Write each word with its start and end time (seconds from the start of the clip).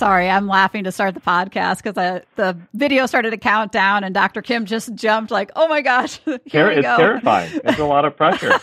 Sorry, 0.00 0.30
I'm 0.30 0.46
laughing 0.46 0.84
to 0.84 0.92
start 0.92 1.12
the 1.12 1.20
podcast 1.20 1.82
because 1.82 2.22
the 2.34 2.56
video 2.72 3.04
started 3.04 3.32
to 3.32 3.36
count 3.36 3.70
down 3.70 4.02
and 4.02 4.14
Dr. 4.14 4.40
Kim 4.40 4.64
just 4.64 4.94
jumped 4.94 5.30
like, 5.30 5.50
oh 5.56 5.68
my 5.68 5.82
gosh. 5.82 6.18
Here 6.46 6.70
it's 6.70 6.86
terrifying. 6.86 7.60
It's 7.64 7.78
a 7.78 7.84
lot 7.84 8.06
of 8.06 8.16
pressure. 8.16 8.58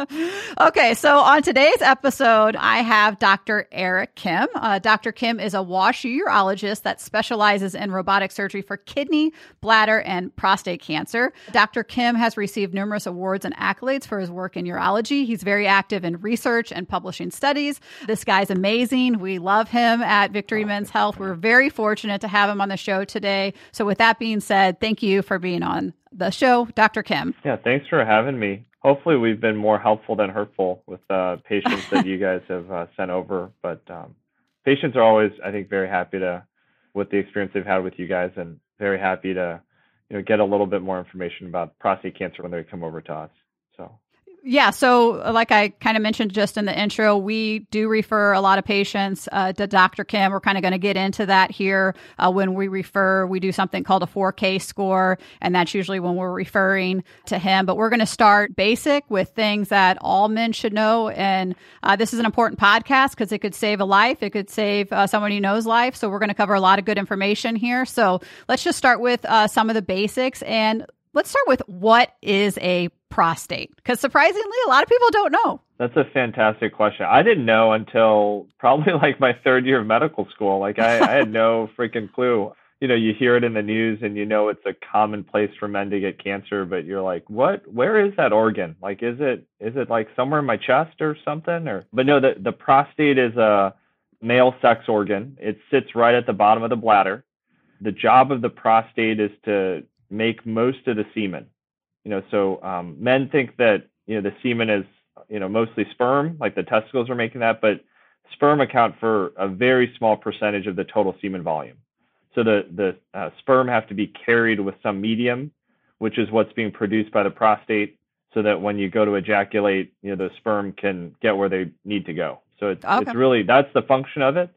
okay, 0.60 0.94
so 0.94 1.18
on 1.18 1.42
today's 1.42 1.80
episode, 1.80 2.54
I 2.54 2.78
have 2.78 3.18
Dr. 3.18 3.66
Eric 3.72 4.14
Kim. 4.14 4.46
Uh, 4.54 4.78
Dr. 4.78 5.10
Kim 5.10 5.40
is 5.40 5.54
a 5.54 5.58
WashU 5.58 6.20
urologist 6.20 6.82
that 6.82 7.00
specializes 7.00 7.74
in 7.74 7.90
robotic 7.90 8.30
surgery 8.30 8.62
for 8.62 8.76
kidney, 8.76 9.32
bladder, 9.62 10.00
and 10.02 10.34
prostate 10.36 10.82
cancer. 10.82 11.32
Dr. 11.52 11.82
Kim 11.82 12.14
has 12.14 12.36
received 12.36 12.74
numerous 12.74 13.06
awards 13.06 13.44
and 13.44 13.56
accolades 13.56 14.06
for 14.06 14.20
his 14.20 14.30
work 14.30 14.56
in 14.56 14.66
urology. 14.66 15.24
He's 15.24 15.42
very 15.42 15.66
active 15.66 16.04
in 16.04 16.20
research 16.20 16.72
and 16.72 16.88
publishing 16.88 17.30
studies. 17.30 17.80
This 18.06 18.24
guy's 18.24 18.50
amazing. 18.50 19.18
We 19.18 19.38
love 19.38 19.70
him 19.70 20.02
at 20.02 20.25
Victory 20.32 20.64
Men's 20.64 20.90
Health. 20.90 21.18
We're 21.18 21.34
very 21.34 21.68
fortunate 21.68 22.20
to 22.20 22.28
have 22.28 22.50
him 22.50 22.60
on 22.60 22.68
the 22.68 22.76
show 22.76 23.04
today. 23.04 23.54
So, 23.72 23.84
with 23.84 23.98
that 23.98 24.18
being 24.18 24.40
said, 24.40 24.80
thank 24.80 25.02
you 25.02 25.22
for 25.22 25.38
being 25.38 25.62
on 25.62 25.94
the 26.12 26.30
show, 26.30 26.66
Dr. 26.74 27.02
Kim. 27.02 27.34
Yeah, 27.44 27.56
thanks 27.56 27.86
for 27.88 28.04
having 28.04 28.38
me 28.38 28.66
hopefully 28.86 29.16
we've 29.16 29.40
been 29.40 29.56
more 29.56 29.80
helpful 29.80 30.14
than 30.14 30.30
hurtful 30.30 30.80
with 30.86 31.00
uh, 31.10 31.36
patients 31.44 31.90
that 31.90 32.06
you 32.06 32.18
guys 32.18 32.40
have 32.46 32.70
uh, 32.70 32.86
sent 32.96 33.10
over. 33.10 33.50
But 33.60 33.82
um, 33.90 34.14
patients 34.64 34.96
are 34.96 35.02
always, 35.02 35.32
I 35.44 35.50
think, 35.50 35.68
very 35.68 35.88
happy 35.88 36.20
to 36.20 36.44
with 36.94 37.10
the 37.10 37.16
experience 37.16 37.52
they've 37.52 37.66
had 37.66 37.78
with 37.78 37.94
you 37.98 38.06
guys, 38.06 38.30
and 38.36 38.60
very 38.78 38.98
happy 38.98 39.34
to 39.34 39.60
you 40.08 40.16
know 40.16 40.22
get 40.22 40.38
a 40.38 40.44
little 40.44 40.66
bit 40.66 40.82
more 40.82 41.00
information 41.00 41.48
about 41.48 41.76
prostate 41.80 42.16
cancer 42.16 42.42
when 42.42 42.52
they 42.52 42.62
come 42.62 42.84
over 42.84 43.00
to 43.00 43.12
us. 43.12 43.30
Yeah. 44.48 44.70
So, 44.70 45.10
like 45.32 45.50
I 45.50 45.70
kind 45.70 45.96
of 45.96 46.04
mentioned 46.04 46.32
just 46.32 46.56
in 46.56 46.66
the 46.66 46.80
intro, 46.80 47.16
we 47.18 47.66
do 47.72 47.88
refer 47.88 48.32
a 48.32 48.40
lot 48.40 48.60
of 48.60 48.64
patients 48.64 49.28
uh, 49.32 49.52
to 49.54 49.66
Dr. 49.66 50.04
Kim. 50.04 50.30
We're 50.30 50.38
kind 50.38 50.56
of 50.56 50.62
going 50.62 50.70
to 50.70 50.78
get 50.78 50.96
into 50.96 51.26
that 51.26 51.50
here. 51.50 51.96
Uh, 52.16 52.30
when 52.30 52.54
we 52.54 52.68
refer, 52.68 53.26
we 53.26 53.40
do 53.40 53.50
something 53.50 53.82
called 53.82 54.04
a 54.04 54.06
4K 54.06 54.62
score, 54.62 55.18
and 55.40 55.52
that's 55.52 55.74
usually 55.74 55.98
when 55.98 56.14
we're 56.14 56.32
referring 56.32 57.02
to 57.24 57.40
him. 57.40 57.66
But 57.66 57.76
we're 57.76 57.90
going 57.90 57.98
to 57.98 58.06
start 58.06 58.54
basic 58.54 59.02
with 59.10 59.30
things 59.30 59.70
that 59.70 59.98
all 60.00 60.28
men 60.28 60.52
should 60.52 60.72
know. 60.72 61.08
And 61.08 61.56
uh, 61.82 61.96
this 61.96 62.12
is 62.12 62.20
an 62.20 62.24
important 62.24 62.60
podcast 62.60 63.10
because 63.10 63.32
it 63.32 63.40
could 63.40 63.56
save 63.56 63.80
a 63.80 63.84
life, 63.84 64.22
it 64.22 64.30
could 64.30 64.48
save 64.48 64.92
uh, 64.92 65.08
someone 65.08 65.32
you 65.32 65.40
know's 65.40 65.66
life. 65.66 65.96
So, 65.96 66.08
we're 66.08 66.20
going 66.20 66.28
to 66.28 66.34
cover 66.36 66.54
a 66.54 66.60
lot 66.60 66.78
of 66.78 66.84
good 66.84 66.98
information 66.98 67.56
here. 67.56 67.84
So, 67.84 68.20
let's 68.48 68.62
just 68.62 68.78
start 68.78 69.00
with 69.00 69.24
uh, 69.24 69.48
some 69.48 69.70
of 69.70 69.74
the 69.74 69.82
basics. 69.82 70.42
And 70.42 70.86
let's 71.14 71.30
start 71.30 71.48
with 71.48 71.62
what 71.66 72.14
is 72.22 72.58
a 72.58 72.90
prostate? 73.08 73.74
Because 73.76 74.00
surprisingly, 74.00 74.56
a 74.66 74.68
lot 74.68 74.82
of 74.82 74.88
people 74.88 75.08
don't 75.10 75.32
know. 75.32 75.60
That's 75.78 75.96
a 75.96 76.04
fantastic 76.12 76.74
question. 76.74 77.06
I 77.08 77.22
didn't 77.22 77.44
know 77.44 77.72
until 77.72 78.48
probably 78.58 78.92
like 79.02 79.20
my 79.20 79.32
third 79.44 79.66
year 79.66 79.80
of 79.80 79.86
medical 79.86 80.28
school. 80.34 80.58
Like 80.58 80.78
I, 80.78 81.00
I 81.00 81.12
had 81.12 81.30
no 81.30 81.70
freaking 81.78 82.12
clue. 82.12 82.52
You 82.80 82.88
know, 82.88 82.94
you 82.94 83.14
hear 83.14 83.36
it 83.36 83.44
in 83.44 83.54
the 83.54 83.62
news 83.62 84.00
and 84.02 84.16
you 84.16 84.26
know 84.26 84.48
it's 84.48 84.64
a 84.66 84.74
common 84.92 85.24
place 85.24 85.50
for 85.58 85.66
men 85.66 85.88
to 85.90 86.00
get 86.00 86.22
cancer, 86.22 86.66
but 86.66 86.84
you're 86.84 87.00
like, 87.00 87.28
what? 87.30 87.66
Where 87.72 88.04
is 88.04 88.12
that 88.16 88.32
organ? 88.32 88.76
Like, 88.82 89.02
is 89.02 89.16
it 89.18 89.46
is 89.60 89.76
it 89.76 89.88
like 89.88 90.08
somewhere 90.14 90.40
in 90.40 90.46
my 90.46 90.58
chest 90.58 91.00
or 91.00 91.16
something? 91.24 91.68
Or 91.68 91.86
but 91.92 92.04
no, 92.04 92.20
the 92.20 92.34
the 92.38 92.52
prostate 92.52 93.18
is 93.18 93.34
a 93.36 93.74
male 94.20 94.54
sex 94.60 94.84
organ. 94.88 95.38
It 95.40 95.58
sits 95.70 95.94
right 95.94 96.14
at 96.14 96.26
the 96.26 96.34
bottom 96.34 96.62
of 96.62 96.70
the 96.70 96.76
bladder. 96.76 97.24
The 97.80 97.92
job 97.92 98.30
of 98.30 98.42
the 98.42 98.50
prostate 98.50 99.20
is 99.20 99.30
to 99.44 99.84
make 100.10 100.46
most 100.46 100.86
of 100.86 100.96
the 100.96 101.04
semen 101.14 101.46
you 102.06 102.10
know, 102.10 102.22
so 102.30 102.62
um, 102.62 102.96
men 103.00 103.28
think 103.30 103.56
that 103.56 103.88
you 104.06 104.14
know 104.14 104.20
the 104.20 104.32
semen 104.40 104.70
is 104.70 104.84
you 105.28 105.40
know 105.40 105.48
mostly 105.48 105.84
sperm, 105.90 106.36
like 106.38 106.54
the 106.54 106.62
testicles 106.62 107.10
are 107.10 107.16
making 107.16 107.40
that, 107.40 107.60
but 107.60 107.80
sperm 108.32 108.60
account 108.60 108.94
for 109.00 109.32
a 109.36 109.48
very 109.48 109.92
small 109.98 110.16
percentage 110.16 110.68
of 110.68 110.76
the 110.76 110.84
total 110.84 111.16
semen 111.20 111.42
volume. 111.42 111.76
So 112.36 112.44
the 112.44 112.64
the 112.72 112.96
uh, 113.12 113.30
sperm 113.40 113.66
have 113.66 113.88
to 113.88 113.94
be 113.94 114.06
carried 114.06 114.60
with 114.60 114.76
some 114.84 115.00
medium, 115.00 115.50
which 115.98 116.16
is 116.16 116.30
what's 116.30 116.52
being 116.52 116.70
produced 116.70 117.10
by 117.10 117.24
the 117.24 117.30
prostate, 117.30 117.98
so 118.32 118.40
that 118.40 118.62
when 118.62 118.78
you 118.78 118.88
go 118.88 119.04
to 119.04 119.16
ejaculate, 119.16 119.92
you 120.00 120.14
know 120.14 120.28
the 120.28 120.32
sperm 120.36 120.70
can 120.74 121.12
get 121.20 121.36
where 121.36 121.48
they 121.48 121.72
need 121.84 122.06
to 122.06 122.14
go. 122.14 122.38
So 122.60 122.68
it's 122.68 122.84
okay. 122.84 123.02
it's 123.02 123.16
really 123.16 123.42
that's 123.42 123.72
the 123.74 123.82
function 123.82 124.22
of 124.22 124.36
it. 124.36 124.50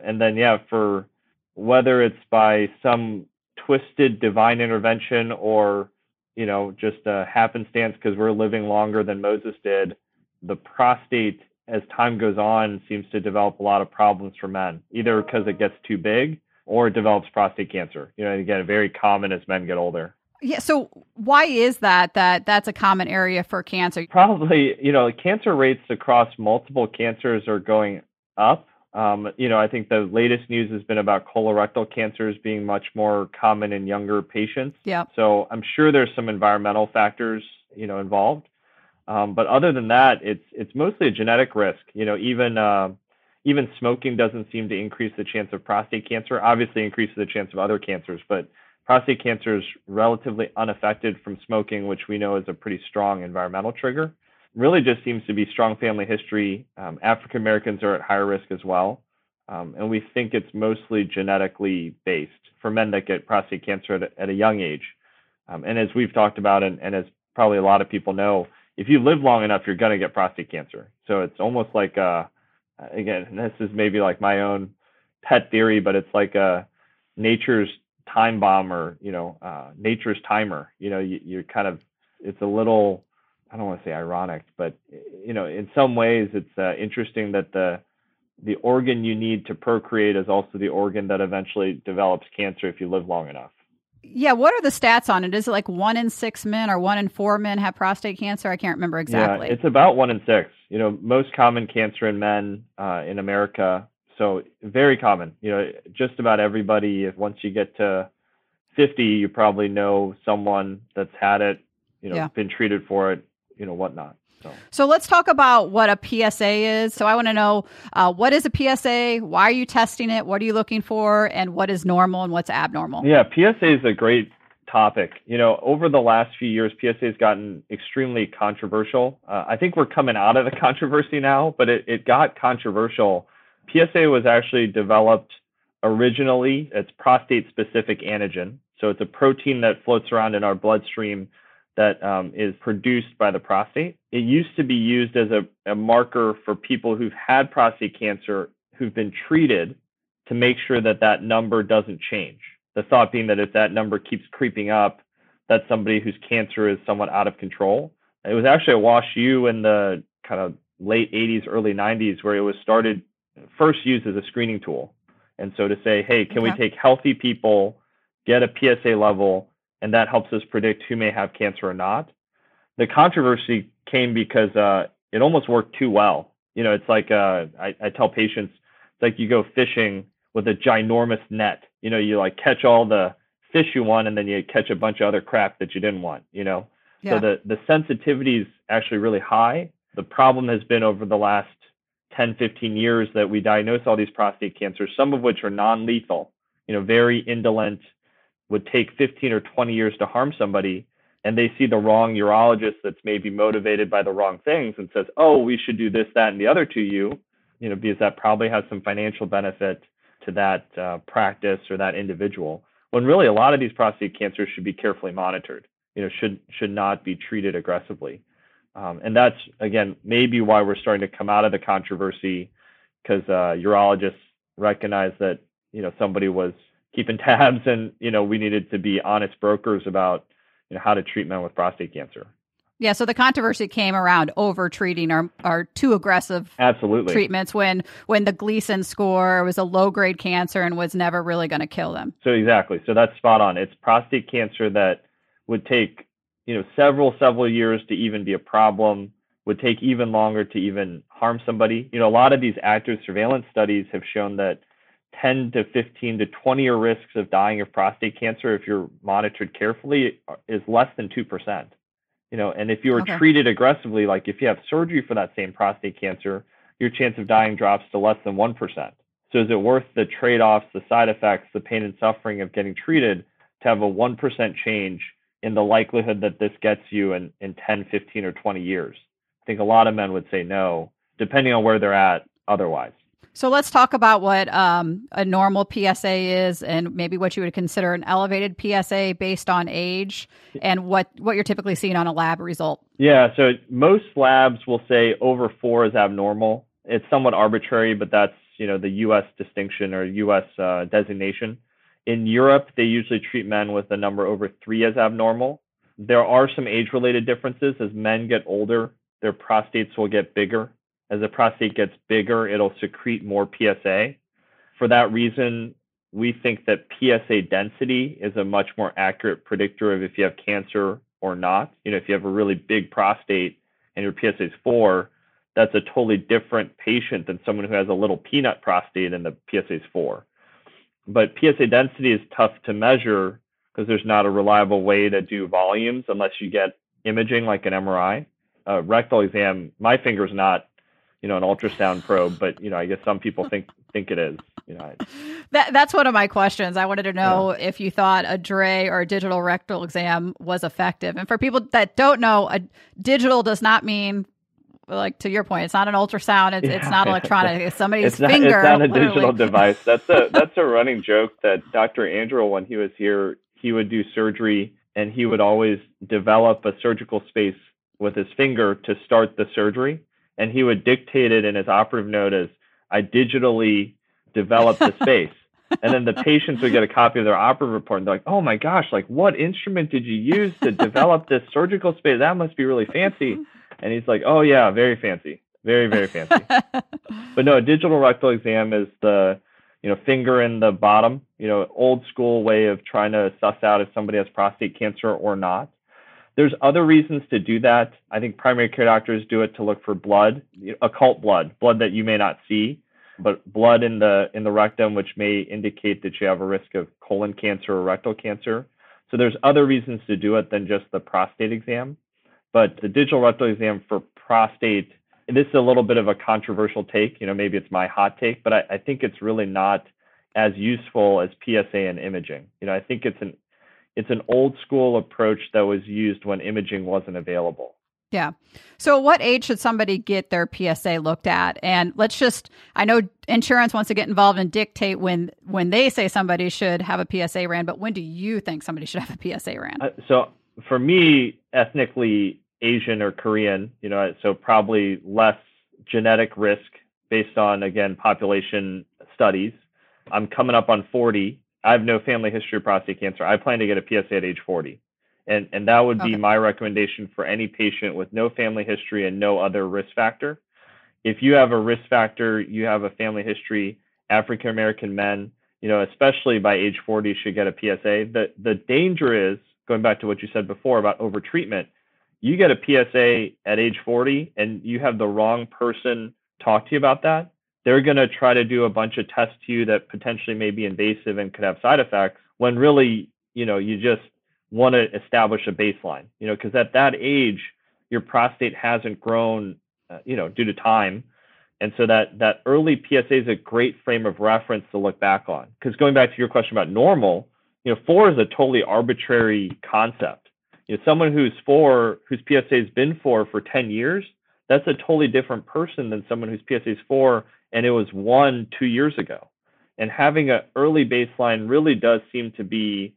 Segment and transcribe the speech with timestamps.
[0.00, 1.06] And then yeah, for
[1.54, 3.26] whether it's by some
[3.64, 5.88] twisted divine intervention or
[6.36, 9.96] you know, just a happenstance because we're living longer than Moses did,
[10.42, 14.82] the prostate, as time goes on, seems to develop a lot of problems for men,
[14.92, 18.12] either because it gets too big or it develops prostate cancer.
[18.16, 20.14] You know, again, very common as men get older.
[20.42, 20.58] Yeah.
[20.58, 22.14] So why is that?
[22.14, 24.06] That that's a common area for cancer.
[24.08, 28.02] Probably, you know, cancer rates across multiple cancers are going
[28.36, 28.68] up.
[28.96, 32.86] Um, you know, I think the latest news has been about colorectal cancers being much
[32.94, 34.78] more common in younger patients.
[34.84, 35.04] Yeah.
[35.14, 37.44] So I'm sure there's some environmental factors,
[37.76, 38.48] you know, involved.
[39.06, 41.80] Um, but other than that, it's it's mostly a genetic risk.
[41.92, 42.88] You know, even uh,
[43.44, 46.40] even smoking doesn't seem to increase the chance of prostate cancer.
[46.40, 48.48] Obviously, increases the chance of other cancers, but
[48.86, 53.72] prostate cancer is relatively unaffected from smoking, which we know is a pretty strong environmental
[53.72, 54.14] trigger
[54.56, 56.66] really just seems to be strong family history.
[56.76, 59.02] Um, African Americans are at higher risk as well.
[59.48, 64.02] Um, and we think it's mostly genetically based for men that get prostate cancer at
[64.02, 64.82] a, at a young age.
[65.48, 68.48] Um, and as we've talked about, and, and, as probably a lot of people know,
[68.76, 70.90] if you live long enough, you're going to get prostate cancer.
[71.06, 72.24] So it's almost like, uh,
[72.92, 74.70] again, this is maybe like my own
[75.22, 76.66] pet theory, but it's like a
[77.16, 77.68] nature's
[78.12, 80.72] time bomb or, you know, uh, nature's timer.
[80.78, 81.78] You know, you, you're kind of,
[82.20, 83.04] it's a little
[83.50, 84.76] I don't want to say ironic, but
[85.24, 87.80] you know, in some ways, it's uh, interesting that the
[88.42, 92.80] the organ you need to procreate is also the organ that eventually develops cancer if
[92.80, 93.50] you live long enough.
[94.02, 95.34] Yeah, what are the stats on it?
[95.34, 98.50] Is it like one in six men or one in four men have prostate cancer?
[98.50, 99.46] I can't remember exactly.
[99.48, 100.50] Yeah, it's about one in six.
[100.68, 103.88] You know, most common cancer in men uh, in America.
[104.18, 105.34] So very common.
[105.40, 107.04] You know, just about everybody.
[107.04, 108.10] If once you get to
[108.76, 111.60] 50, you probably know someone that's had it.
[112.00, 112.28] You know, yeah.
[112.28, 113.24] been treated for it
[113.56, 114.16] you know whatnot.
[114.42, 114.52] So.
[114.70, 116.94] so let's talk about what a PSA is.
[116.94, 117.64] So I want to know
[117.94, 119.24] uh, what is a PSA?
[119.24, 120.26] Why are you testing it?
[120.26, 121.26] What are you looking for?
[121.32, 123.06] And what is normal and what's abnormal?
[123.06, 124.30] Yeah, PSA is a great
[124.70, 125.12] topic.
[125.24, 129.18] You know, over the last few years, PSA has gotten extremely controversial.
[129.26, 133.26] Uh, I think we're coming out of the controversy now, but it, it got controversial.
[133.72, 135.32] PSA was actually developed
[135.82, 138.58] originally, it's prostate specific antigen.
[138.80, 141.28] So it's a protein that floats around in our bloodstream
[141.76, 143.96] that um, is produced by the prostate.
[144.10, 148.50] It used to be used as a, a marker for people who've had prostate cancer
[148.76, 149.76] who've been treated
[150.28, 152.40] to make sure that that number doesn't change.
[152.74, 155.00] The thought being that if that number keeps creeping up,
[155.48, 157.92] that's somebody whose cancer is somewhat out of control.
[158.24, 162.36] It was actually at Wash U in the kind of late 80s, early 90s where
[162.36, 163.02] it was started
[163.56, 164.94] first used as a screening tool.
[165.38, 166.50] And so to say, hey, can okay.
[166.50, 167.78] we take healthy people,
[168.26, 169.50] get a PSA level,
[169.82, 172.10] and that helps us predict who may have cancer or not.
[172.78, 176.32] The controversy came because uh, it almost worked too well.
[176.54, 180.48] You know, it's like uh, I, I tell patients, it's like you go fishing with
[180.48, 181.64] a ginormous net.
[181.82, 183.14] You know, you like catch all the
[183.52, 186.02] fish you want, and then you catch a bunch of other crap that you didn't
[186.02, 186.24] want.
[186.32, 186.66] You know,
[187.02, 187.12] yeah.
[187.12, 189.70] so the the sensitivity is actually really high.
[189.94, 191.48] The problem has been over the last
[192.16, 196.30] 10, 15 years that we diagnose all these prostate cancers, some of which are non-lethal.
[196.66, 197.80] You know, very indolent
[198.48, 200.86] would take 15 or 20 years to harm somebody
[201.26, 205.06] and they see the wrong urologist that's maybe motivated by the wrong things and says,
[205.16, 207.18] oh, we should do this, that, and the other to you,
[207.58, 209.82] you know, because that probably has some financial benefit
[210.24, 212.62] to that uh, practice or that individual.
[212.90, 215.66] When really a lot of these prostate cancers should be carefully monitored,
[215.96, 218.22] you know, should should not be treated aggressively.
[218.76, 222.50] Um, and that's again maybe why we're starting to come out of the controversy
[223.02, 224.14] because uh, urologists
[224.56, 225.40] recognize that
[225.72, 226.52] you know somebody was
[226.96, 230.24] keeping tabs and you know we needed to be honest brokers about
[230.70, 232.26] you know how to treat men with prostate cancer.
[232.78, 237.12] Yeah so the controversy came around over treating our, our too aggressive absolutely.
[237.12, 241.46] treatments when when the Gleason score was a low grade cancer and was never really
[241.46, 242.12] going to kill them.
[242.24, 242.80] So exactly.
[242.86, 243.56] So that's spot on.
[243.56, 245.04] It's prostate cancer that
[245.46, 246.06] would take
[246.46, 249.12] you know several several years to even be a problem
[249.44, 251.88] would take even longer to even harm somebody.
[251.92, 254.60] You know a lot of these active surveillance studies have shown that
[255.20, 259.56] 10 to 15 to 20 year risks of dying of prostate cancer if you're monitored
[259.58, 261.66] carefully is less than 2%.
[262.30, 263.16] You know, and if you are okay.
[263.16, 266.44] treated aggressively, like if you have surgery for that same prostate cancer,
[266.78, 268.92] your chance of dying drops to less than 1%.
[269.32, 272.74] So is it worth the trade-offs, the side effects, the pain and suffering of getting
[272.74, 273.24] treated
[273.62, 275.02] to have a 1% change
[275.42, 278.96] in the likelihood that this gets you in, in 10, 15, or 20 years?
[279.42, 282.92] I think a lot of men would say no, depending on where they're at otherwise.
[283.36, 287.52] So let's talk about what um, a normal PSA is, and maybe what you would
[287.52, 290.26] consider an elevated PSA based on age,
[290.62, 292.82] and what what you're typically seeing on a lab result.
[292.96, 296.64] Yeah, so most labs will say over four is abnormal.
[296.86, 299.24] It's somewhat arbitrary, but that's you know the U.S.
[299.36, 300.44] distinction or U.S.
[300.58, 301.58] Uh, designation.
[302.06, 305.60] In Europe, they usually treat men with a number over three as abnormal.
[305.98, 307.74] There are some age-related differences.
[307.80, 310.70] As men get older, their prostates will get bigger
[311.10, 314.14] as the prostate gets bigger, it'll secrete more PSA.
[314.78, 315.74] For that reason,
[316.12, 320.34] we think that PSA density is a much more accurate predictor of if you have
[320.36, 321.72] cancer or not.
[321.84, 323.58] You know, if you have a really big prostate
[323.94, 325.10] and your PSA is four,
[325.54, 329.36] that's a totally different patient than someone who has a little peanut prostate and the
[329.50, 330.26] PSA is four.
[331.06, 333.40] But PSA density is tough to measure
[333.72, 337.72] because there's not a reliable way to do volumes unless you get imaging like an
[337.72, 338.26] MRI.
[338.66, 340.66] A uh, rectal exam, my finger's not
[341.26, 344.18] you know, an ultrasound probe, but you know, I guess some people think think it
[344.18, 344.38] is.
[344.68, 344.94] You know,
[345.50, 346.76] that that's one of my questions.
[346.76, 347.66] I wanted to know yeah.
[347.66, 351.16] if you thought a DRE or a digital rectal exam was effective.
[351.16, 352.60] And for people that don't know, a
[353.02, 354.24] digital does not mean
[354.86, 356.52] like to your point, it's not an ultrasound.
[356.52, 356.76] It's, yeah.
[356.76, 357.60] it's not electronic.
[357.60, 358.60] It's somebody's it's not, finger.
[358.60, 359.08] It's not a literally.
[359.08, 359.78] digital device.
[359.84, 362.02] That's a that's a running joke that Dr.
[362.02, 366.70] Andriole, when he was here, he would do surgery and he would always develop a
[366.80, 367.56] surgical space
[367.98, 370.02] with his finger to start the surgery
[370.38, 372.48] and he would dictate it in his operative note as
[372.90, 373.94] I digitally
[374.34, 375.32] developed the space.
[375.82, 378.22] and then the patients would get a copy of their operative report and they're like,
[378.26, 382.20] oh my gosh, like what instrument did you use to develop this surgical space?
[382.20, 383.38] That must be really fancy.
[383.80, 386.44] And he's like, oh yeah, very fancy, very, very fancy.
[387.34, 389.40] but no, a digital rectal exam is the,
[389.82, 393.56] you know, finger in the bottom, you know, old school way of trying to suss
[393.62, 395.68] out if somebody has prostate cancer or not.
[396.36, 397.92] There's other reasons to do that.
[398.10, 400.42] I think primary care doctors do it to look for blood,
[400.82, 402.82] occult blood, blood that you may not see,
[403.18, 406.74] but blood in the in the rectum, which may indicate that you have a risk
[406.74, 408.66] of colon cancer or rectal cancer.
[409.10, 411.96] So there's other reasons to do it than just the prostate exam.
[412.52, 414.92] But the digital rectal exam for prostate,
[415.28, 417.20] this is a little bit of a controversial take.
[417.20, 419.86] You know, maybe it's my hot take, but I, I think it's really not
[420.34, 422.46] as useful as PSA and imaging.
[422.60, 423.36] You know, I think it's an
[423.96, 427.74] it's an old school approach that was used when imaging wasn't available.
[428.12, 428.32] Yeah.
[428.78, 431.58] So, what age should somebody get their PSA looked at?
[431.62, 435.90] And let's just, I know insurance wants to get involved and dictate when when they
[435.90, 439.18] say somebody should have a PSA ran, but when do you think somebody should have
[439.20, 439.78] a PSA ran?
[439.80, 440.28] Uh, so,
[440.68, 445.38] for me, ethnically Asian or Korean, you know, so probably less
[445.84, 446.62] genetic risk
[447.10, 448.84] based on, again, population
[449.14, 449.52] studies.
[450.10, 451.40] I'm coming up on 40.
[451.66, 453.26] I have no family history of prostate cancer.
[453.26, 454.80] I plan to get a PSA at age 40.
[455.26, 456.16] And, and that would be okay.
[456.16, 460.40] my recommendation for any patient with no family history and no other risk factor.
[461.02, 463.80] If you have a risk factor, you have a family history,
[464.10, 468.12] African American men, you know, especially by age 40 should get a PSA.
[468.12, 471.66] The the danger is going back to what you said before about overtreatment.
[472.20, 476.72] You get a PSA at age 40 and you have the wrong person talk to
[476.72, 477.32] you about that.
[477.66, 480.52] They're going to try to do a bunch of tests to you that potentially may
[480.52, 484.08] be invasive and could have side effects when really, you know, you just
[484.52, 487.40] want to establish a baseline, you know, because at that age,
[487.90, 489.56] your prostate hasn't grown,
[489.90, 491.02] uh, you know, due to time.
[491.60, 495.28] And so that that early PSA is a great frame of reference to look back
[495.28, 495.48] on.
[495.58, 497.26] Because going back to your question about normal,
[497.64, 500.28] you know, four is a totally arbitrary concept.
[500.68, 504.04] You know, someone who's four, whose PSA has been four for 10 years,
[504.48, 508.46] that's a totally different person than someone whose PSA is four and it was one
[508.58, 509.28] two years ago.
[509.78, 512.94] And having an early baseline really does seem to be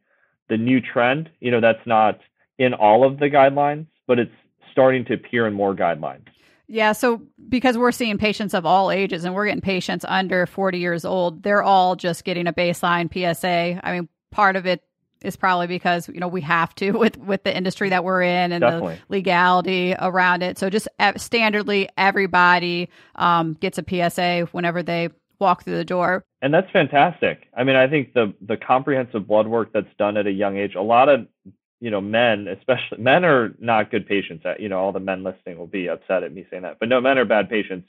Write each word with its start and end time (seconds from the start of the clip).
the 0.48 0.56
new 0.56 0.80
trend. 0.80 1.30
You 1.40 1.50
know, 1.50 1.60
that's 1.60 1.86
not 1.86 2.20
in 2.58 2.74
all 2.74 3.04
of 3.04 3.18
the 3.18 3.30
guidelines, 3.30 3.86
but 4.06 4.18
it's 4.18 4.32
starting 4.72 5.04
to 5.06 5.14
appear 5.14 5.46
in 5.46 5.54
more 5.54 5.74
guidelines. 5.74 6.26
Yeah, 6.68 6.92
so 6.92 7.20
because 7.48 7.76
we're 7.76 7.90
seeing 7.90 8.16
patients 8.16 8.54
of 8.54 8.64
all 8.64 8.92
ages 8.92 9.24
and 9.24 9.34
we're 9.34 9.46
getting 9.46 9.60
patients 9.60 10.04
under 10.06 10.46
40 10.46 10.78
years 10.78 11.04
old, 11.04 11.42
they're 11.42 11.64
all 11.64 11.96
just 11.96 12.24
getting 12.24 12.46
a 12.46 12.52
baseline 12.52 13.12
PSA. 13.12 13.80
I 13.82 13.92
mean, 13.92 14.08
part 14.30 14.54
of 14.54 14.66
it 14.66 14.82
is 15.22 15.36
probably 15.36 15.66
because 15.66 16.08
you 16.08 16.20
know 16.20 16.28
we 16.28 16.40
have 16.42 16.74
to 16.76 16.90
with 16.98 17.16
with 17.18 17.42
the 17.42 17.56
industry 17.56 17.90
that 17.90 18.04
we're 18.04 18.22
in 18.22 18.52
and 18.52 18.60
Definitely. 18.60 18.94
the 18.94 19.00
legality 19.08 19.94
around 19.98 20.42
it. 20.42 20.58
So 20.58 20.70
just 20.70 20.88
standardly, 20.98 21.88
everybody 21.96 22.88
um, 23.16 23.54
gets 23.54 23.78
a 23.78 23.84
PSA 23.86 24.48
whenever 24.52 24.82
they 24.82 25.10
walk 25.38 25.64
through 25.64 25.76
the 25.76 25.84
door. 25.84 26.24
And 26.42 26.52
that's 26.52 26.70
fantastic. 26.70 27.48
I 27.56 27.64
mean, 27.64 27.76
I 27.76 27.88
think 27.88 28.14
the 28.14 28.34
the 28.40 28.56
comprehensive 28.56 29.26
blood 29.26 29.46
work 29.46 29.72
that's 29.72 29.94
done 29.98 30.16
at 30.16 30.26
a 30.26 30.32
young 30.32 30.56
age, 30.56 30.74
a 30.74 30.82
lot 30.82 31.08
of 31.08 31.26
you 31.80 31.90
know 31.90 32.00
men, 32.00 32.48
especially 32.48 32.98
men, 32.98 33.24
are 33.24 33.54
not 33.58 33.90
good 33.90 34.06
patients. 34.06 34.44
You 34.58 34.68
know, 34.68 34.78
all 34.78 34.92
the 34.92 35.00
men 35.00 35.22
listening 35.22 35.58
will 35.58 35.66
be 35.66 35.88
upset 35.88 36.22
at 36.22 36.32
me 36.32 36.46
saying 36.50 36.62
that, 36.62 36.78
but 36.78 36.88
no, 36.88 37.00
men 37.00 37.18
are 37.18 37.24
bad 37.24 37.48
patients. 37.48 37.88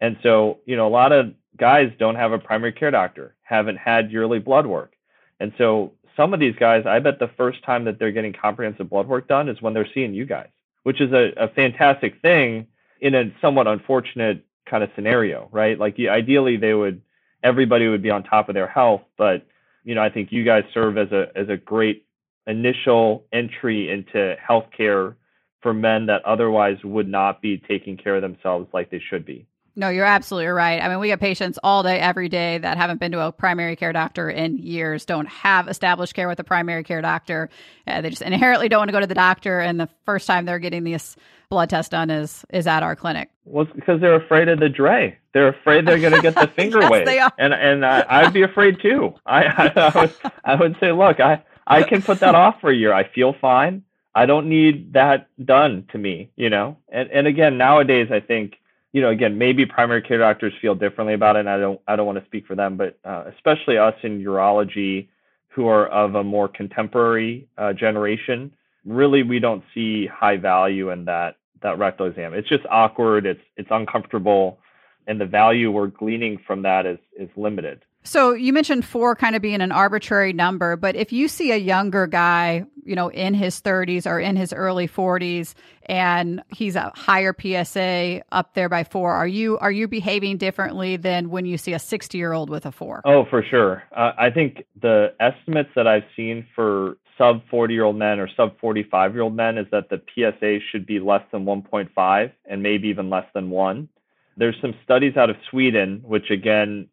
And 0.00 0.16
so, 0.22 0.58
you 0.64 0.76
know, 0.76 0.86
a 0.86 0.90
lot 0.90 1.12
of 1.12 1.34
guys 1.56 1.90
don't 1.98 2.14
have 2.14 2.32
a 2.32 2.38
primary 2.38 2.72
care 2.72 2.90
doctor, 2.90 3.34
haven't 3.42 3.76
had 3.76 4.12
yearly 4.12 4.38
blood 4.38 4.66
work. 4.66 4.94
And 5.40 5.52
so 5.58 5.92
some 6.18 6.34
of 6.34 6.40
these 6.40 6.56
guys, 6.56 6.84
I 6.84 6.98
bet 6.98 7.20
the 7.20 7.30
first 7.36 7.62
time 7.64 7.84
that 7.84 7.98
they're 7.98 8.12
getting 8.12 8.34
comprehensive 8.34 8.90
blood 8.90 9.06
work 9.06 9.28
done 9.28 9.48
is 9.48 9.62
when 9.62 9.72
they're 9.72 9.88
seeing 9.94 10.12
you 10.12 10.26
guys, 10.26 10.48
which 10.82 11.00
is 11.00 11.12
a, 11.12 11.32
a 11.36 11.48
fantastic 11.48 12.20
thing 12.20 12.66
in 13.00 13.14
a 13.14 13.32
somewhat 13.40 13.68
unfortunate 13.68 14.44
kind 14.68 14.82
of 14.82 14.90
scenario, 14.96 15.48
right? 15.52 15.78
Like 15.78 15.96
ideally 15.98 16.56
they 16.56 16.74
would 16.74 17.00
everybody 17.44 17.86
would 17.86 18.02
be 18.02 18.10
on 18.10 18.24
top 18.24 18.48
of 18.48 18.54
their 18.54 18.66
health, 18.66 19.02
but 19.16 19.46
you 19.84 19.94
know, 19.94 20.02
I 20.02 20.10
think 20.10 20.32
you 20.32 20.44
guys 20.44 20.64
serve 20.74 20.98
as 20.98 21.12
a 21.12 21.28
as 21.36 21.48
a 21.48 21.56
great 21.56 22.04
initial 22.48 23.24
entry 23.32 23.90
into 23.90 24.36
healthcare 24.46 25.14
for 25.62 25.72
men 25.72 26.06
that 26.06 26.24
otherwise 26.24 26.78
would 26.82 27.08
not 27.08 27.40
be 27.40 27.58
taking 27.58 27.96
care 27.96 28.16
of 28.16 28.22
themselves 28.22 28.68
like 28.72 28.90
they 28.90 29.00
should 29.08 29.24
be. 29.24 29.46
No, 29.78 29.90
you're 29.90 30.04
absolutely 30.04 30.48
right. 30.48 30.82
I 30.82 30.88
mean, 30.88 30.98
we 30.98 31.06
get 31.06 31.20
patients 31.20 31.56
all 31.62 31.84
day, 31.84 32.00
every 32.00 32.28
day 32.28 32.58
that 32.58 32.76
haven't 32.76 32.98
been 32.98 33.12
to 33.12 33.20
a 33.20 33.30
primary 33.30 33.76
care 33.76 33.92
doctor 33.92 34.28
in 34.28 34.58
years, 34.58 35.04
don't 35.04 35.28
have 35.28 35.68
established 35.68 36.14
care 36.14 36.26
with 36.26 36.40
a 36.40 36.44
primary 36.44 36.82
care 36.82 37.00
doctor. 37.00 37.48
Uh, 37.86 38.00
they 38.00 38.10
just 38.10 38.22
inherently 38.22 38.68
don't 38.68 38.80
want 38.80 38.88
to 38.88 38.92
go 38.92 38.98
to 38.98 39.06
the 39.06 39.14
doctor, 39.14 39.60
and 39.60 39.78
the 39.78 39.88
first 40.04 40.26
time 40.26 40.46
they're 40.46 40.58
getting 40.58 40.82
this 40.82 41.14
blood 41.48 41.70
test 41.70 41.92
done 41.92 42.10
is 42.10 42.44
is 42.52 42.66
at 42.66 42.82
our 42.82 42.96
clinic. 42.96 43.30
Well, 43.44 43.66
it's 43.66 43.72
because 43.72 44.00
they're 44.00 44.16
afraid 44.16 44.48
of 44.48 44.58
the 44.58 44.68
DRE. 44.68 45.16
They're 45.32 45.48
afraid 45.50 45.86
they're 45.86 46.00
going 46.00 46.12
to 46.12 46.22
get 46.22 46.34
the 46.34 46.48
finger 46.56 46.80
yes, 46.80 46.90
wave, 46.90 47.30
and 47.38 47.54
and 47.54 47.86
I, 47.86 48.24
would 48.24 48.32
be 48.32 48.42
afraid 48.42 48.80
too. 48.82 49.14
I, 49.26 49.44
I, 49.44 49.72
I 49.76 50.00
would 50.00 50.14
I 50.44 50.54
would 50.56 50.76
say, 50.80 50.90
look, 50.90 51.20
I 51.20 51.44
I 51.68 51.84
can 51.84 52.02
put 52.02 52.18
that 52.18 52.34
off 52.34 52.60
for 52.60 52.70
a 52.70 52.74
year. 52.74 52.92
I 52.92 53.08
feel 53.08 53.32
fine. 53.40 53.84
I 54.12 54.26
don't 54.26 54.48
need 54.48 54.94
that 54.94 55.28
done 55.44 55.86
to 55.92 55.98
me, 55.98 56.32
you 56.34 56.50
know. 56.50 56.78
And 56.88 57.08
and 57.12 57.28
again, 57.28 57.58
nowadays, 57.58 58.08
I 58.10 58.18
think 58.18 58.56
you 58.98 59.04
know, 59.04 59.10
again, 59.10 59.38
maybe 59.38 59.64
primary 59.64 60.02
care 60.02 60.18
doctors 60.18 60.52
feel 60.60 60.74
differently 60.74 61.14
about 61.14 61.36
it. 61.36 61.40
And 61.40 61.48
I 61.48 61.56
don't, 61.56 61.80
I 61.86 61.94
don't 61.94 62.04
want 62.04 62.18
to 62.18 62.24
speak 62.24 62.48
for 62.48 62.56
them, 62.56 62.76
but 62.76 62.98
uh, 63.04 63.30
especially 63.32 63.78
us 63.78 63.94
in 64.02 64.20
urology, 64.20 65.06
who 65.46 65.68
are 65.68 65.86
of 65.86 66.16
a 66.16 66.24
more 66.24 66.48
contemporary 66.48 67.46
uh, 67.58 67.72
generation, 67.72 68.52
really, 68.84 69.22
we 69.22 69.38
don't 69.38 69.62
see 69.72 70.04
high 70.08 70.36
value 70.36 70.90
in 70.90 71.04
that 71.04 71.36
that 71.62 71.78
rectal 71.78 72.06
exam. 72.06 72.34
It's 72.34 72.48
just 72.48 72.64
awkward. 72.70 73.24
It's 73.24 73.40
it's 73.56 73.68
uncomfortable, 73.70 74.58
and 75.06 75.20
the 75.20 75.26
value 75.26 75.70
we're 75.70 75.86
gleaning 75.86 76.40
from 76.44 76.62
that 76.62 76.86
is 76.86 76.98
is 77.16 77.28
limited. 77.36 77.84
So 78.08 78.32
you 78.32 78.54
mentioned 78.54 78.86
four 78.86 79.14
kind 79.14 79.36
of 79.36 79.42
being 79.42 79.60
an 79.60 79.70
arbitrary 79.70 80.32
number, 80.32 80.76
but 80.76 80.96
if 80.96 81.12
you 81.12 81.28
see 81.28 81.52
a 81.52 81.58
younger 81.58 82.06
guy, 82.06 82.64
you 82.82 82.96
know, 82.96 83.08
in 83.08 83.34
his 83.34 83.60
30s 83.60 84.06
or 84.06 84.18
in 84.18 84.34
his 84.34 84.54
early 84.54 84.88
40s, 84.88 85.52
and 85.84 86.42
he's 86.48 86.74
a 86.74 86.90
higher 86.94 87.36
PSA 87.38 88.22
up 88.32 88.54
there 88.54 88.70
by 88.70 88.84
four, 88.84 89.12
are 89.12 89.26
you 89.26 89.58
are 89.58 89.70
you 89.70 89.88
behaving 89.88 90.38
differently 90.38 90.96
than 90.96 91.28
when 91.28 91.44
you 91.44 91.58
see 91.58 91.74
a 91.74 91.78
60 91.78 92.16
year 92.16 92.32
old 92.32 92.48
with 92.48 92.64
a 92.64 92.72
four? 92.72 93.02
Oh, 93.04 93.26
for 93.28 93.42
sure. 93.42 93.82
Uh, 93.94 94.12
I 94.16 94.30
think 94.30 94.64
the 94.80 95.12
estimates 95.20 95.68
that 95.76 95.86
I've 95.86 96.06
seen 96.16 96.46
for 96.56 96.96
sub 97.18 97.42
40 97.50 97.74
year 97.74 97.84
old 97.84 97.96
men 97.96 98.20
or 98.20 98.28
sub 98.38 98.58
45 98.58 99.12
year 99.12 99.22
old 99.22 99.36
men 99.36 99.58
is 99.58 99.66
that 99.70 99.90
the 99.90 100.00
PSA 100.14 100.60
should 100.72 100.86
be 100.86 100.98
less 100.98 101.24
than 101.30 101.44
1.5 101.44 102.32
and 102.46 102.62
maybe 102.62 102.88
even 102.88 103.10
less 103.10 103.26
than 103.34 103.50
one. 103.50 103.90
There's 104.38 104.56
some 104.62 104.74
studies 104.82 105.18
out 105.18 105.28
of 105.28 105.36
Sweden, 105.50 106.00
which 106.06 106.30
again 106.30 106.88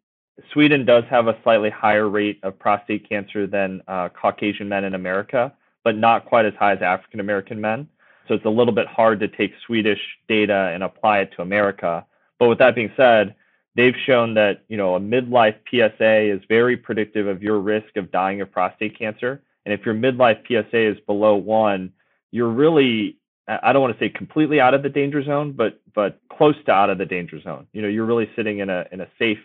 Sweden 0.52 0.84
does 0.84 1.04
have 1.08 1.28
a 1.28 1.36
slightly 1.42 1.70
higher 1.70 2.08
rate 2.08 2.40
of 2.42 2.58
prostate 2.58 3.08
cancer 3.08 3.46
than 3.46 3.82
uh, 3.88 4.08
Caucasian 4.10 4.68
men 4.68 4.84
in 4.84 4.94
America, 4.94 5.52
but 5.82 5.96
not 5.96 6.26
quite 6.26 6.44
as 6.44 6.54
high 6.58 6.72
as 6.72 6.82
African 6.82 7.20
American 7.20 7.60
men. 7.60 7.88
So 8.28 8.34
it's 8.34 8.44
a 8.44 8.50
little 8.50 8.74
bit 8.74 8.86
hard 8.86 9.20
to 9.20 9.28
take 9.28 9.52
Swedish 9.64 10.00
data 10.28 10.70
and 10.74 10.82
apply 10.82 11.20
it 11.20 11.32
to 11.36 11.42
America. 11.42 12.04
But 12.38 12.48
with 12.48 12.58
that 12.58 12.74
being 12.74 12.92
said, 12.96 13.34
they've 13.76 13.94
shown 14.04 14.34
that 14.34 14.64
you 14.68 14.76
know 14.76 14.94
a 14.94 15.00
midlife 15.00 15.56
PSA 15.70 16.34
is 16.34 16.40
very 16.48 16.76
predictive 16.76 17.26
of 17.26 17.42
your 17.42 17.58
risk 17.60 17.96
of 17.96 18.10
dying 18.10 18.40
of 18.40 18.50
prostate 18.50 18.98
cancer. 18.98 19.42
And 19.64 19.72
if 19.72 19.86
your 19.86 19.94
midlife 19.94 20.46
PSA 20.46 20.78
is 20.78 20.98
below 21.06 21.36
one, 21.36 21.92
you're 22.30 22.50
really 22.50 23.16
I 23.48 23.72
don't 23.72 23.82
want 23.82 23.98
to 23.98 24.04
say 24.04 24.08
completely 24.08 24.60
out 24.60 24.74
of 24.74 24.82
the 24.82 24.88
danger 24.88 25.22
zone, 25.22 25.52
but 25.52 25.80
but 25.94 26.20
close 26.28 26.56
to 26.66 26.72
out 26.72 26.90
of 26.90 26.98
the 26.98 27.06
danger 27.06 27.40
zone. 27.40 27.66
You 27.72 27.82
know, 27.82 27.88
you're 27.88 28.04
really 28.04 28.28
sitting 28.36 28.58
in 28.58 28.68
a 28.68 28.86
in 28.92 29.00
a 29.00 29.08
safe 29.18 29.38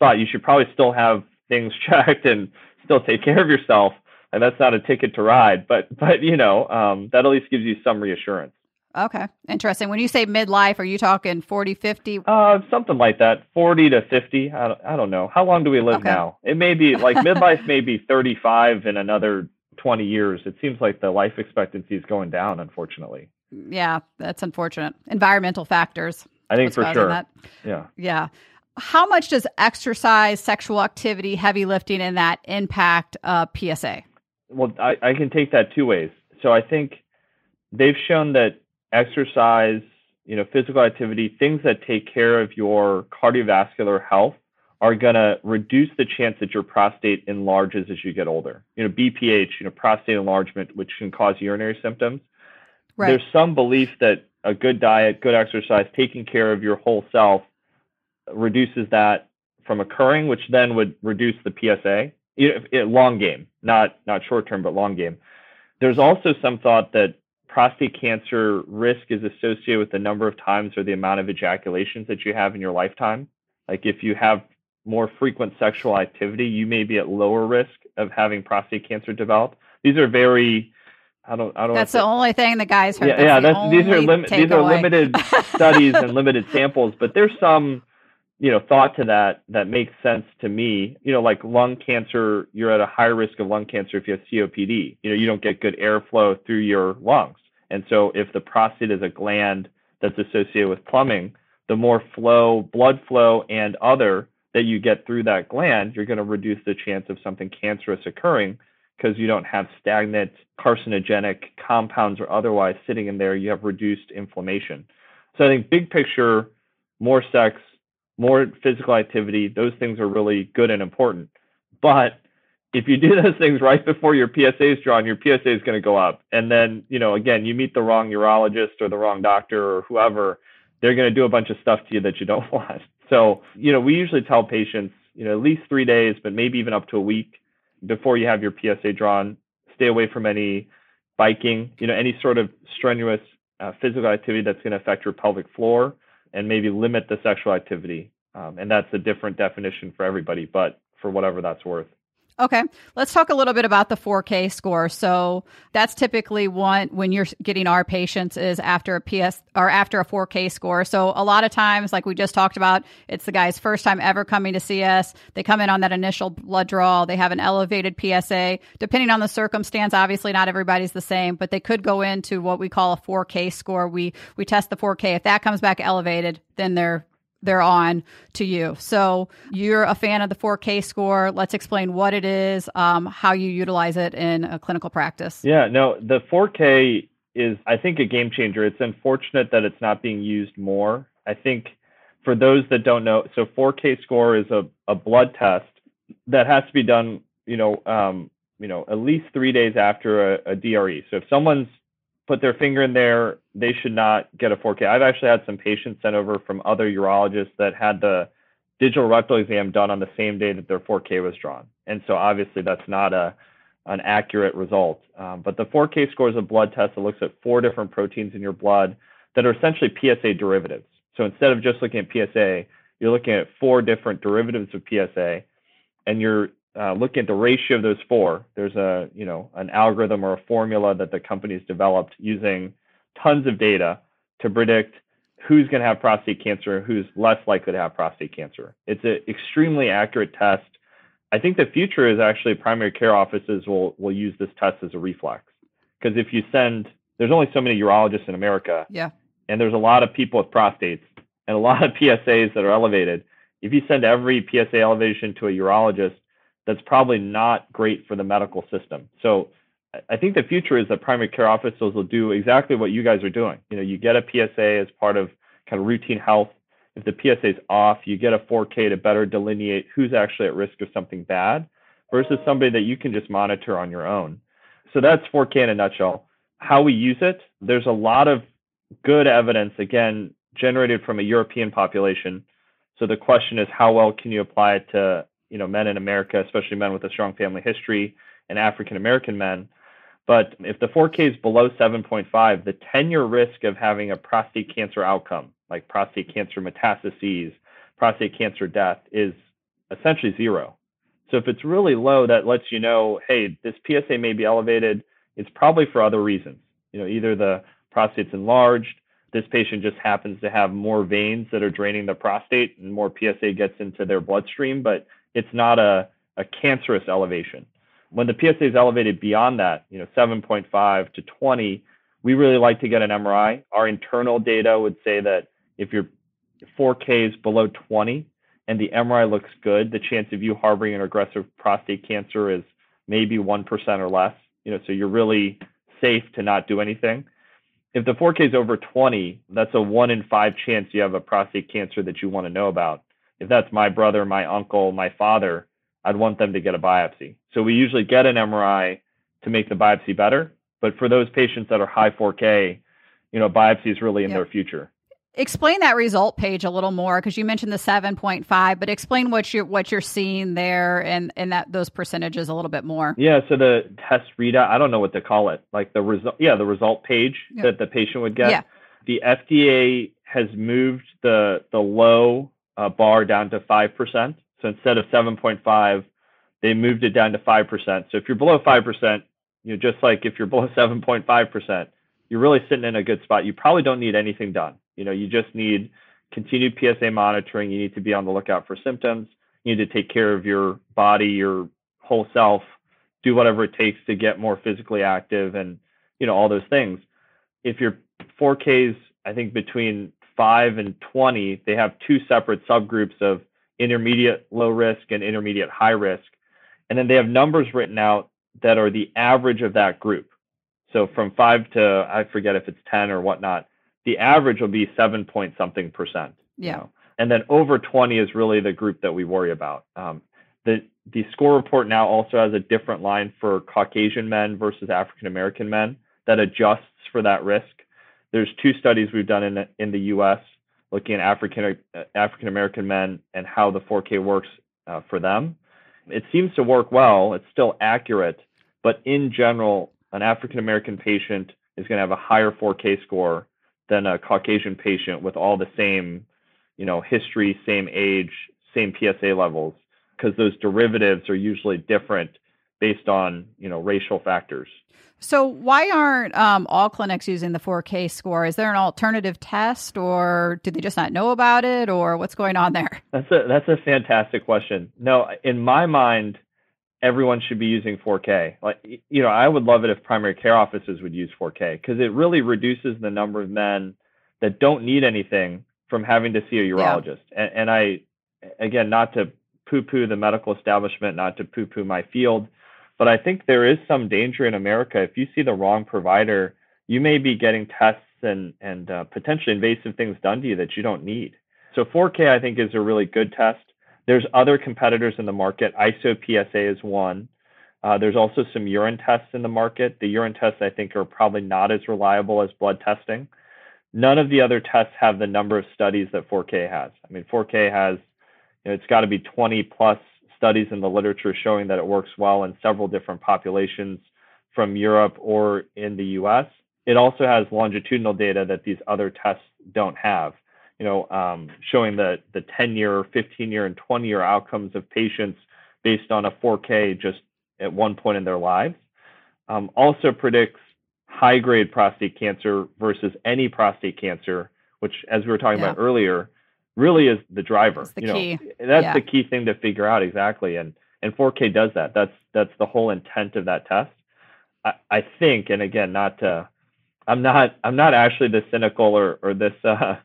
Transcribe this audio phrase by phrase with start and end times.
[0.00, 0.18] spot.
[0.18, 2.50] You should probably still have things checked and
[2.84, 3.92] still take care of yourself.
[4.32, 7.50] And that's not a ticket to ride, but but you know um, that at least
[7.50, 8.52] gives you some reassurance.
[8.96, 9.88] Okay, interesting.
[9.88, 12.20] When you say midlife, are you talking 40, 50?
[12.26, 14.50] Uh, something like that, 40 to 50.
[14.50, 15.30] I don't, I don't know.
[15.32, 16.08] How long do we live okay.
[16.08, 16.38] now?
[16.42, 20.40] It may be like midlife may be 35 in another 20 years.
[20.44, 23.28] It seems like the life expectancy is going down, unfortunately.
[23.50, 24.94] Yeah, that's unfortunate.
[25.06, 26.26] Environmental factors.
[26.50, 27.08] I think for sure.
[27.08, 27.26] That.
[27.64, 27.86] Yeah.
[27.96, 28.28] Yeah
[28.78, 34.02] how much does exercise, sexual activity, heavy lifting, and that impact uh, PSA?
[34.48, 36.10] Well, I, I can take that two ways.
[36.42, 36.94] So I think
[37.72, 38.60] they've shown that
[38.92, 39.82] exercise,
[40.24, 44.34] you know, physical activity, things that take care of your cardiovascular health
[44.80, 48.64] are going to reduce the chance that your prostate enlarges as you get older.
[48.76, 52.20] You know, BPH, you know, prostate enlargement, which can cause urinary symptoms.
[52.96, 53.08] Right.
[53.08, 57.42] There's some belief that a good diet, good exercise, taking care of your whole self
[58.32, 59.28] reduces that
[59.66, 62.12] from occurring, which then would reduce the PSA.
[62.36, 65.18] You know, long game, not not short term, but long game.
[65.80, 67.16] There's also some thought that
[67.48, 72.06] prostate cancer risk is associated with the number of times or the amount of ejaculations
[72.06, 73.28] that you have in your lifetime.
[73.68, 74.42] Like if you have
[74.84, 79.56] more frequent sexual activity, you may be at lower risk of having prostate cancer develop.
[79.82, 80.72] These are very
[81.24, 81.56] I don't.
[81.56, 81.76] I don't.
[81.76, 83.08] That's the only thing the guys heard.
[83.08, 83.40] Yeah, that's yeah.
[83.40, 85.14] That's, these are lim- these are limited
[85.54, 87.82] studies and limited samples, but there's some,
[88.40, 90.96] you know, thought to that that makes sense to me.
[91.02, 94.14] You know, like lung cancer, you're at a higher risk of lung cancer if you
[94.14, 94.96] have COPD.
[95.02, 97.38] You know, you don't get good airflow through your lungs,
[97.70, 99.68] and so if the prostate is a gland
[100.00, 101.34] that's associated with plumbing,
[101.68, 106.16] the more flow, blood flow, and other that you get through that gland, you're going
[106.16, 108.58] to reduce the chance of something cancerous occurring
[108.96, 113.36] because you don't have stagnant carcinogenic compounds or otherwise sitting in there.
[113.36, 114.84] You have reduced inflammation.
[115.38, 116.50] So I think big picture,
[116.98, 117.60] more sex,
[118.20, 121.30] more physical activity, those things are really good and important.
[121.80, 122.20] But
[122.74, 125.76] if you do those things right before your PSA is drawn, your PSA is going
[125.76, 126.22] to go up.
[126.30, 129.82] And then, you know, again, you meet the wrong urologist or the wrong doctor or
[129.82, 130.38] whoever,
[130.80, 132.82] they're going to do a bunch of stuff to you that you don't want.
[133.08, 136.58] So, you know, we usually tell patients, you know, at least three days, but maybe
[136.58, 137.40] even up to a week
[137.86, 139.36] before you have your PSA drawn.
[139.74, 140.68] Stay away from any
[141.16, 143.20] biking, you know, any sort of strenuous
[143.60, 145.94] uh, physical activity that's going to affect your pelvic floor,
[146.32, 148.10] and maybe limit the sexual activity.
[148.34, 151.86] Um, and that's a different definition for everybody, but for whatever that's worth.
[152.40, 152.62] Okay,
[152.96, 154.88] let's talk a little bit about the 4K score.
[154.88, 160.00] So that's typically one when you're getting our patients is after a PS or after
[160.00, 160.86] a 4K score.
[160.86, 164.00] So a lot of times, like we just talked about, it's the guy's first time
[164.00, 165.12] ever coming to see us.
[165.34, 167.04] They come in on that initial blood draw.
[167.04, 168.58] They have an elevated PSA.
[168.78, 172.58] Depending on the circumstance, obviously not everybody's the same, but they could go into what
[172.58, 173.86] we call a 4K score.
[173.86, 175.16] We we test the 4K.
[175.16, 177.06] If that comes back elevated, then they're
[177.42, 178.02] they're on
[178.34, 178.76] to you.
[178.78, 181.30] So you're a fan of the 4K score.
[181.32, 185.40] Let's explain what it is, um, how you utilize it in a clinical practice.
[185.44, 188.64] Yeah, no, the 4K is, I think, a game changer.
[188.64, 191.08] It's unfortunate that it's not being used more.
[191.26, 191.68] I think
[192.24, 195.66] for those that don't know, so 4K score is a, a blood test
[196.26, 200.34] that has to be done, you know, um, you know, at least three days after
[200.34, 201.04] a, a DRE.
[201.10, 201.68] So if someone's
[202.30, 204.86] put their finger in there, they should not get a 4K.
[204.86, 208.28] I've actually had some patients sent over from other urologists that had the
[208.78, 211.66] digital rectal exam done on the same day that their 4K was drawn.
[211.88, 213.34] And so obviously that's not a
[213.86, 215.00] an accurate result.
[215.18, 218.32] Um, but the 4K score is a blood test that looks at four different proteins
[218.36, 218.94] in your blood
[219.34, 220.86] that are essentially PSA derivatives.
[221.16, 222.64] So instead of just looking at PSA,
[223.00, 225.42] you're looking at four different derivatives of PSA,
[226.06, 229.70] and you're uh, looking at the ratio of those four, there's a you know an
[229.70, 232.72] algorithm or a formula that the company's developed using
[233.20, 233.98] tons of data
[234.40, 234.94] to predict
[235.46, 238.74] who's going to have prostate cancer, who's less likely to have prostate cancer.
[238.86, 240.64] It's an extremely accurate test.
[241.32, 244.94] I think the future is actually primary care offices will will use this test as
[244.94, 245.44] a reflex
[246.00, 248.86] because if you send, there's only so many urologists in America.
[248.90, 249.10] Yeah.
[249.48, 251.02] And there's a lot of people with prostates
[251.46, 253.24] and a lot of PSAs that are elevated.
[253.62, 256.14] If you send every PSA elevation to a urologist,
[256.66, 259.08] that's probably not great for the medical system.
[259.22, 259.48] So
[260.08, 263.24] I think the future is that primary care offices will do exactly what you guys
[263.24, 263.58] are doing.
[263.70, 265.30] You know, you get a PSA as part of
[265.68, 266.50] kind of routine health.
[266.96, 270.54] If the PSA is off, you get a 4K to better delineate who's actually at
[270.54, 271.68] risk of something bad
[272.12, 274.40] versus somebody that you can just monitor on your own.
[274.92, 276.26] So that's 4K in a nutshell.
[276.58, 278.42] How we use it, there's a lot of
[279.04, 282.44] good evidence, again, generated from a European population.
[282.98, 285.96] So the question is, how well can you apply it to you know men in
[285.96, 288.14] America, especially men with a strong family history
[288.48, 289.68] and African American men.
[290.26, 294.74] But if the 4K is below 7.5, the 10 year risk of having a prostate
[294.74, 297.52] cancer outcome, like prostate cancer metastases,
[297.98, 299.34] prostate cancer death, is
[299.90, 300.76] essentially zero.
[301.30, 305.02] So if it's really low, that lets you know, hey, this PSA may be elevated.
[305.36, 306.58] It's probably for other reasons.
[306.92, 309.00] You know, either the prostate's enlarged,
[309.32, 313.12] this patient just happens to have more veins that are draining the prostate and more
[313.16, 317.66] PSA gets into their bloodstream, but it's not a, a cancerous elevation.
[318.10, 321.84] When the PSA is elevated beyond that, you know, 7.5 to 20,
[322.22, 323.62] we really like to get an MRI.
[323.72, 326.08] Our internal data would say that if your
[326.78, 328.26] 4K is below 20
[328.68, 332.62] and the MRI looks good, the chance of you harboring an aggressive prostate cancer is
[333.08, 334.34] maybe 1% or less.
[334.64, 335.58] You know, so you're really
[336.00, 337.24] safe to not do anything.
[337.94, 341.20] if the 4K is over 20, that's a one in five chance you have a
[341.20, 343.02] prostate cancer that you want to know about.
[343.40, 345.66] If that's my brother, my uncle, my father,
[346.04, 347.36] I'd want them to get a biopsy.
[347.52, 349.00] So we usually get an MRI
[349.42, 350.54] to make the biopsy better.
[350.80, 352.78] But for those patients that are high 4K,
[353.32, 354.38] you know, biopsy is really in yep.
[354.38, 354.90] their future.
[355.34, 359.54] Explain that result page a little more because you mentioned the 7.5, but explain what
[359.54, 363.14] you're what you're seeing there and and that those percentages a little bit more.
[363.16, 365.62] Yeah, so the test readout, I don't know what to call it.
[365.72, 367.62] Like the result yeah, the result page yeah.
[367.62, 368.50] that the patient would get.
[368.50, 368.62] Yeah.
[369.06, 372.50] The FDA has moved the the low
[372.80, 374.34] uh, bar down to 5%.
[374.62, 376.04] So instead of 7.5,
[376.62, 378.04] they moved it down to 5%.
[378.10, 379.22] So if you're below 5%,
[379.64, 381.88] you know, just like if you're below 7.5%,
[382.30, 383.44] you're really sitting in a good spot.
[383.44, 384.76] You probably don't need anything done.
[384.96, 385.90] You know, you just need
[386.32, 387.70] continued PSA monitoring.
[387.70, 389.28] You need to be on the lookout for symptoms.
[389.64, 392.62] You need to take care of your body, your whole self,
[393.22, 395.78] do whatever it takes to get more physically active and,
[396.18, 397.00] you know, all those things.
[397.62, 397.98] If your
[398.40, 403.42] 4Ks, I think between 5 and 20, they have two separate subgroups of
[403.78, 406.24] intermediate low risk and intermediate high risk.
[406.88, 408.30] And then they have numbers written out
[408.62, 410.30] that are the average of that group.
[410.94, 413.66] So from five to I forget if it's 10 or whatnot,
[414.06, 416.34] the average will be seven point something percent.
[416.56, 416.70] Yeah.
[416.70, 416.90] You know?
[417.18, 419.84] And then over 20 is really the group that we worry about.
[419.94, 420.22] Um,
[420.64, 425.26] the the score report now also has a different line for Caucasian men versus African
[425.26, 427.66] American men that adjusts for that risk.
[428.32, 430.40] There's two studies we've done in in the U.S.
[430.92, 431.78] looking at African
[432.14, 434.48] African American men and how the 4K works
[434.86, 435.56] uh, for them.
[436.08, 437.34] It seems to work well.
[437.34, 438.40] It's still accurate,
[438.82, 443.46] but in general, an African American patient is going to have a higher 4K score
[443.88, 446.26] than a Caucasian patient with all the same,
[446.76, 448.30] you know, history, same age,
[448.74, 449.74] same PSA levels,
[450.16, 452.30] because those derivatives are usually different
[452.80, 454.68] based on, you know, racial factors.
[455.20, 458.46] So why aren't um, all clinics using the 4K score?
[458.46, 462.34] Is there an alternative test, or did they just not know about it, or what's
[462.34, 463.02] going on there?
[463.12, 464.92] That's a that's a fantastic question.
[464.98, 466.38] No, in my mind,
[467.02, 468.56] everyone should be using 4K.
[468.62, 472.00] Like, you know, I would love it if primary care offices would use 4K because
[472.00, 473.94] it really reduces the number of men
[474.40, 477.18] that don't need anything from having to see a urologist.
[477.32, 477.42] Yeah.
[477.42, 478.00] And, and I,
[478.58, 479.32] again, not to
[479.68, 482.48] poo poo the medical establishment, not to poo poo my field,
[483.00, 485.00] but I think there is some danger in America.
[485.00, 486.54] If you see the wrong provider,
[486.86, 490.76] you may be getting tests and, and uh, potentially invasive things done to you that
[490.76, 491.32] you don't need.
[491.74, 493.64] So 4K, I think, is a really good test.
[494.06, 495.74] There's other competitors in the market.
[495.76, 497.26] IsoPSA is one.
[497.82, 499.96] Uh, there's also some urine tests in the market.
[499.98, 503.28] The urine tests, I think, are probably not as reliable as blood testing.
[503.94, 506.90] None of the other tests have the number of studies that 4K has.
[507.08, 507.96] I mean, 4K has,
[508.66, 509.98] you know, it's got to be 20 plus
[510.40, 513.98] studies in the literature showing that it works well in several different populations
[514.54, 516.46] from Europe or in the US.
[516.86, 520.32] It also has longitudinal data that these other tests don't have
[520.80, 524.88] you know, um, showing the the 10 year, 15 year, and 20 year outcomes of
[524.88, 525.38] patients
[525.84, 527.18] based on a 4K just
[527.60, 528.74] at one point in their lives.
[529.48, 530.60] Um, also predicts
[531.06, 535.66] high grade prostate cancer versus any prostate cancer, which, as we were talking yeah.
[535.66, 536.30] about earlier,
[536.76, 537.82] really is the driver.
[537.82, 538.38] That's the you key.
[538.58, 538.94] That's yeah.
[538.94, 540.56] the key thing to figure out exactly.
[540.56, 541.94] And and 4K does that.
[541.94, 543.90] That's that's the whole intent of that test.
[544.64, 546.48] I, I think, and again, not to,
[547.06, 549.96] I'm not I'm not actually this cynical or or this uh,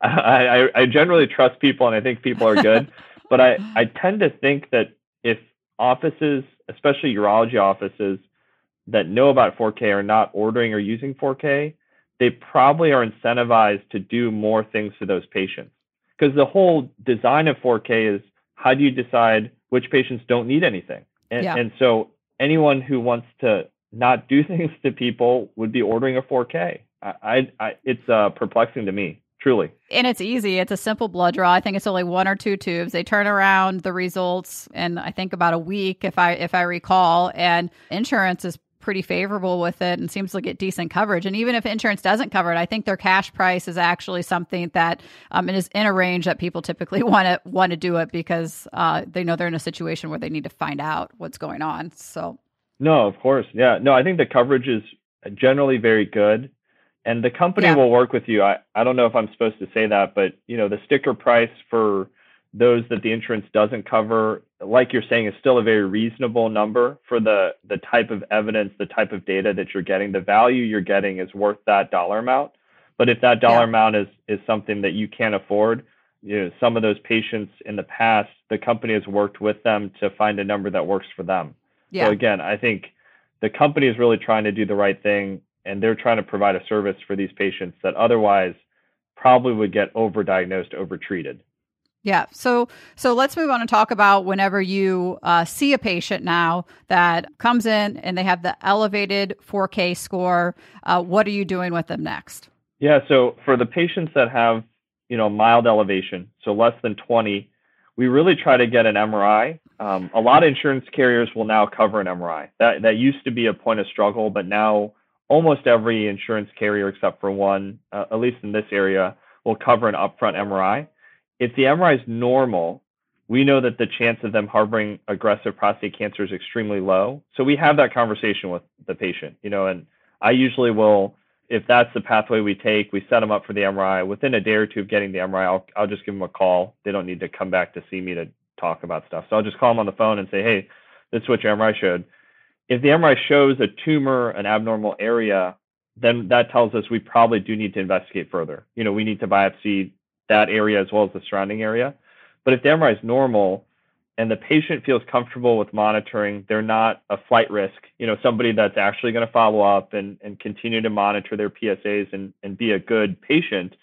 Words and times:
I, 0.00 0.64
I, 0.64 0.80
I 0.82 0.86
generally 0.86 1.26
trust 1.26 1.60
people 1.60 1.86
and 1.86 1.96
I 1.96 2.00
think 2.00 2.22
people 2.22 2.46
are 2.46 2.60
good, 2.60 2.90
but 3.30 3.40
I, 3.40 3.58
I 3.74 3.84
tend 3.86 4.20
to 4.20 4.30
think 4.30 4.70
that 4.70 4.92
if 5.22 5.38
offices, 5.78 6.44
especially 6.68 7.14
urology 7.14 7.60
offices, 7.60 8.18
that 8.86 9.08
know 9.08 9.30
about 9.30 9.56
4K 9.56 9.82
are 9.94 10.02
not 10.02 10.30
ordering 10.34 10.74
or 10.74 10.78
using 10.78 11.14
4K, 11.14 11.74
they 12.20 12.30
probably 12.30 12.92
are 12.92 13.06
incentivized 13.06 13.88
to 13.90 13.98
do 13.98 14.30
more 14.30 14.62
things 14.62 14.92
to 14.98 15.06
those 15.06 15.24
patients. 15.26 15.73
Because 16.18 16.34
the 16.34 16.44
whole 16.44 16.90
design 17.04 17.48
of 17.48 17.56
4K 17.56 18.16
is 18.16 18.20
how 18.54 18.74
do 18.74 18.82
you 18.82 18.90
decide 18.90 19.50
which 19.68 19.90
patients 19.90 20.24
don't 20.28 20.46
need 20.46 20.62
anything? 20.62 21.04
And, 21.30 21.44
yeah. 21.44 21.56
and 21.56 21.72
so 21.78 22.10
anyone 22.38 22.80
who 22.80 23.00
wants 23.00 23.26
to 23.40 23.68
not 23.92 24.28
do 24.28 24.44
things 24.48 24.70
to 24.82 24.92
people 24.92 25.50
would 25.56 25.72
be 25.72 25.82
ordering 25.82 26.16
a 26.16 26.22
4K. 26.22 26.80
I, 27.02 27.12
I, 27.22 27.52
I 27.60 27.72
it's 27.84 28.08
uh, 28.08 28.30
perplexing 28.30 28.86
to 28.86 28.92
me 28.92 29.20
truly. 29.44 29.70
And 29.90 30.06
it's 30.06 30.22
easy. 30.22 30.58
It's 30.58 30.72
a 30.72 30.76
simple 30.76 31.06
blood 31.06 31.34
draw. 31.34 31.52
I 31.52 31.60
think 31.60 31.76
it's 31.76 31.86
only 31.86 32.02
one 32.02 32.26
or 32.26 32.34
two 32.34 32.56
tubes. 32.56 32.92
They 32.92 33.04
turn 33.04 33.26
around 33.26 33.80
the 33.80 33.92
results 33.92 34.68
in 34.72 34.96
I 34.96 35.10
think 35.10 35.34
about 35.34 35.52
a 35.52 35.58
week 35.58 36.02
if 36.02 36.18
I 36.18 36.32
if 36.32 36.54
I 36.54 36.62
recall 36.62 37.30
and 37.34 37.70
insurance 37.90 38.46
is 38.46 38.58
pretty 38.84 39.00
favorable 39.00 39.60
with 39.60 39.80
it 39.80 39.98
and 39.98 40.10
seems 40.10 40.32
to 40.32 40.40
get 40.42 40.58
decent 40.58 40.90
coverage. 40.90 41.24
And 41.24 41.34
even 41.34 41.54
if 41.54 41.64
insurance 41.64 42.02
doesn't 42.02 42.30
cover 42.30 42.52
it, 42.52 42.58
I 42.58 42.66
think 42.66 42.84
their 42.84 42.98
cash 42.98 43.32
price 43.32 43.66
is 43.66 43.78
actually 43.78 44.20
something 44.20 44.70
that 44.74 45.00
um, 45.30 45.48
is 45.48 45.68
in 45.74 45.86
a 45.86 45.92
range 45.92 46.26
that 46.26 46.38
people 46.38 46.60
typically 46.60 47.02
want 47.02 47.26
to 47.26 47.40
want 47.48 47.70
to 47.70 47.76
do 47.76 47.96
it 47.96 48.12
because 48.12 48.68
uh, 48.74 49.02
they 49.10 49.24
know 49.24 49.36
they're 49.36 49.48
in 49.48 49.54
a 49.54 49.58
situation 49.58 50.10
where 50.10 50.18
they 50.18 50.28
need 50.28 50.44
to 50.44 50.50
find 50.50 50.82
out 50.82 51.10
what's 51.16 51.38
going 51.38 51.62
on. 51.62 51.92
So, 51.92 52.38
no, 52.78 53.06
of 53.06 53.18
course, 53.20 53.46
yeah, 53.54 53.78
no, 53.80 53.94
I 53.94 54.02
think 54.02 54.18
the 54.18 54.26
coverage 54.26 54.68
is 54.68 54.82
generally 55.34 55.78
very 55.78 56.04
good 56.04 56.50
and 57.06 57.24
the 57.24 57.30
company 57.30 57.66
yeah. 57.66 57.76
will 57.76 57.90
work 57.90 58.12
with 58.12 58.24
you. 58.26 58.42
I, 58.42 58.58
I 58.74 58.84
don't 58.84 58.96
know 58.96 59.06
if 59.06 59.14
I'm 59.14 59.30
supposed 59.32 59.58
to 59.60 59.66
say 59.72 59.86
that, 59.86 60.14
but 60.14 60.34
you 60.46 60.58
know, 60.58 60.68
the 60.68 60.80
sticker 60.84 61.14
price 61.14 61.50
for 61.70 62.10
those 62.56 62.84
that 62.88 63.02
the 63.02 63.12
insurance 63.12 63.44
doesn't 63.52 63.88
cover, 63.88 64.42
like 64.60 64.92
you're 64.92 65.02
saying, 65.10 65.26
is 65.26 65.34
still 65.40 65.58
a 65.58 65.62
very 65.62 65.84
reasonable 65.84 66.48
number 66.48 66.98
for 67.08 67.18
the 67.18 67.54
the 67.68 67.78
type 67.78 68.10
of 68.10 68.24
evidence, 68.30 68.72
the 68.78 68.86
type 68.86 69.12
of 69.12 69.26
data 69.26 69.52
that 69.52 69.74
you're 69.74 69.82
getting. 69.82 70.12
The 70.12 70.20
value 70.20 70.62
you're 70.62 70.80
getting 70.80 71.18
is 71.18 71.34
worth 71.34 71.58
that 71.66 71.90
dollar 71.90 72.20
amount. 72.20 72.52
But 72.96 73.08
if 73.08 73.20
that 73.22 73.40
dollar 73.40 73.62
yeah. 73.62 73.68
amount 73.68 73.96
is 73.96 74.06
is 74.28 74.38
something 74.46 74.80
that 74.82 74.92
you 74.92 75.08
can't 75.08 75.34
afford, 75.34 75.84
you 76.22 76.44
know, 76.44 76.50
some 76.60 76.76
of 76.76 76.82
those 76.82 76.98
patients 77.00 77.52
in 77.66 77.74
the 77.74 77.82
past, 77.82 78.30
the 78.48 78.58
company 78.58 78.94
has 78.94 79.06
worked 79.06 79.40
with 79.40 79.62
them 79.64 79.90
to 80.00 80.10
find 80.10 80.38
a 80.38 80.44
number 80.44 80.70
that 80.70 80.86
works 80.86 81.06
for 81.16 81.24
them. 81.24 81.56
Yeah. 81.90 82.06
So 82.06 82.12
again, 82.12 82.40
I 82.40 82.56
think 82.56 82.86
the 83.40 83.50
company 83.50 83.88
is 83.88 83.98
really 83.98 84.16
trying 84.16 84.44
to 84.44 84.52
do 84.52 84.64
the 84.64 84.74
right 84.74 85.00
thing 85.02 85.42
and 85.64 85.82
they're 85.82 85.94
trying 85.94 86.18
to 86.18 86.22
provide 86.22 86.56
a 86.56 86.64
service 86.66 86.96
for 87.06 87.16
these 87.16 87.30
patients 87.36 87.76
that 87.82 87.94
otherwise 87.94 88.54
probably 89.16 89.52
would 89.52 89.72
get 89.72 89.92
overdiagnosed, 89.94 90.74
overtreated. 90.74 91.40
Yeah. 92.04 92.26
So 92.32 92.68
so 92.96 93.14
let's 93.14 93.36
move 93.36 93.50
on 93.50 93.60
and 93.60 93.68
talk 93.68 93.90
about 93.90 94.26
whenever 94.26 94.60
you 94.62 95.18
uh, 95.22 95.44
see 95.46 95.72
a 95.72 95.78
patient 95.78 96.22
now 96.22 96.66
that 96.88 97.26
comes 97.38 97.66
in 97.66 97.96
and 97.96 98.16
they 98.16 98.22
have 98.22 98.42
the 98.42 98.56
elevated 98.64 99.34
4K 99.44 99.96
score. 99.96 100.54
Uh, 100.84 101.02
what 101.02 101.26
are 101.26 101.30
you 101.30 101.46
doing 101.46 101.72
with 101.72 101.88
them 101.88 102.02
next? 102.04 102.50
Yeah. 102.78 103.00
So 103.08 103.36
for 103.44 103.56
the 103.56 103.66
patients 103.66 104.12
that 104.14 104.30
have 104.30 104.62
you 105.08 105.16
know 105.16 105.30
mild 105.30 105.66
elevation, 105.66 106.30
so 106.44 106.52
less 106.52 106.74
than 106.82 106.94
20, 106.94 107.50
we 107.96 108.06
really 108.06 108.36
try 108.36 108.58
to 108.58 108.66
get 108.66 108.84
an 108.84 108.96
MRI. 108.96 109.58
Um, 109.80 110.10
a 110.14 110.20
lot 110.20 110.44
of 110.44 110.48
insurance 110.48 110.84
carriers 110.92 111.30
will 111.34 111.46
now 111.46 111.66
cover 111.66 112.00
an 112.00 112.06
MRI. 112.06 112.50
That 112.60 112.82
that 112.82 112.96
used 112.96 113.24
to 113.24 113.30
be 113.30 113.46
a 113.46 113.54
point 113.54 113.80
of 113.80 113.86
struggle, 113.86 114.28
but 114.28 114.46
now 114.46 114.92
almost 115.28 115.66
every 115.66 116.06
insurance 116.06 116.50
carrier 116.58 116.88
except 116.88 117.18
for 117.18 117.30
one, 117.30 117.78
uh, 117.92 118.04
at 118.12 118.20
least 118.20 118.36
in 118.42 118.52
this 118.52 118.66
area, 118.70 119.16
will 119.44 119.56
cover 119.56 119.88
an 119.88 119.94
upfront 119.94 120.34
MRI 120.34 120.86
if 121.38 121.54
the 121.56 121.62
MRI 121.62 121.96
is 121.96 122.02
normal, 122.06 122.82
we 123.28 123.44
know 123.44 123.60
that 123.60 123.78
the 123.78 123.86
chance 123.86 124.18
of 124.22 124.32
them 124.32 124.46
harboring 124.46 124.98
aggressive 125.08 125.56
prostate 125.56 125.96
cancer 125.96 126.24
is 126.24 126.32
extremely 126.32 126.80
low. 126.80 127.22
So 127.36 127.44
we 127.44 127.56
have 127.56 127.76
that 127.78 127.94
conversation 127.94 128.50
with 128.50 128.62
the 128.86 128.94
patient, 128.94 129.36
you 129.42 129.50
know, 129.50 129.66
and 129.66 129.86
I 130.20 130.32
usually 130.32 130.70
will, 130.70 131.16
if 131.48 131.66
that's 131.66 131.92
the 131.94 132.00
pathway 132.00 132.40
we 132.40 132.54
take, 132.54 132.92
we 132.92 133.06
set 133.08 133.20
them 133.20 133.30
up 133.30 133.46
for 133.46 133.52
the 133.52 133.62
MRI. 133.62 134.06
Within 134.06 134.34
a 134.34 134.40
day 134.40 134.52
or 134.52 134.66
two 134.66 134.80
of 134.80 134.88
getting 134.88 135.12
the 135.12 135.18
MRI, 135.18 135.44
I'll, 135.44 135.66
I'll 135.76 135.86
just 135.86 136.04
give 136.04 136.14
them 136.14 136.22
a 136.22 136.28
call. 136.28 136.74
They 136.84 136.92
don't 136.92 137.06
need 137.06 137.20
to 137.20 137.28
come 137.28 137.50
back 137.50 137.74
to 137.74 137.82
see 137.90 138.00
me 138.00 138.14
to 138.14 138.28
talk 138.58 138.82
about 138.82 139.06
stuff. 139.06 139.24
So 139.28 139.36
I'll 139.36 139.42
just 139.42 139.58
call 139.58 139.70
them 139.70 139.78
on 139.78 139.86
the 139.86 139.92
phone 139.92 140.18
and 140.18 140.28
say, 140.30 140.42
hey, 140.42 140.68
this 141.10 141.22
is 141.22 141.28
what 141.28 141.42
your 141.42 141.56
MRI 141.56 141.74
showed. 141.76 142.04
If 142.68 142.82
the 142.82 142.88
MRI 142.88 143.16
shows 143.28 143.58
a 143.60 143.66
tumor, 143.84 144.30
an 144.30 144.46
abnormal 144.46 144.96
area, 144.98 145.56
then 145.96 146.28
that 146.28 146.50
tells 146.50 146.74
us 146.74 146.84
we 146.90 146.98
probably 146.98 147.40
do 147.40 147.56
need 147.56 147.74
to 147.74 147.80
investigate 147.80 148.30
further. 148.30 148.64
You 148.74 148.84
know, 148.84 148.92
we 148.92 149.04
need 149.04 149.20
to 149.20 149.28
biopsy 149.28 149.92
that 150.28 150.48
area 150.48 150.80
as 150.80 150.90
well 150.92 151.04
as 151.04 151.12
the 151.12 151.20
surrounding 151.28 151.62
area. 151.62 151.94
But 152.44 152.54
if 152.54 152.62
the 152.62 152.70
MRI 152.70 152.96
is 152.96 153.04
normal 153.04 153.64
and 154.16 154.30
the 154.30 154.36
patient 154.36 154.84
feels 154.84 155.02
comfortable 155.10 155.58
with 155.58 155.72
monitoring, 155.72 156.44
they're 156.48 156.62
not 156.62 157.02
a 157.10 157.16
flight 157.28 157.50
risk, 157.50 157.74
you 157.98 158.06
know, 158.06 158.16
somebody 158.22 158.52
that's 158.52 158.76
actually 158.76 159.12
going 159.12 159.26
to 159.26 159.32
follow 159.32 159.60
up 159.60 159.92
and, 159.92 160.18
and 160.22 160.38
continue 160.38 160.80
to 160.80 160.90
monitor 160.90 161.36
their 161.36 161.50
PSAs 161.50 162.12
and, 162.12 162.32
and 162.42 162.56
be 162.56 162.72
a 162.72 162.78
good 162.78 163.20
patient, 163.20 163.74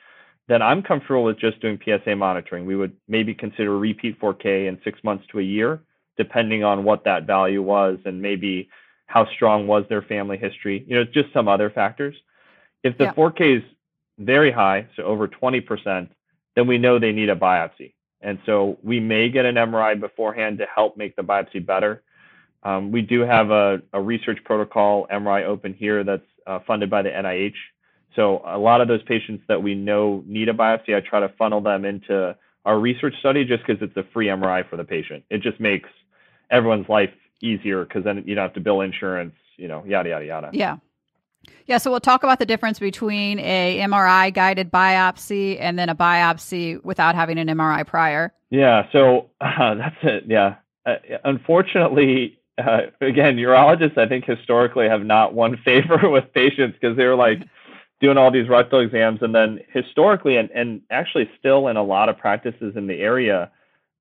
then 0.48 0.62
I'm 0.62 0.84
comfortable 0.84 1.24
with 1.24 1.40
just 1.40 1.60
doing 1.60 1.80
PSA 1.84 2.16
monitoring. 2.16 2.66
We 2.66 2.76
would 2.76 2.96
maybe 3.08 3.34
consider 3.34 3.78
repeat 3.78 4.20
4K 4.20 4.68
in 4.68 4.80
six 4.84 5.04
months 5.04 5.26
to 5.32 5.40
a 5.40 5.44
year, 5.44 5.82
depending 6.18 6.64
on 6.64 6.84
what 6.84 7.04
that 7.06 7.26
value 7.26 7.62
was 7.62 8.00
and 8.06 8.22
maybe 8.22 8.70
how 9.06 9.28
strong 9.34 9.68
was 9.68 9.84
their 9.90 10.02
family 10.02 10.38
history, 10.38 10.86
you 10.88 10.96
know, 10.96 11.04
just 11.04 11.32
some 11.34 11.48
other 11.48 11.70
factors. 11.70 12.16
If 12.84 12.98
the 12.98 13.06
yeah. 13.06 13.14
4K 13.14 13.58
is 13.58 13.64
very 14.18 14.52
high, 14.52 14.88
so 14.96 15.04
over 15.04 15.28
20%, 15.28 16.08
then 16.56 16.68
we 16.68 16.78
know 16.78 17.00
they 17.00 17.12
need 17.12 17.30
a 17.30 17.36
biopsy. 17.36 17.94
And 18.22 18.40
so 18.46 18.78
we 18.84 19.00
may 19.00 19.30
get 19.30 19.46
an 19.46 19.56
MRI 19.56 20.00
beforehand 20.00 20.60
to 20.60 20.66
help 20.66 20.98
make 20.98 21.16
the 21.16 21.24
biopsy 21.24 21.66
better. 21.66 22.04
Um, 22.64 22.92
we 22.92 23.02
do 23.02 23.22
have 23.22 23.50
a, 23.50 23.82
a, 23.92 24.00
research 24.00 24.38
protocol, 24.46 25.08
MRI 25.12 25.46
Open 25.46 25.74
here, 25.74 26.04
that's 26.04 26.22
uh, 26.46 26.60
funded 26.68 26.92
by 26.92 27.02
the 27.02 27.10
NIH. 27.10 27.56
So 28.16 28.44
a 28.46 28.58
lot 28.58 28.82
of 28.82 28.88
those 28.88 29.02
patients 29.04 29.44
that 29.48 29.64
we 29.64 29.74
know 29.74 30.24
need 30.28 30.50
a 30.50 30.54
biopsy, 30.54 30.96
I 30.96 31.00
try 31.00 31.22
to 31.22 31.30
funnel 31.40 31.62
them 31.62 31.86
into 31.86 32.36
our 32.66 32.80
research 32.80 33.16
study 33.20 33.46
just 33.46 33.66
because 33.66 33.82
it's 33.82 33.98
a 33.98 34.04
free 34.14 34.28
MRI 34.28 34.70
for 34.70 34.78
the 34.78 34.84
patient. 34.84 35.24
It 35.32 35.42
just 35.42 35.60
makes 35.60 35.90
everyone's 36.52 36.88
life 36.88 37.14
easier 37.42 37.84
because 37.84 38.04
then 38.04 38.24
you 38.28 38.36
don't 38.36 38.44
have 38.44 38.54
to 38.54 38.60
bill 38.60 38.82
insurance, 38.82 39.34
you 39.58 39.68
know, 39.68 39.84
yada, 39.86 40.10
yada, 40.10 40.26
yada. 40.26 40.50
Yeah. 40.54 40.78
Yeah, 41.68 41.78
so 41.78 41.92
we'll 41.92 42.00
talk 42.00 42.24
about 42.24 42.40
the 42.40 42.46
difference 42.46 42.80
between 42.80 43.40
a 43.40 43.80
MRI 43.80 44.34
guided 44.34 44.72
biopsy 44.72 45.58
and 45.60 45.78
then 45.80 45.90
a 45.90 45.96
biopsy 45.96 46.84
without 46.84 47.16
having 47.16 47.38
an 47.38 47.48
MRI 47.48 47.86
prior. 47.86 48.34
Yeah, 48.50 48.88
so 48.92 49.30
uh, 49.40 49.76
that's 49.76 49.96
it. 50.04 50.24
Yeah, 50.28 50.56
uh, 50.86 50.96
unfortunately, 51.24 52.40
uh, 52.58 52.82
again, 53.00 53.38
urologists 53.38 53.98
I 53.98 54.08
think 54.08 54.26
historically 54.26 54.88
have 54.88 55.04
not 55.04 55.34
won 55.34 55.58
favor 55.66 56.10
with 56.10 56.34
patients 56.34 56.78
because 56.80 56.98
they're 56.98 57.16
like 57.16 57.40
doing 58.00 58.18
all 58.18 58.32
these 58.32 58.50
rectal 58.50 58.80
exams, 58.80 59.20
and 59.22 59.34
then 59.34 59.60
historically, 59.72 60.38
and 60.38 60.50
and 60.52 60.82
actually 60.90 61.30
still 61.40 61.68
in 61.68 61.78
a 61.78 61.84
lot 61.84 62.10
of 62.10 62.18
practices 62.18 62.74
in 62.76 62.88
the 62.88 63.00
area, 63.00 63.52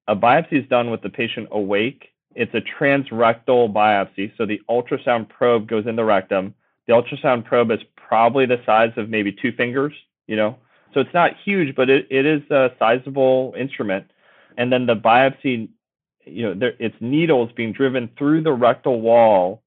a 0.09 0.17
biopsy 0.17 0.63
is 0.63 0.69
done 0.69 0.91
with 0.91 1.03
the 1.03 1.11
patient 1.11 1.49
awake. 1.51 2.09
It's 2.35 2.55
a 2.55 2.61
transrectal 2.61 3.73
biopsy, 3.73 4.33
so 4.37 4.47
the 4.47 4.61
ultrasound 4.69 5.29
probe 5.29 5.69
goes 5.69 5.87
in 5.87 5.97
the 5.97 6.05
rectum 6.05 6.55
the 6.91 6.97
ultrasound 6.97 7.45
probe 7.45 7.71
is 7.71 7.79
probably 7.95 8.47
the 8.47 8.61
size 8.67 8.93
of 8.97 9.09
maybe 9.09 9.31
two 9.31 9.53
fingers, 9.53 9.93
you 10.27 10.35
know. 10.35 10.57
So 10.93 10.99
it's 10.99 11.15
not 11.15 11.37
huge, 11.45 11.77
but 11.77 11.89
it, 11.89 12.09
it 12.11 12.27
is 12.27 12.43
a 12.51 12.73
sizable 12.81 13.55
instrument. 13.57 14.11
And 14.59 14.73
then 14.73 14.87
the 14.87 14.97
biopsy, 14.97 15.69
you 16.27 16.43
know, 16.43 16.55
there, 16.55 16.75
it's 16.81 16.97
needles 17.01 17.53
being 17.53 17.73
driven 17.73 18.11
through 18.19 18.43
the 18.43 18.53
rectal 18.53 19.01
wall 19.01 19.63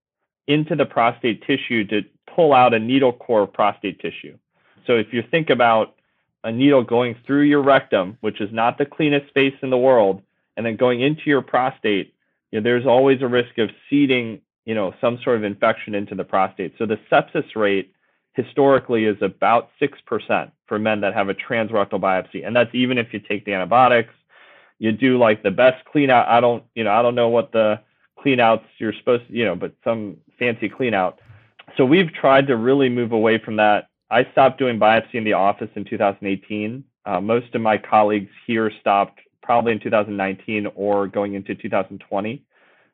into 0.48 0.76
the 0.76 0.86
prostate 0.86 1.48
tissue 1.48 1.86
to 1.88 2.02
pull 2.28 2.54
out 2.54 2.74
a 2.74 2.80
needle 2.80 3.14
core 3.14 3.44
of 3.44 3.54
prostate 3.54 4.02
tissue. 4.02 4.38
So 4.86 4.98
if 4.98 5.14
you 5.14 5.24
think 5.32 5.50
about 5.50 5.96
a 6.44 6.52
needle 6.52 6.84
going 6.84 7.16
through 7.26 7.44
your 7.44 7.62
rectum, 7.62 8.18
which 8.20 8.42
is 8.42 8.52
not 8.52 8.78
the 8.78 8.86
cleanest 8.86 9.30
space 9.30 9.56
in 9.62 9.70
the 9.70 9.78
world, 9.78 10.22
and 10.58 10.66
then 10.66 10.76
going 10.76 11.00
into 11.00 11.22
your 11.28 11.42
prostate, 11.42 12.14
you 12.52 12.60
know, 12.60 12.64
there's 12.64 12.86
always 12.86 13.22
a 13.22 13.28
risk 13.28 13.58
of 13.60 13.70
seeding 13.90 14.42
you 14.66 14.76
know, 14.76 14.94
some 15.02 15.20
sort 15.24 15.38
of 15.38 15.44
infection 15.44 15.96
into 15.96 16.16
the 16.16 16.24
prostate. 16.24 16.74
So 16.78 16.86
the 16.86 17.00
sepsis 17.12 17.56
rate 17.56 17.94
historically 18.34 19.06
is 19.06 19.18
about 19.22 19.70
6% 19.82 20.52
for 20.68 20.80
men 20.80 21.02
that 21.02 21.14
have 21.14 21.30
a 21.30 21.34
transrectal 21.34 22.00
biopsy. 22.00 22.46
And 22.46 22.56
that's 22.56 22.74
even 22.74 22.98
if 22.98 23.14
you 23.14 23.20
take 23.20 23.46
the 23.46 23.54
antibiotics, 23.54 24.14
you 24.80 24.92
do 24.92 25.18
like 25.18 25.44
the 25.44 25.52
best 25.52 25.84
clean 25.86 26.10
out. 26.10 26.28
I 26.28 26.42
don't, 26.42 26.64
you 26.76 26.84
know, 26.84 26.92
I 26.92 27.02
don't 27.02 27.16
know 27.16 27.30
what 27.30 27.52
the 27.52 27.80
clean 28.20 28.40
outs 28.40 28.66
you're 28.80 28.94
supposed 28.94 29.28
to, 29.28 29.34
you 29.34 29.46
know, 29.46 29.56
but 29.56 29.74
some 29.84 30.18
fancy 30.40 30.70
clean 30.70 30.94
out. 30.94 31.20
So 31.78 31.86
we've 31.86 32.12
tried 32.14 32.48
to 32.48 32.58
really 32.58 32.90
move 32.90 33.12
away 33.12 33.38
from 33.38 33.58
that. 33.58 33.90
I 34.10 34.28
stopped 34.32 34.60
doing 34.60 34.80
biopsy 34.80 35.16
in 35.16 35.24
the 35.24 35.34
office 35.34 35.70
in 35.76 35.86
2018. 35.86 36.84
Uh, 37.06 37.22
most 37.22 37.54
of 37.54 37.62
my 37.62 37.78
colleagues 37.78 38.32
here 38.48 38.72
stopped 38.80 39.20
probably 39.42 39.74
in 39.74 39.80
2019 39.80 40.68
or 40.76 41.08
going 41.08 41.34
into 41.34 41.54
2020 41.54 42.44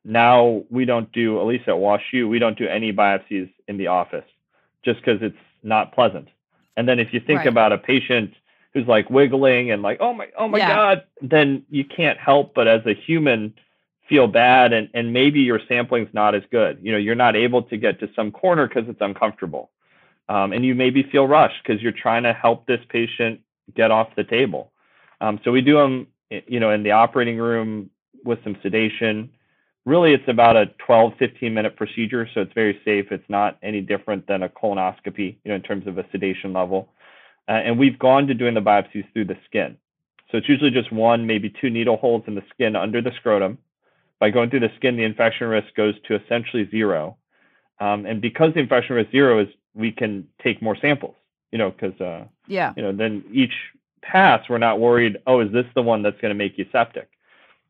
now 0.04 0.64
we 0.70 0.86
don't 0.86 1.12
do, 1.12 1.40
at 1.40 1.46
least 1.46 1.68
at 1.68 1.76
WashU, 1.76 2.30
we 2.30 2.40
don't 2.40 2.58
do 2.58 2.68
any 2.68 2.94
biopsies 2.94 3.52
in 3.68 3.78
the 3.78 3.88
office 3.88 4.26
just 4.84 5.00
because 5.00 5.22
it's 5.22 5.38
not 5.64 5.94
pleasant. 5.94 6.28
And 6.78 6.88
then 6.88 7.00
if 7.00 7.14
you 7.14 7.20
think 7.20 7.40
right. 7.40 7.48
about 7.48 7.74
a 7.74 7.78
patient 7.78 8.34
who's 8.74 8.88
like 8.88 9.10
wiggling 9.10 9.72
and 9.72 9.82
like, 9.82 9.98
oh 10.00 10.14
my, 10.14 10.28
oh 10.38 10.48
my 10.48 10.60
yeah. 10.60 10.76
God, 10.76 11.04
then 11.22 11.66
you 11.70 11.84
can't 11.84 12.18
help 12.18 12.54
but 12.54 12.68
as 12.68 12.86
a 12.86 12.94
human 12.94 13.54
feel 14.08 14.28
bad 14.28 14.74
and, 14.74 14.90
and 14.94 15.14
maybe 15.14 15.42
your 15.42 15.60
sampling's 15.68 16.14
not 16.14 16.34
as 16.34 16.44
good. 16.52 16.80
You 16.82 16.92
know, 16.92 16.98
you're 16.98 17.16
not 17.16 17.36
able 17.36 17.64
to 17.64 17.78
get 17.78 18.00
to 18.00 18.10
some 18.16 18.32
corner 18.32 18.68
because 18.68 18.90
it's 18.90 19.02
uncomfortable. 19.02 19.70
Um, 20.30 20.54
and 20.54 20.64
you 20.64 20.76
maybe 20.76 21.04
feel 21.04 21.28
rushed 21.28 21.64
because 21.64 21.82
you're 21.82 21.92
trying 21.92 22.24
to 22.24 22.34
help 22.34 22.66
this 22.68 22.82
patient 22.90 23.42
get 23.76 23.92
off 23.92 24.16
the 24.16 24.24
table. 24.24 24.72
Um, 25.22 25.40
so 25.44 25.52
we 25.52 25.62
do 25.62 25.76
them, 25.76 26.08
you 26.30 26.60
know, 26.60 26.72
in 26.72 26.84
the 26.84 26.92
operating 26.92 27.38
room 27.38 27.90
with 28.24 28.44
some 28.44 28.56
sedation 28.62 29.32
really 29.90 30.14
it's 30.14 30.28
about 30.28 30.56
a 30.56 30.68
12 30.86 31.14
15 31.18 31.54
minute 31.54 31.76
procedure 31.76 32.28
so 32.34 32.42
it's 32.42 32.54
very 32.54 32.80
safe. 32.86 33.12
It's 33.12 33.30
not 33.30 33.58
any 33.64 33.82
different 33.82 34.28
than 34.28 34.44
a 34.44 34.50
colonoscopy 34.50 35.38
you 35.44 35.50
know 35.50 35.56
in 35.56 35.62
terms 35.62 35.88
of 35.88 35.98
a 35.98 36.06
sedation 36.12 36.54
level. 36.54 36.90
Uh, 37.48 37.54
and 37.54 37.80
we've 37.80 37.98
gone 37.98 38.28
to 38.28 38.34
doing 38.36 38.54
the 38.54 38.62
biopsies 38.62 39.12
through 39.12 39.26
the 39.26 39.38
skin. 39.46 39.76
So 40.32 40.38
it's 40.38 40.48
usually 40.48 40.70
just 40.70 40.92
one 40.92 41.26
maybe 41.26 41.50
two 41.50 41.70
needle 41.70 41.98
holes 41.98 42.24
in 42.28 42.36
the 42.36 42.44
skin 42.54 42.76
under 42.76 43.02
the 43.02 43.12
scrotum. 43.18 43.58
By 44.20 44.30
going 44.30 44.50
through 44.50 44.62
the 44.62 44.72
skin 44.78 44.96
the 44.96 45.04
infection 45.04 45.48
risk 45.48 45.74
goes 45.76 45.96
to 46.08 46.16
essentially 46.16 46.70
zero. 46.70 47.18
Um, 47.80 48.06
and 48.06 48.22
because 48.22 48.54
the 48.54 48.60
infection 48.60 48.96
risk 48.96 49.12
zero 49.12 49.40
is 49.40 49.48
we 49.74 49.92
can 49.92 50.28
take 50.44 50.62
more 50.62 50.78
samples 50.80 51.16
you 51.52 51.58
know 51.58 51.72
because 51.72 52.00
uh, 52.02 52.26
yeah. 52.48 52.74
you 52.76 52.84
know 52.84 52.92
then 52.92 53.24
each 53.34 53.54
pass 54.02 54.48
we're 54.50 54.58
not 54.58 54.80
worried 54.80 55.18
oh 55.28 55.40
is 55.42 55.52
this 55.52 55.66
the 55.76 55.82
one 55.82 56.02
that's 56.02 56.20
going 56.22 56.30
to 56.30 56.36
make 56.36 56.58
you 56.58 56.66
septic 56.72 57.10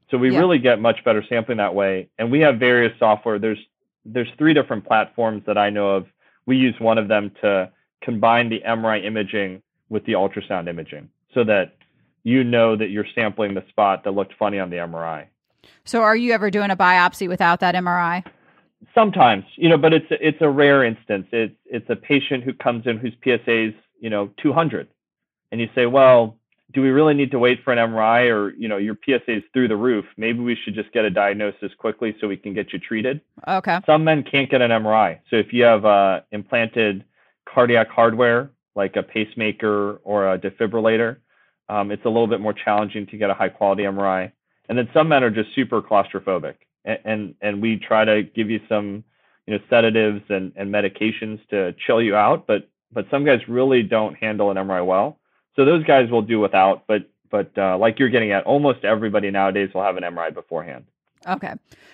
so 0.09 0.17
we 0.17 0.31
yeah. 0.31 0.39
really 0.39 0.59
get 0.59 0.79
much 0.81 1.03
better 1.03 1.23
sampling 1.27 1.57
that 1.57 1.75
way. 1.75 2.09
And 2.17 2.31
we 2.31 2.39
have 2.41 2.57
various 2.57 2.97
software. 2.99 3.39
There's 3.39 3.59
there's 4.05 4.29
three 4.37 4.53
different 4.53 4.85
platforms 4.85 5.43
that 5.45 5.57
I 5.57 5.69
know 5.69 5.89
of. 5.89 6.07
We 6.45 6.57
use 6.57 6.75
one 6.79 6.97
of 6.97 7.07
them 7.07 7.31
to 7.41 7.71
combine 8.01 8.49
the 8.49 8.61
MRI 8.67 9.05
imaging 9.05 9.61
with 9.89 10.05
the 10.05 10.13
ultrasound 10.13 10.67
imaging 10.67 11.09
so 11.33 11.43
that 11.43 11.75
you 12.23 12.43
know 12.43 12.75
that 12.75 12.89
you're 12.89 13.05
sampling 13.13 13.53
the 13.53 13.63
spot 13.69 14.03
that 14.03 14.11
looked 14.11 14.33
funny 14.37 14.59
on 14.59 14.69
the 14.69 14.77
MRI. 14.77 15.27
So 15.83 16.01
are 16.01 16.15
you 16.15 16.33
ever 16.33 16.49
doing 16.49 16.71
a 16.71 16.75
biopsy 16.75 17.27
without 17.27 17.59
that 17.59 17.75
MRI? 17.75 18.25
Sometimes, 18.95 19.43
you 19.55 19.69
know, 19.69 19.77
but 19.77 19.93
it's 19.93 20.07
it's 20.09 20.41
a 20.41 20.49
rare 20.49 20.83
instance. 20.83 21.27
It's 21.31 21.55
it's 21.65 21.89
a 21.89 21.95
patient 21.95 22.43
who 22.43 22.53
comes 22.53 22.87
in 22.87 22.97
whose 22.97 23.13
PSA 23.23 23.67
is, 23.67 23.73
you 23.99 24.09
know, 24.09 24.31
200. 24.41 24.87
And 25.51 25.59
you 25.59 25.67
say, 25.75 25.85
"Well, 25.85 26.38
do 26.71 26.81
we 26.81 26.89
really 26.89 27.13
need 27.13 27.31
to 27.31 27.39
wait 27.39 27.63
for 27.63 27.73
an 27.73 27.79
MRI 27.79 28.29
or, 28.31 28.53
you 28.53 28.67
know, 28.67 28.77
your 28.77 28.95
PSA 29.03 29.37
is 29.37 29.43
through 29.53 29.69
the 29.69 29.75
roof? 29.75 30.05
Maybe 30.17 30.39
we 30.39 30.55
should 30.55 30.75
just 30.75 30.91
get 30.91 31.03
a 31.03 31.09
diagnosis 31.09 31.71
quickly 31.77 32.15
so 32.19 32.27
we 32.27 32.37
can 32.37 32.53
get 32.53 32.71
you 32.71 32.79
treated. 32.79 33.21
Okay. 33.47 33.79
Some 33.85 34.03
men 34.03 34.23
can't 34.23 34.49
get 34.49 34.61
an 34.61 34.69
MRI. 34.69 35.19
So 35.29 35.37
if 35.37 35.51
you 35.51 35.63
have 35.63 35.85
uh, 35.85 36.21
implanted 36.31 37.05
cardiac 37.51 37.89
hardware 37.89 38.51
like 38.75 38.95
a 38.95 39.03
pacemaker 39.03 39.95
or 40.03 40.33
a 40.33 40.37
defibrillator, 40.37 41.17
um, 41.69 41.91
it's 41.91 42.05
a 42.05 42.09
little 42.09 42.27
bit 42.27 42.39
more 42.39 42.53
challenging 42.53 43.07
to 43.07 43.17
get 43.17 43.29
a 43.29 43.33
high 43.33 43.49
quality 43.49 43.83
MRI. 43.83 44.31
And 44.67 44.77
then 44.77 44.89
some 44.93 45.09
men 45.09 45.23
are 45.23 45.31
just 45.31 45.53
super 45.55 45.81
claustrophobic, 45.81 46.55
and 46.85 46.99
and, 47.03 47.35
and 47.41 47.61
we 47.61 47.77
try 47.77 48.05
to 48.05 48.21
give 48.23 48.51
you 48.51 48.59
some 48.69 49.03
you 49.47 49.55
know 49.55 49.59
sedatives 49.69 50.21
and, 50.29 50.53
and 50.55 50.71
medications 50.71 51.39
to 51.49 51.73
chill 51.85 52.01
you 52.01 52.15
out, 52.15 52.45
but 52.45 52.69
but 52.91 53.07
some 53.09 53.25
guys 53.25 53.39
really 53.47 53.81
don't 53.83 54.15
handle 54.15 54.51
an 54.51 54.57
MRI 54.57 54.85
well. 54.85 55.19
So 55.55 55.65
those 55.65 55.83
guys 55.83 56.09
will 56.09 56.21
do 56.21 56.39
without, 56.39 56.83
but 56.87 57.09
but 57.29 57.51
uh, 57.57 57.77
like 57.77 57.99
you're 57.99 58.09
getting 58.09 58.31
at, 58.31 58.45
almost 58.45 58.83
everybody 58.83 59.29
nowadays 59.29 59.69
will 59.73 59.83
have 59.83 59.97
an 59.97 60.03
MRI 60.03 60.33
beforehand. 60.33 60.85
Okay, 61.27 61.53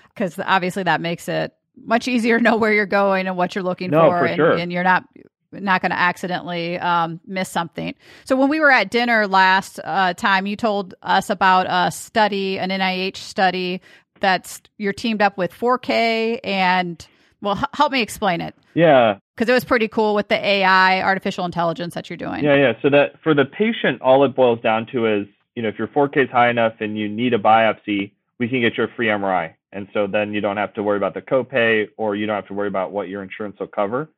because 0.10 0.40
obviously 0.40 0.84
that 0.84 1.02
makes 1.02 1.28
it 1.28 1.54
much 1.84 2.08
easier 2.08 2.38
to 2.38 2.44
know 2.44 2.58
where 2.58 2.72
you're 2.72 2.86
going 2.86 3.28
and 3.28 3.36
what 3.36 3.56
you're 3.56 3.64
looking 3.64 3.92
no, 3.92 4.10
for, 4.10 4.20
for 4.20 4.26
and, 4.26 4.36
sure. 4.38 4.52
and 4.54 4.72
you're 4.72 4.84
not 4.84 5.04
not 5.52 5.82
going 5.82 5.92
to 5.92 5.98
accidentally 5.98 6.78
um, 6.80 7.20
miss 7.26 7.50
something. 7.50 7.96
So 8.26 8.36
when 8.36 8.50
we 8.50 8.60
were 8.60 8.72
at 8.72 8.90
dinner 8.90 9.28
last 9.28 9.80
uh, 9.84 10.14
time, 10.14 10.48
you 10.48 10.56
told 10.56 10.96
us 11.02 11.30
about 11.30 11.68
a 11.70 11.92
study, 11.92 12.60
an 12.60 12.70
NIH 12.70 13.18
study 13.18 13.82
that's 14.20 14.62
you're 14.78 14.94
teamed 14.94 15.22
up 15.22 15.38
with 15.38 15.54
4K 15.54 16.40
and 16.44 17.06
well, 17.46 17.58
h- 17.58 17.66
help 17.74 17.92
me 17.92 18.02
explain 18.02 18.42
it. 18.42 18.56
Yeah, 18.74 19.20
because 19.36 19.50
it 19.50 19.54
was 19.54 19.64
pretty 19.64 19.88
cool 19.88 20.16
with 20.16 20.28
the 20.28 20.36
AI, 20.36 21.02
artificial 21.02 21.46
intelligence 21.46 21.94
that 21.94 22.10
you're 22.10 22.18
doing. 22.18 22.44
Yeah, 22.44 22.56
yeah. 22.56 22.74
So 22.82 22.90
that 22.90 23.22
for 23.24 23.34
the 23.34 23.46
patient, 23.46 24.02
all 24.02 24.24
it 24.26 24.36
boils 24.36 24.60
down 24.62 24.86
to 24.88 25.06
is, 25.06 25.28
you 25.56 25.62
know, 25.62 25.70
if 25.70 25.78
your 25.78 25.88
4K 25.88 26.26
is 26.26 26.30
high 26.30 26.50
enough 26.50 26.74
and 26.80 26.98
you 26.98 27.08
need 27.08 27.34
a 27.34 27.40
biopsy, 27.40 28.12
we 28.40 28.50
can 28.50 28.62
get 28.62 28.76
your 28.78 28.88
free 28.90 29.08
MRI. 29.08 29.54
And 29.72 29.88
so 29.94 30.08
then 30.08 30.34
you 30.34 30.42
don't 30.42 30.58
have 30.58 30.74
to 30.76 30.84
worry 30.84 30.98
about 30.98 31.14
the 31.14 31.22
copay 31.22 31.88
or 31.98 32.16
you 32.16 32.26
don't 32.26 32.36
have 32.36 32.48
to 32.48 32.54
worry 32.54 32.70
about 32.70 32.92
what 32.92 33.10
your 33.10 33.22
insurance 33.22 33.60
will 33.60 33.68
cover. 33.68 34.10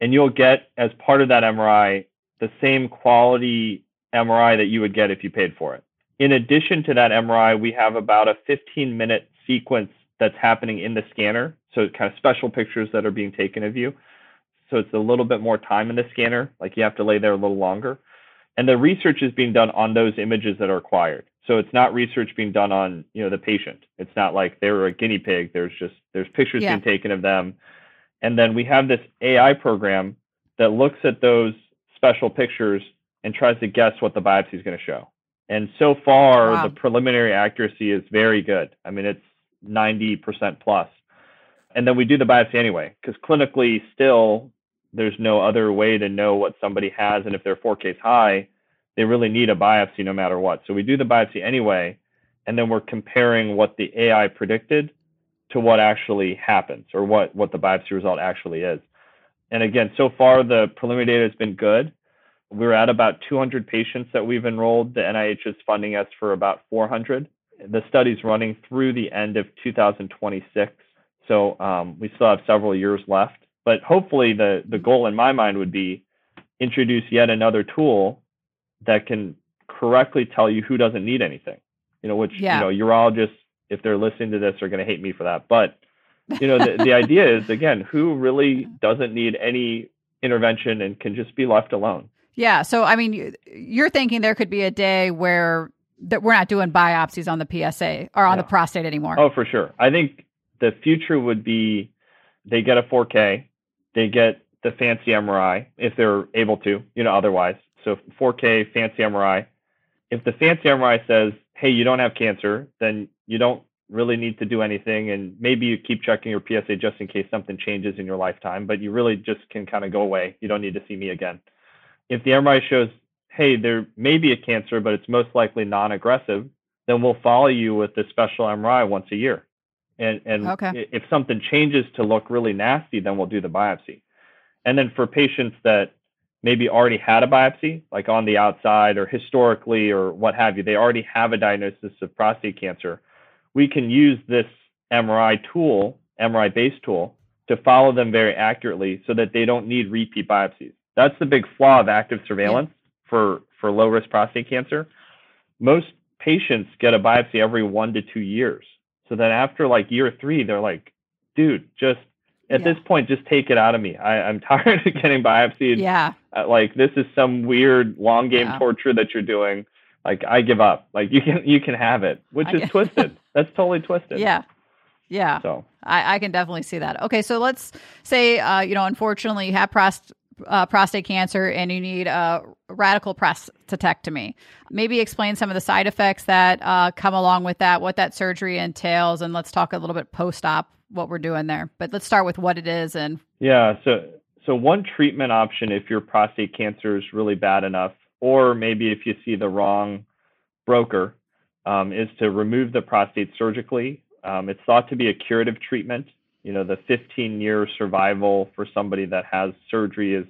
And 0.00 0.12
you'll 0.12 0.30
get, 0.30 0.70
as 0.76 0.90
part 0.98 1.20
of 1.20 1.28
that 1.28 1.42
MRI, 1.42 2.06
the 2.40 2.50
same 2.60 2.88
quality 2.88 3.84
MRI 4.14 4.56
that 4.56 4.66
you 4.66 4.80
would 4.80 4.94
get 4.94 5.10
if 5.10 5.22
you 5.22 5.30
paid 5.30 5.54
for 5.58 5.74
it. 5.74 5.84
In 6.18 6.32
addition 6.32 6.82
to 6.84 6.94
that 6.94 7.10
MRI, 7.10 7.58
we 7.58 7.72
have 7.72 7.96
about 7.96 8.28
a 8.28 8.36
15 8.46 8.96
minute 8.96 9.28
sequence 9.46 9.90
that's 10.18 10.36
happening 10.36 10.78
in 10.78 10.94
the 10.94 11.04
scanner. 11.10 11.56
So 11.74 11.88
kind 11.88 12.12
of 12.12 12.16
special 12.16 12.50
pictures 12.50 12.88
that 12.92 13.04
are 13.04 13.10
being 13.10 13.32
taken 13.32 13.62
of 13.64 13.76
you 13.76 13.94
so 14.70 14.78
it's 14.78 14.92
a 14.92 14.98
little 14.98 15.24
bit 15.24 15.40
more 15.40 15.58
time 15.58 15.90
in 15.90 15.96
the 15.96 16.06
scanner. 16.12 16.50
Like 16.60 16.76
you 16.76 16.82
have 16.82 16.96
to 16.96 17.04
lay 17.04 17.18
there 17.18 17.32
a 17.32 17.36
little 17.36 17.56
longer. 17.56 17.98
And 18.56 18.68
the 18.68 18.76
research 18.76 19.22
is 19.22 19.32
being 19.32 19.52
done 19.52 19.70
on 19.70 19.94
those 19.94 20.14
images 20.16 20.56
that 20.58 20.70
are 20.70 20.76
acquired. 20.76 21.26
So 21.46 21.58
it's 21.58 21.72
not 21.72 21.92
research 21.92 22.30
being 22.36 22.52
done 22.52 22.72
on, 22.72 23.04
you 23.12 23.22
know, 23.22 23.30
the 23.30 23.38
patient. 23.38 23.84
It's 23.98 24.14
not 24.16 24.32
like 24.32 24.60
they 24.60 24.70
were 24.70 24.86
a 24.86 24.92
guinea 24.92 25.18
pig. 25.18 25.52
There's 25.52 25.72
just 25.78 25.94
there's 26.12 26.28
pictures 26.34 26.62
yeah. 26.62 26.76
being 26.76 26.82
taken 26.82 27.10
of 27.10 27.20
them. 27.20 27.54
And 28.22 28.38
then 28.38 28.54
we 28.54 28.64
have 28.64 28.88
this 28.88 29.00
AI 29.20 29.52
program 29.52 30.16
that 30.56 30.72
looks 30.72 30.98
at 31.04 31.20
those 31.20 31.52
special 31.94 32.30
pictures 32.30 32.82
and 33.22 33.34
tries 33.34 33.58
to 33.60 33.66
guess 33.66 33.92
what 34.00 34.14
the 34.14 34.22
biopsy 34.22 34.54
is 34.54 34.62
going 34.62 34.78
to 34.78 34.82
show. 34.82 35.08
And 35.48 35.68
so 35.78 35.94
far, 36.04 36.52
wow. 36.52 36.62
the 36.62 36.70
preliminary 36.70 37.32
accuracy 37.32 37.90
is 37.90 38.02
very 38.10 38.40
good. 38.40 38.74
I 38.84 38.90
mean, 38.90 39.04
it's 39.04 39.20
90% 39.68 40.60
plus. 40.60 40.88
And 41.74 41.86
then 41.86 41.96
we 41.96 42.04
do 42.04 42.16
the 42.16 42.24
biopsy 42.24 42.54
anyway, 42.54 42.94
because 43.00 43.20
clinically, 43.22 43.82
still, 43.92 44.50
there's 44.92 45.14
no 45.18 45.40
other 45.40 45.72
way 45.72 45.98
to 45.98 46.08
know 46.08 46.36
what 46.36 46.54
somebody 46.60 46.88
has. 46.90 47.26
And 47.26 47.34
if 47.34 47.42
they're 47.42 47.56
4K 47.56 47.86
is 47.86 47.96
high, 48.00 48.48
they 48.96 49.04
really 49.04 49.28
need 49.28 49.50
a 49.50 49.56
biopsy 49.56 50.04
no 50.04 50.12
matter 50.12 50.38
what. 50.38 50.62
So 50.66 50.74
we 50.74 50.82
do 50.82 50.96
the 50.96 51.04
biopsy 51.04 51.42
anyway, 51.44 51.98
and 52.46 52.56
then 52.56 52.68
we're 52.68 52.80
comparing 52.80 53.56
what 53.56 53.76
the 53.76 53.92
AI 53.96 54.28
predicted 54.28 54.92
to 55.50 55.60
what 55.60 55.80
actually 55.80 56.34
happens 56.34 56.86
or 56.94 57.04
what, 57.04 57.34
what 57.34 57.50
the 57.50 57.58
biopsy 57.58 57.90
result 57.90 58.18
actually 58.18 58.60
is. 58.60 58.80
And 59.50 59.62
again, 59.62 59.90
so 59.96 60.10
far 60.16 60.42
the 60.42 60.68
preliminary 60.76 61.06
data 61.06 61.28
has 61.28 61.38
been 61.38 61.54
good. 61.54 61.92
We're 62.50 62.72
at 62.72 62.88
about 62.88 63.20
200 63.28 63.66
patients 63.66 64.10
that 64.12 64.24
we've 64.24 64.46
enrolled. 64.46 64.94
The 64.94 65.00
NIH 65.00 65.46
is 65.46 65.56
funding 65.66 65.96
us 65.96 66.06
for 66.20 66.32
about 66.32 66.62
400. 66.70 67.28
The 67.68 67.82
study's 67.88 68.22
running 68.22 68.56
through 68.68 68.92
the 68.92 69.10
end 69.10 69.36
of 69.36 69.46
2026. 69.62 70.72
So 71.28 71.58
um, 71.60 71.98
we 71.98 72.10
still 72.14 72.28
have 72.28 72.40
several 72.46 72.74
years 72.74 73.00
left. 73.06 73.38
But 73.64 73.82
hopefully, 73.82 74.34
the 74.34 74.62
the 74.68 74.78
goal 74.78 75.06
in 75.06 75.14
my 75.14 75.32
mind 75.32 75.58
would 75.58 75.72
be 75.72 76.04
introduce 76.60 77.04
yet 77.10 77.30
another 77.30 77.62
tool 77.62 78.22
that 78.86 79.06
can 79.06 79.36
correctly 79.68 80.26
tell 80.26 80.50
you 80.50 80.62
who 80.62 80.76
doesn't 80.76 81.04
need 81.04 81.22
anything. 81.22 81.58
You 82.02 82.08
know, 82.08 82.16
which 82.16 82.32
yeah. 82.38 82.56
you 82.56 82.60
know 82.60 82.86
urologists, 82.86 83.36
if 83.70 83.82
they're 83.82 83.96
listening 83.96 84.32
to 84.32 84.38
this, 84.38 84.60
are 84.60 84.68
going 84.68 84.84
to 84.84 84.84
hate 84.84 85.00
me 85.00 85.12
for 85.12 85.24
that. 85.24 85.48
But 85.48 85.78
you 86.40 86.46
know, 86.46 86.58
the, 86.58 86.82
the 86.82 86.92
idea 86.92 87.38
is 87.38 87.48
again, 87.48 87.80
who 87.80 88.14
really 88.14 88.66
doesn't 88.80 89.14
need 89.14 89.36
any 89.36 89.88
intervention 90.22 90.82
and 90.82 90.98
can 90.98 91.14
just 91.14 91.34
be 91.34 91.46
left 91.46 91.72
alone. 91.72 92.10
Yeah. 92.34 92.62
So 92.62 92.84
I 92.84 92.96
mean, 92.96 93.34
you're 93.46 93.90
thinking 93.90 94.20
there 94.20 94.34
could 94.34 94.50
be 94.50 94.62
a 94.62 94.70
day 94.70 95.10
where 95.10 95.70
that 96.02 96.22
we're 96.22 96.34
not 96.34 96.48
doing 96.48 96.70
biopsies 96.70 97.30
on 97.30 97.38
the 97.38 97.46
PSA 97.50 98.10
or 98.14 98.24
on 98.26 98.36
yeah. 98.36 98.42
the 98.42 98.48
prostate 98.48 98.84
anymore. 98.84 99.18
Oh, 99.18 99.30
for 99.30 99.46
sure. 99.46 99.72
I 99.78 99.90
think 99.90 100.26
the 100.60 100.72
future 100.82 101.18
would 101.18 101.44
be 101.44 101.90
they 102.44 102.62
get 102.62 102.78
a 102.78 102.82
4K, 102.82 103.46
they 103.94 104.08
get 104.08 104.42
the 104.62 104.72
fancy 104.72 105.10
MRI 105.10 105.66
if 105.76 105.94
they're 105.96 106.28
able 106.34 106.56
to, 106.58 106.82
you 106.94 107.04
know, 107.04 107.14
otherwise. 107.14 107.56
So 107.84 107.96
4K 108.20 108.72
fancy 108.72 109.02
MRI. 109.02 109.46
If 110.10 110.24
the 110.24 110.32
fancy 110.32 110.64
MRI 110.64 111.06
says, 111.06 111.32
hey, 111.54 111.70
you 111.70 111.84
don't 111.84 111.98
have 111.98 112.14
cancer, 112.14 112.68
then 112.80 113.08
you 113.26 113.38
don't 113.38 113.62
really 113.90 114.16
need 114.16 114.38
to 114.38 114.44
do 114.44 114.62
anything. 114.62 115.10
And 115.10 115.36
maybe 115.38 115.66
you 115.66 115.78
keep 115.78 116.02
checking 116.02 116.30
your 116.30 116.42
PSA 116.46 116.76
just 116.76 117.00
in 117.00 117.06
case 117.06 117.26
something 117.30 117.56
changes 117.56 117.98
in 117.98 118.06
your 118.06 118.16
lifetime, 118.16 118.66
but 118.66 118.80
you 118.80 118.90
really 118.90 119.16
just 119.16 119.48
can 119.50 119.66
kind 119.66 119.84
of 119.84 119.92
go 119.92 120.00
away. 120.00 120.36
You 120.40 120.48
don't 120.48 120.60
need 120.60 120.74
to 120.74 120.82
see 120.88 120.96
me 120.96 121.10
again. 121.10 121.40
If 122.08 122.24
the 122.24 122.32
MRI 122.32 122.62
shows, 122.68 122.88
hey, 123.28 123.56
there 123.56 123.86
may 123.96 124.18
be 124.18 124.32
a 124.32 124.36
cancer, 124.36 124.80
but 124.80 124.94
it's 124.94 125.08
most 125.08 125.28
likely 125.34 125.64
non 125.64 125.92
aggressive, 125.92 126.48
then 126.86 127.02
we'll 127.02 127.16
follow 127.22 127.46
you 127.46 127.74
with 127.74 127.94
the 127.94 128.04
special 128.10 128.46
MRI 128.46 128.88
once 128.88 129.06
a 129.10 129.16
year. 129.16 129.46
And, 129.98 130.20
and 130.24 130.48
okay. 130.48 130.88
if 130.92 131.02
something 131.08 131.40
changes 131.50 131.84
to 131.96 132.02
look 132.02 132.30
really 132.30 132.52
nasty, 132.52 133.00
then 133.00 133.16
we'll 133.16 133.26
do 133.26 133.40
the 133.40 133.48
biopsy. 133.48 134.02
And 134.64 134.76
then 134.76 134.92
for 134.96 135.06
patients 135.06 135.56
that 135.62 135.92
maybe 136.42 136.68
already 136.68 136.98
had 136.98 137.22
a 137.22 137.26
biopsy, 137.26 137.82
like 137.92 138.08
on 138.08 138.24
the 138.24 138.36
outside 138.36 138.96
or 138.96 139.06
historically 139.06 139.90
or 139.90 140.12
what 140.12 140.34
have 140.34 140.56
you, 140.56 140.62
they 140.62 140.76
already 140.76 141.06
have 141.12 141.32
a 141.32 141.36
diagnosis 141.36 141.92
of 142.02 142.14
prostate 142.16 142.60
cancer, 142.60 143.00
we 143.54 143.68
can 143.68 143.90
use 143.90 144.18
this 144.28 144.46
MRI 144.92 145.40
tool, 145.52 145.98
MRI 146.20 146.52
based 146.52 146.82
tool, 146.82 147.16
to 147.48 147.56
follow 147.58 147.92
them 147.92 148.10
very 148.10 148.34
accurately 148.34 149.02
so 149.06 149.14
that 149.14 149.32
they 149.32 149.44
don't 149.44 149.66
need 149.66 149.90
repeat 149.90 150.26
biopsies. 150.28 150.72
That's 150.96 151.18
the 151.18 151.26
big 151.26 151.46
flaw 151.56 151.80
of 151.80 151.88
active 151.88 152.20
surveillance 152.26 152.70
yeah. 152.70 153.10
for, 153.10 153.42
for 153.60 153.70
low 153.70 153.88
risk 153.88 154.10
prostate 154.10 154.48
cancer. 154.48 154.86
Most 155.60 155.86
patients 156.18 156.70
get 156.78 156.94
a 156.94 156.98
biopsy 156.98 157.36
every 157.36 157.62
one 157.62 157.92
to 157.94 158.02
two 158.02 158.20
years. 158.20 158.64
So 159.08 159.16
then 159.16 159.30
after 159.30 159.66
like 159.66 159.90
year 159.90 160.12
three, 160.20 160.44
they're 160.44 160.60
like, 160.60 160.92
dude, 161.34 161.68
just 161.78 162.00
at 162.50 162.60
yeah. 162.60 162.72
this 162.72 162.82
point, 162.84 163.08
just 163.08 163.24
take 163.26 163.50
it 163.50 163.58
out 163.58 163.74
of 163.74 163.80
me. 163.80 163.96
I, 163.96 164.28
I'm 164.28 164.40
tired 164.48 164.86
of 164.86 164.94
getting 164.94 165.22
biopsied. 165.22 165.78
Yeah. 165.78 166.14
Uh, 166.36 166.48
like 166.48 166.74
this 166.74 166.90
is 166.96 167.06
some 167.14 167.44
weird 167.44 167.98
long 167.98 168.28
game 168.28 168.46
yeah. 168.46 168.58
torture 168.58 168.92
that 168.94 169.14
you're 169.14 169.22
doing. 169.22 169.66
Like 170.04 170.24
I 170.24 170.42
give 170.42 170.60
up. 170.60 170.88
Like 170.92 171.10
you 171.12 171.22
can 171.22 171.46
you 171.46 171.60
can 171.60 171.74
have 171.74 172.04
it, 172.04 172.22
which 172.32 172.48
I 172.48 172.56
is 172.56 172.70
twisted. 172.70 173.16
That's 173.34 173.48
totally 173.56 173.80
twisted. 173.80 174.18
Yeah. 174.18 174.42
Yeah. 175.08 175.40
So 175.42 175.64
I, 175.82 176.16
I 176.16 176.18
can 176.18 176.30
definitely 176.30 176.62
see 176.62 176.78
that. 176.78 177.00
Okay, 177.02 177.22
so 177.22 177.38
let's 177.38 177.72
say 178.02 178.38
uh, 178.38 178.60
you 178.60 178.74
know, 178.74 178.84
unfortunately, 178.84 179.46
you 179.46 179.52
have 179.52 179.70
prost- 179.70 180.12
uh, 180.46 180.66
prostate 180.66 181.04
cancer 181.04 181.48
and 181.48 181.70
you 181.70 181.80
need 181.80 182.06
a 182.06 182.42
radical 182.68 183.14
prostatectomy. 183.66 184.34
Maybe 184.70 185.00
explain 185.00 185.36
some 185.36 185.50
of 185.50 185.54
the 185.54 185.60
side 185.60 185.86
effects 185.86 186.24
that 186.24 186.60
uh, 186.62 186.90
come 186.92 187.14
along 187.14 187.44
with 187.44 187.58
that, 187.58 187.80
what 187.80 187.96
that 187.96 188.14
surgery 188.14 188.58
entails, 188.58 189.20
and 189.22 189.32
let's 189.32 189.50
talk 189.52 189.72
a 189.72 189.78
little 189.78 189.94
bit 189.94 190.12
post-op 190.12 190.70
what 190.90 191.08
we're 191.08 191.18
doing 191.18 191.46
there. 191.46 191.70
But 191.78 191.92
let's 191.92 192.06
start 192.06 192.24
with 192.24 192.38
what 192.38 192.58
it 192.58 192.68
is 192.68 192.94
and 192.94 193.18
yeah. 193.40 193.76
So 193.84 194.08
so 194.46 194.54
one 194.54 194.84
treatment 194.96 195.32
option 195.32 195.72
if 195.72 195.90
your 195.90 196.00
prostate 196.00 196.56
cancer 196.56 196.96
is 196.96 197.04
really 197.12 197.34
bad 197.34 197.64
enough, 197.64 197.92
or 198.20 198.54
maybe 198.54 198.92
if 198.92 199.06
you 199.06 199.14
see 199.24 199.36
the 199.36 199.48
wrong 199.48 200.04
broker, 200.66 201.14
um, 201.66 201.92
is 201.92 202.08
to 202.18 202.30
remove 202.30 202.72
the 202.72 202.82
prostate 202.82 203.30
surgically. 203.36 204.02
Um, 204.22 204.48
it's 204.48 204.60
thought 204.64 204.88
to 204.90 204.96
be 204.96 205.08
a 205.08 205.14
curative 205.14 205.60
treatment. 205.60 206.06
You 206.42 206.52
know, 206.52 206.64
the 206.64 206.78
15 206.88 207.40
year 207.40 207.66
survival 207.78 208.50
for 208.54 208.66
somebody 208.72 209.06
that 209.06 209.24
has 209.30 209.52
surgery 209.70 210.14
is 210.14 210.26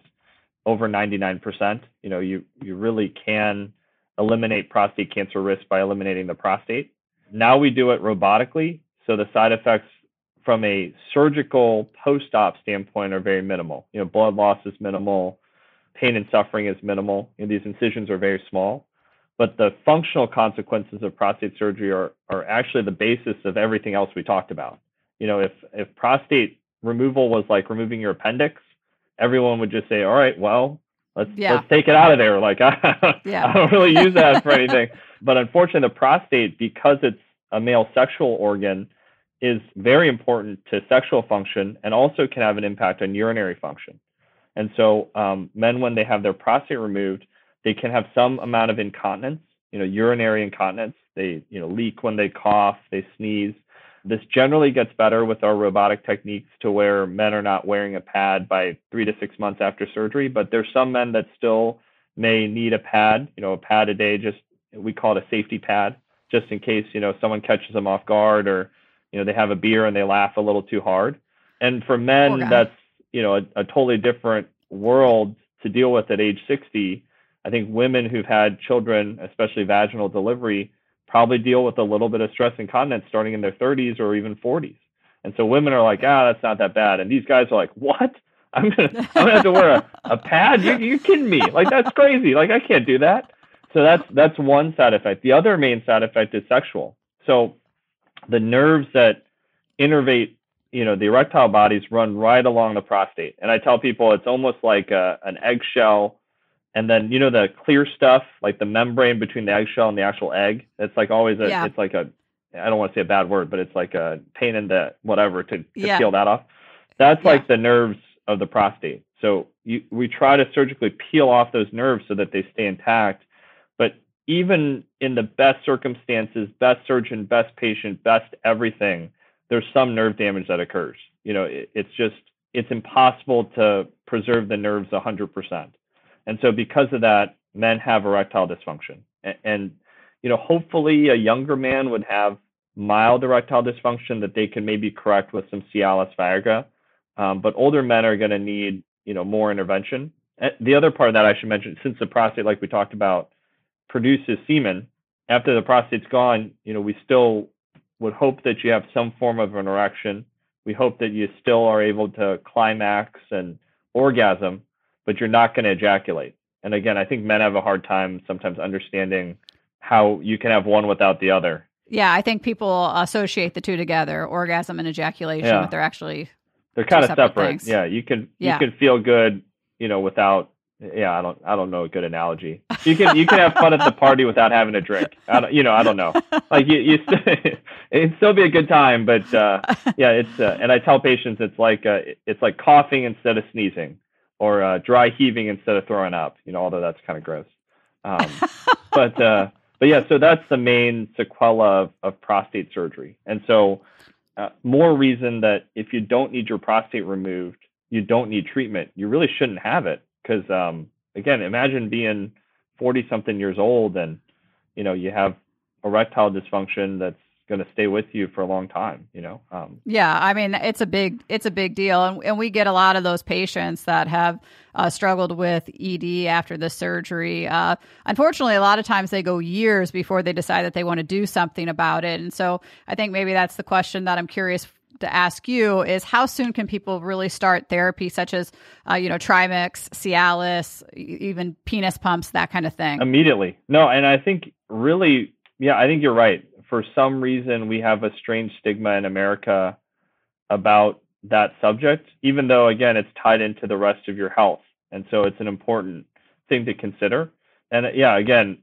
over 0.67 0.89
99%. 0.89 1.81
You 2.03 2.11
know, 2.11 2.21
you 2.21 2.45
you 2.63 2.77
really 2.77 3.15
can 3.25 3.73
eliminate 4.19 4.71
prostate 4.71 5.13
cancer 5.13 5.43
risk 5.43 5.69
by 5.69 5.81
eliminating 5.81 6.27
the 6.27 6.35
prostate. 6.35 6.93
Now 7.33 7.57
we 7.57 7.71
do 7.71 7.91
it 7.91 8.03
robotically, 8.03 8.81
so 9.07 9.17
the 9.17 9.29
side 9.33 9.53
effects 9.53 9.89
from 10.45 10.65
a 10.65 10.95
surgical 11.13 11.91
post-op 12.05 12.61
standpoint 12.61 13.13
are 13.13 13.21
very 13.21 13.43
minimal. 13.43 13.87
You 13.93 14.01
know, 14.01 14.05
blood 14.05 14.35
loss 14.35 14.59
is 14.67 14.75
minimal, 14.79 15.39
pain 15.95 16.17
and 16.17 16.27
suffering 16.31 16.67
is 16.67 16.77
minimal. 16.83 17.31
You 17.39 17.47
know, 17.47 17.49
these 17.49 17.67
incisions 17.67 18.11
are 18.11 18.19
very 18.19 18.43
small, 18.51 18.87
but 19.39 19.57
the 19.57 19.75
functional 19.85 20.29
consequences 20.29 21.03
of 21.03 21.17
prostate 21.17 21.55
surgery 21.59 21.91
are 21.91 22.13
are 22.29 22.45
actually 22.45 22.85
the 22.85 22.91
basis 22.91 23.37
of 23.45 23.57
everything 23.57 23.95
else 23.95 24.11
we 24.15 24.23
talked 24.23 24.51
about. 24.51 24.79
You 25.19 25.27
know, 25.27 25.41
if 25.41 25.53
if 25.73 25.95
prostate 25.97 26.61
removal 26.83 27.31
was 27.31 27.45
like 27.49 27.71
removing 27.71 28.01
your 28.01 28.11
appendix, 28.11 28.61
everyone 29.19 29.59
would 29.61 29.71
just 29.71 29.89
say, 29.89 30.03
"All 30.03 30.15
right, 30.15 30.39
well, 30.39 30.81
let's 31.17 31.31
Yeah. 31.37 31.55
let's 31.55 31.69
take 31.69 31.89
it 31.89 31.95
out 31.95 32.13
of 32.13 32.19
there." 32.19 32.39
Like 32.41 32.61
I, 32.63 33.21
Yeah. 33.25 33.47
I 33.47 33.53
don't 33.53 33.73
really 33.73 33.93
use 33.99 34.15
that 34.15 34.43
for 34.43 34.53
anything. 34.53 34.89
But 35.23 35.39
unfortunately, 35.39 35.89
the 35.89 35.95
prostate, 35.95 36.59
because 36.59 36.99
it's 37.03 37.17
a 37.51 37.59
male 37.59 37.89
sexual 37.95 38.37
organ, 38.39 38.87
is 39.41 39.59
very 39.77 40.07
important 40.09 40.59
to 40.67 40.83
sexual 40.87 41.23
function 41.23 41.79
and 41.83 41.95
also 41.95 42.27
can 42.27 42.43
have 42.43 42.59
an 42.59 42.65
impact 42.65 43.01
on 43.01 43.15
urinary 43.15 43.55
function. 43.55 43.99
And 44.57 44.71
so, 44.77 45.09
um, 45.15 45.49
men, 45.55 45.81
when 45.81 45.95
they 45.95 46.05
have 46.05 46.23
their 46.23 46.35
prostate 46.35 46.79
removed, 46.79 47.27
they 47.65 47.73
can 47.75 47.91
have 47.91 48.05
some 48.15 48.39
amount 48.41 48.71
of 48.71 48.79
incontinence, 48.79 49.41
you 49.73 49.79
know, 49.79 49.85
urinary 49.85 50.43
incontinence. 50.43 50.95
They, 51.17 51.43
you 51.49 51.59
know, 51.61 51.69
leak 51.69 52.03
when 52.03 52.17
they 52.17 52.29
cough, 52.29 52.77
they 52.91 53.07
sneeze. 53.17 53.55
This 54.05 54.21
generally 54.33 54.71
gets 54.71 54.93
better 54.99 55.25
with 55.25 55.43
our 55.43 55.57
robotic 55.57 56.05
techniques 56.05 56.51
to 56.61 56.71
where 56.71 57.07
men 57.07 57.33
are 57.33 57.43
not 57.43 57.67
wearing 57.67 57.97
a 57.97 58.01
pad 58.01 58.49
by 58.49 58.77
three 58.91 59.05
to 59.07 59.15
six 59.19 59.39
months 59.39 59.61
after 59.63 59.87
surgery. 59.95 60.29
But 60.29 60.51
there's 60.51 60.69
some 60.73 60.93
men 60.93 61.13
that 61.13 61.27
still 61.37 61.79
may 62.17 62.47
need 62.47 62.75
a 62.75 62.79
pad, 62.79 63.29
you 63.37 63.41
know, 63.41 63.55
a 63.55 63.59
pad 63.59 63.89
a 63.89 63.95
day, 63.95 64.19
just 64.19 64.39
we 64.75 64.93
call 64.93 65.17
it 65.17 65.25
a 65.25 65.27
safety 65.31 65.59
pad, 65.59 65.97
just 66.31 66.51
in 66.51 66.59
case, 66.61 66.87
you 66.93 67.01
know, 67.01 67.15
someone 67.21 67.41
catches 67.41 67.73
them 67.73 67.87
off 67.87 68.05
guard 68.05 68.47
or, 68.47 68.71
you 69.11 69.19
know, 69.19 69.25
they 69.25 69.33
have 69.33 69.51
a 69.51 69.57
beer 69.57 69.87
and 69.87 69.97
they 69.97 70.03
laugh 70.03 70.37
a 70.37 70.41
little 70.41 70.63
too 70.63 70.81
hard. 70.81 71.19
And 71.61 71.83
for 71.85 71.97
men, 71.97 72.41
that's, 72.51 72.73
you 73.13 73.23
know, 73.23 73.37
a, 73.37 73.43
a 73.57 73.65
totally 73.65 73.97
different 73.97 74.49
world 74.71 75.35
to 75.63 75.69
deal 75.69 75.93
with 75.93 76.11
at 76.11 76.21
age 76.21 76.41
60. 76.47 77.05
I 77.45 77.51
think 77.51 77.69
women 77.71 78.07
who've 78.07 78.27
had 78.27 78.61
children, 78.61 79.19
especially 79.23 79.65
vaginal 79.65 80.09
delivery, 80.09 80.73
probably 81.15 81.39
deal 81.39 81.63
with 81.63 81.79
a 81.79 81.83
little 81.85 82.09
bit 82.09 82.21
of 82.21 82.29
stress 82.33 82.51
and 82.59 82.63
incontinence 82.63 83.05
starting 83.09 83.35
in 83.35 83.41
their 83.41 83.53
30s 83.53 84.01
or 84.01 84.17
even 84.17 84.35
40s. 84.35 84.77
And 85.23 85.33
so 85.37 85.47
women 85.47 85.73
are 85.73 85.81
like, 85.81 86.01
ah, 86.03 86.25
that's 86.25 86.43
not 86.43 86.59
that 86.59 86.75
bad. 86.75 86.99
And 86.99 87.09
these 87.09 87.25
guys 87.25 87.47
are 87.53 87.55
like, 87.55 87.71
what? 87.77 88.17
I'm 88.53 88.71
gonna, 88.71 88.91
I'm 89.15 89.25
gonna 89.25 89.31
have 89.31 89.43
to 89.45 89.53
wear 89.53 89.71
a, 89.71 89.91
a 90.03 90.17
pad? 90.17 90.65
You, 90.65 90.77
you 90.79 90.99
kidding 90.99 91.31
me? 91.31 91.41
Like 91.53 91.71
that's 91.71 91.89
crazy. 91.93 92.35
Like 92.35 92.51
I 92.51 92.59
can't 92.59 92.85
do 92.85 92.99
that. 92.99 93.31
So 93.73 93.85
that's 93.85 94.03
that's 94.11 94.37
one 94.41 94.75
side 94.77 94.93
effect. 94.93 95.23
The 95.23 95.31
other 95.31 95.57
main 95.57 95.85
side 95.87 96.03
effect 96.03 96.35
is 96.35 96.43
sexual. 96.49 96.97
So 97.27 97.55
the 98.29 98.41
nerves 98.41 98.89
that 98.93 99.23
innervate, 99.79 100.35
you 100.73 100.85
know, 100.85 100.97
the 100.97 101.05
erectile 101.05 101.49
bodies 101.49 101.85
run 101.93 102.17
right 102.17 102.45
along 102.45 102.75
the 102.75 102.83
prostate. 102.83 103.37
And 103.41 103.53
I 103.53 103.59
tell 103.59 103.79
people 103.79 104.13
it's 104.15 104.27
almost 104.27 104.59
like 104.65 104.91
a, 104.91 105.21
an 105.23 105.39
eggshell 105.39 106.19
and 106.75 106.89
then 106.91 107.11
you 107.11 107.19
know 107.19 107.31
the 107.31 107.49
clear 107.65 107.87
stuff 107.87 108.23
like 108.43 108.59
the 108.59 108.65
membrane 108.65 109.19
between 109.19 109.45
the 109.45 109.53
eggshell 109.53 109.89
and 109.89 109.97
the 109.99 110.03
actual 110.03 110.33
egg 110.33 110.67
it's 110.79 110.97
like 110.97 111.11
always 111.11 111.39
a 111.41 111.49
Yeah. 111.49 111.65
it's 111.67 111.79
like 111.79 111.95
a 111.95 112.09
i 112.55 112.69
don't 112.69 112.79
want 112.79 112.93
to 112.93 112.99
say 112.99 113.01
a 113.03 113.05
bad 113.05 113.29
word 113.29 113.51
but 113.51 113.59
it's 113.59 113.75
like 113.75 113.95
a 113.95 114.21
pain 114.35 114.55
in 114.55 114.69
the 114.69 114.95
whatever 115.03 115.43
to, 115.43 115.59
to 115.59 115.65
Yeah. 115.75 115.99
peel 115.99 116.11
that 116.13 116.27
off 116.29 116.43
that's 116.99 117.23
Yeah. 117.25 117.31
like 117.33 117.49
the 117.49 117.57
nerves 117.57 117.99
of 118.27 118.39
the 118.39 118.47
prostate 118.47 119.05
so 119.21 119.47
you, 119.65 119.83
we 119.91 120.09
try 120.09 120.37
to 120.37 120.47
surgically 120.55 120.91
peel 120.91 121.29
off 121.29 121.53
those 121.53 121.69
nerves 121.73 122.05
so 122.09 122.15
that 122.15 122.33
they 122.33 122.47
stay 122.53 122.67
intact 122.67 123.25
but 123.79 123.95
even 124.27 124.85
in 125.01 125.15
the 125.15 125.23
best 125.23 125.65
circumstances 125.65 126.49
best 126.59 126.87
surgeon 126.87 127.25
best 127.25 127.55
patient 127.57 128.03
best 128.03 128.35
everything 128.45 129.11
there's 129.51 129.65
some 129.73 129.95
nerve 129.95 130.17
damage 130.17 130.49
that 130.49 130.61
occurs 130.61 130.97
you 131.25 131.33
know 131.35 131.45
it, 131.45 131.71
it's 131.75 131.93
just 131.97 132.17
it's 132.55 132.71
impossible 132.71 133.45
to 133.47 133.87
preserve 134.07 134.47
the 134.49 134.57
nerves 134.57 134.89
100% 134.91 135.71
and 136.27 136.39
so 136.41 136.53
because 136.53 136.89
of 136.93 137.03
that, 137.03 137.37
men 137.55 137.79
have 137.79 138.05
erectile 138.05 138.49
dysfunction. 138.49 139.01
And, 139.23 139.37
and, 139.45 139.71
you 140.23 140.31
know, 140.31 140.37
hopefully 140.37 141.09
a 141.09 141.15
younger 141.15 141.57
man 141.57 141.91
would 141.91 142.05
have 142.09 142.39
mild 142.77 143.23
erectile 143.23 143.63
dysfunction 143.63 144.21
that 144.21 144.35
they 144.35 144.47
can 144.47 144.65
maybe 144.65 144.91
correct 144.91 145.33
with 145.33 145.49
some 145.51 145.63
Cialis 145.73 146.15
Viagra. 146.19 146.65
Um, 147.17 147.41
but 147.41 147.55
older 147.57 147.83
men 147.83 148.05
are 148.05 148.17
going 148.17 148.31
to 148.31 148.39
need, 148.39 148.83
you 149.05 149.15
know, 149.15 149.25
more 149.25 149.51
intervention. 149.51 150.13
And 150.39 150.53
the 150.61 150.75
other 150.75 150.91
part 150.91 151.11
of 151.11 151.15
that 151.15 151.25
I 151.25 151.39
should 151.39 151.49
mention, 151.49 151.77
since 151.83 151.97
the 152.01 152.07
prostate, 152.07 152.45
like 152.45 152.61
we 152.61 152.67
talked 152.67 152.93
about, 152.93 153.31
produces 153.89 154.39
semen, 154.47 154.89
after 155.29 155.55
the 155.55 155.63
prostate's 155.63 156.07
gone, 156.11 156.51
you 156.65 156.75
know, 156.75 156.81
we 156.81 156.97
still 157.05 157.49
would 158.01 158.13
hope 158.13 158.43
that 158.43 158.65
you 158.65 158.71
have 158.71 158.85
some 158.93 159.13
form 159.19 159.39
of 159.39 159.55
an 159.55 159.69
erection. 159.69 160.25
We 160.65 160.73
hope 160.73 160.99
that 160.99 161.13
you 161.13 161.29
still 161.41 161.65
are 161.65 161.83
able 161.83 162.09
to 162.11 162.41
climax 162.45 163.21
and 163.31 163.59
orgasm 163.93 164.63
but 165.05 165.21
you're 165.21 165.29
not 165.29 165.55
going 165.55 165.65
to 165.65 165.71
ejaculate. 165.71 166.35
And 166.63 166.75
again, 166.75 166.97
I 166.97 167.05
think 167.05 167.25
men 167.25 167.41
have 167.41 167.55
a 167.55 167.61
hard 167.61 167.85
time 167.85 168.23
sometimes 168.27 168.59
understanding 168.59 169.37
how 169.81 170.21
you 170.23 170.39
can 170.39 170.51
have 170.51 170.65
one 170.67 170.87
without 170.87 171.21
the 171.21 171.31
other. 171.31 171.67
Yeah, 171.89 172.13
I 172.13 172.23
think 172.23 172.43
people 172.43 172.91
associate 172.97 173.53
the 173.55 173.61
two 173.61 173.77
together, 173.77 174.25
orgasm 174.27 174.79
and 174.79 174.89
ejaculation, 174.89 175.47
Yeah. 175.47 175.61
but 175.61 175.71
they're 175.71 175.81
actually 175.83 176.31
They're 176.75 176.85
kind 176.87 177.05
of 177.05 177.09
separate 177.11 177.29
separate. 177.29 177.47
things. 177.49 177.69
Yeah, 177.69 177.85
you 177.85 178.03
can 178.03 178.29
Yeah. 178.39 178.55
you 178.55 178.59
can 178.69 178.73
feel 178.79 178.99
good, 178.99 179.43
you 179.79 179.89
know, 179.89 180.01
without 180.01 180.51
yeah, 180.95 181.17
I 181.17 181.23
don't 181.23 181.39
I 181.47 181.55
don't 181.57 181.71
know 181.71 181.85
a 181.85 181.89
good 181.89 182.05
analogy. 182.05 182.63
You 182.85 182.97
can 182.97 183.15
you 183.17 183.27
can 183.27 183.39
have 183.39 183.53
fun 183.55 183.73
at 183.75 183.85
the 183.85 183.93
party 183.93 184.25
without 184.25 184.51
having 184.51 184.75
a 184.75 184.81
drink. 184.81 185.09
I 185.29 185.41
don't, 185.41 185.53
you 185.53 185.63
know, 185.63 185.73
I 185.73 185.83
don't 185.83 185.97
know. 185.97 186.13
Like 186.51 186.67
you 186.67 186.79
you 186.79 186.99
st- 187.07 187.59
it'd 187.91 188.15
still 188.17 188.33
be 188.33 188.43
a 188.43 188.49
good 188.49 188.69
time, 188.69 189.05
but 189.05 189.33
uh 189.35 189.61
yeah, 189.99 190.11
it's 190.11 190.41
uh, 190.41 190.57
and 190.61 190.73
I 190.73 190.79
tell 190.79 190.99
patients 190.99 191.41
it's 191.43 191.59
like 191.59 191.85
uh, 191.85 192.01
it's 192.27 192.41
like 192.41 192.57
coughing 192.57 193.05
instead 193.05 193.37
of 193.39 193.45
sneezing 193.53 193.99
or 194.39 194.63
uh, 194.63 194.79
dry 194.79 195.11
heaving 195.11 195.49
instead 195.49 195.77
of 195.77 195.87
throwing 195.87 196.15
up. 196.15 196.37
You 196.45 196.53
know, 196.53 196.61
although 196.61 196.81
that's 196.81 197.01
kind 197.07 197.17
of 197.17 197.25
gross. 197.25 197.47
Um, 198.05 198.31
but 198.93 199.21
uh, 199.21 199.49
but 199.79 199.89
yeah, 199.89 200.07
so 200.09 200.19
that's 200.19 200.43
the 200.49 200.57
main 200.57 201.09
sequela 201.19 201.85
of, 201.85 201.91
of 202.03 202.21
prostate 202.21 202.73
surgery. 202.73 203.17
And 203.27 203.43
so, 203.47 203.83
uh, 204.37 204.51
more 204.63 204.95
reason 204.95 205.41
that 205.43 205.67
if 205.75 205.93
you 205.93 206.01
don't 206.01 206.33
need 206.33 206.49
your 206.49 206.59
prostate 206.59 207.05
removed, 207.05 207.59
you 207.91 208.01
don't 208.01 208.31
need 208.31 208.47
treatment. 208.47 208.91
You 208.95 209.09
really 209.09 209.29
shouldn't 209.39 209.61
have 209.61 209.87
it 209.87 210.03
because, 210.23 210.49
um, 210.51 210.89
again, 211.15 211.43
imagine 211.43 211.89
being 211.89 212.33
forty 212.79 213.07
something 213.09 213.39
years 213.39 213.59
old 213.59 213.97
and 213.97 214.19
you 214.75 214.85
know 214.85 214.93
you 214.93 215.11
have 215.11 215.37
erectile 215.85 216.31
dysfunction 216.31 216.99
that's 216.99 217.21
going 217.49 217.59
to 217.61 217.67
stay 217.73 217.87
with 217.87 218.07
you 218.13 218.29
for 218.29 218.41
a 218.41 218.47
long 218.47 218.69
time. 218.69 219.09
You 219.13 219.23
know, 219.23 219.41
um, 219.53 219.81
Yeah, 219.85 220.19
I 220.21 220.35
mean 220.35 220.55
it's 220.55 220.81
a 220.81 220.87
big 220.87 221.23
it's 221.29 221.47
a 221.47 221.51
big 221.51 221.75
deal, 221.75 222.05
and, 222.05 222.25
and 222.25 222.39
we 222.39 222.51
get 222.51 222.67
a 222.67 222.73
lot 222.73 222.97
of 222.97 223.05
those 223.05 223.23
patients 223.23 223.85
that 223.85 224.09
have 224.09 224.39
uh, 224.75 224.91
struggled 224.91 225.37
with 225.37 225.69
ED 225.79 226.27
after 226.27 226.57
the 226.57 226.71
surgery. 226.71 227.47
Uh, 227.47 227.77
unfortunately, 228.07 228.55
a 228.55 228.61
lot 228.61 228.79
of 228.79 228.85
times 228.85 229.11
they 229.11 229.23
go 229.23 229.39
years 229.39 229.91
before 229.91 230.23
they 230.23 230.33
decide 230.33 230.65
that 230.65 230.75
they 230.75 230.85
want 230.85 230.99
to 230.99 231.05
do 231.05 231.27
something 231.27 231.69
about 231.69 232.05
it, 232.05 232.21
and 232.21 232.33
so 232.33 232.61
I 232.89 232.95
think 232.95 233.13
maybe 233.13 233.33
that's 233.33 233.57
the 233.57 233.63
question 233.63 234.05
that 234.05 234.19
I'm 234.19 234.27
curious 234.27 234.67
to 235.01 235.13
ask 235.13 235.49
you 235.49 235.83
is 235.83 236.05
how 236.05 236.27
soon 236.27 236.53
can 236.53 236.67
people 236.67 237.01
really 237.01 237.29
start 237.29 237.69
therapy, 237.69 238.09
such 238.09 238.35
as 238.35 238.53
uh, 238.91 238.95
you 238.95 239.09
know 239.09 239.17
Trimix, 239.19 239.89
Cialis, 239.91 240.83
even 240.95 241.57
penis 241.65 241.99
pumps, 241.99 242.31
that 242.31 242.51
kind 242.51 242.67
of 242.67 242.75
thing. 242.75 243.01
immediately. 243.01 243.59
No, 243.69 243.89
and 243.89 244.07
I 244.07 244.19
think 244.19 244.53
really, 244.69 245.35
yeah, 245.59 245.79
I 245.79 245.87
think 245.87 246.03
you're 246.03 246.15
right. 246.15 246.45
For 246.75 246.85
some 246.93 247.21
reason, 247.21 247.69
we 247.69 247.81
have 247.83 248.03
a 248.03 248.11
strange 248.17 248.51
stigma 248.59 248.95
in 248.95 249.05
America 249.05 249.79
about 250.51 251.03
that 251.23 251.55
subject, 251.61 252.09
even 252.23 252.49
though, 252.49 252.67
again, 252.67 252.97
it's 252.97 253.09
tied 253.23 253.41
into 253.41 253.69
the 253.69 253.77
rest 253.77 254.09
of 254.09 254.17
your 254.17 254.31
health. 254.31 254.59
And 254.91 255.05
so 255.09 255.23
it's 255.23 255.39
an 255.39 255.47
important 255.47 256.05
thing 256.49 256.65
to 256.65 256.75
consider. 256.75 257.31
And 257.71 257.95
yeah, 257.95 258.17
again, 258.17 258.59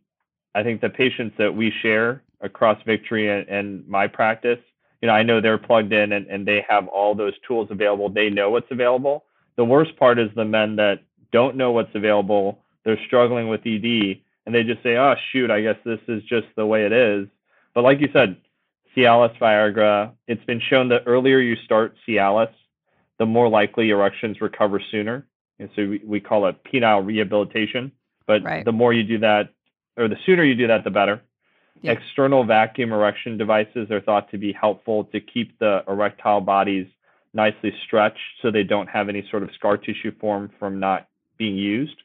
I 0.54 0.62
think 0.62 0.82
the 0.82 0.90
patients 0.90 1.36
that 1.38 1.56
we 1.56 1.72
share 1.82 2.22
across 2.42 2.84
Victory 2.86 3.30
and, 3.30 3.48
and 3.48 3.88
my 3.88 4.08
practice, 4.08 4.60
you 5.02 5.08
know, 5.08 5.14
I 5.14 5.24
know 5.24 5.40
they're 5.40 5.58
plugged 5.58 5.94
in 5.94 6.12
and, 6.12 6.28
and 6.28 6.46
they 6.46 6.66
have 6.68 6.90
all 6.90 7.16
those 7.16 7.40
tools 7.48 7.70
available. 7.72 8.10
They 8.10 8.30
know 8.30 8.50
what's 8.50 8.72
available. 8.72 9.24
The 9.56 9.64
worst 9.64 9.96
part 9.96 10.20
is 10.20 10.28
the 10.36 10.44
men 10.44 10.76
that 10.76 11.00
don't 11.32 11.56
know 11.56 11.72
what's 11.72 11.96
available. 11.96 12.60
They're 12.84 13.00
struggling 13.08 13.48
with 13.48 13.62
ED 13.66 14.20
and 14.46 14.54
they 14.54 14.64
just 14.64 14.84
say, 14.84 14.98
oh, 14.98 15.16
shoot, 15.32 15.50
I 15.50 15.62
guess 15.62 15.78
this 15.86 16.02
is 16.10 16.22
just 16.24 16.48
the 16.58 16.66
way 16.66 16.86
it 16.86 16.92
is. 16.92 17.30
But 17.74 17.84
like 17.84 18.00
you 18.00 18.10
said, 18.14 18.38
Cialis, 18.96 19.38
Viagra, 19.40 20.12
it's 20.28 20.44
been 20.46 20.62
shown 20.70 20.90
that 20.90 21.04
earlier 21.06 21.40
you 21.40 21.56
start 21.64 21.96
Cialis, 22.08 22.54
the 23.18 23.26
more 23.26 23.48
likely 23.48 23.90
erections 23.90 24.42
recover 24.42 24.82
sooner. 24.92 25.26
And 25.60 25.70
so 25.76 25.88
we, 25.88 26.02
we 26.04 26.20
call 26.20 26.48
it 26.48 26.64
penile 26.64 27.06
rehabilitation. 27.06 27.92
But 28.28 28.44
Right. 28.44 28.66
the 28.66 28.72
more 28.72 28.94
you 28.94 29.04
do 29.04 29.20
that, 29.20 29.50
or 29.98 30.08
the 30.08 30.18
sooner 30.26 30.44
you 30.44 30.56
do 30.56 30.68
that, 30.68 30.84
the 30.84 30.90
better. 30.90 31.22
Yeah. 31.82 31.94
External 31.94 32.44
vacuum 32.44 32.92
erection 32.92 33.38
devices 33.38 33.90
are 33.92 34.02
thought 34.02 34.30
to 34.32 34.38
be 34.38 34.52
helpful 34.52 35.06
to 35.06 35.20
keep 35.20 35.58
the 35.60 35.84
erectile 35.88 36.42
bodies 36.42 36.88
nicely 37.34 37.74
stretched 37.86 38.20
so 38.42 38.52
they 38.52 38.64
don't 38.64 38.88
have 38.90 39.10
any 39.10 39.26
sort 39.30 39.44
of 39.44 39.50
scar 39.56 39.78
tissue 39.78 40.12
form 40.20 40.52
from 40.60 40.80
not 40.80 41.08
being 41.38 41.56
used 41.56 41.96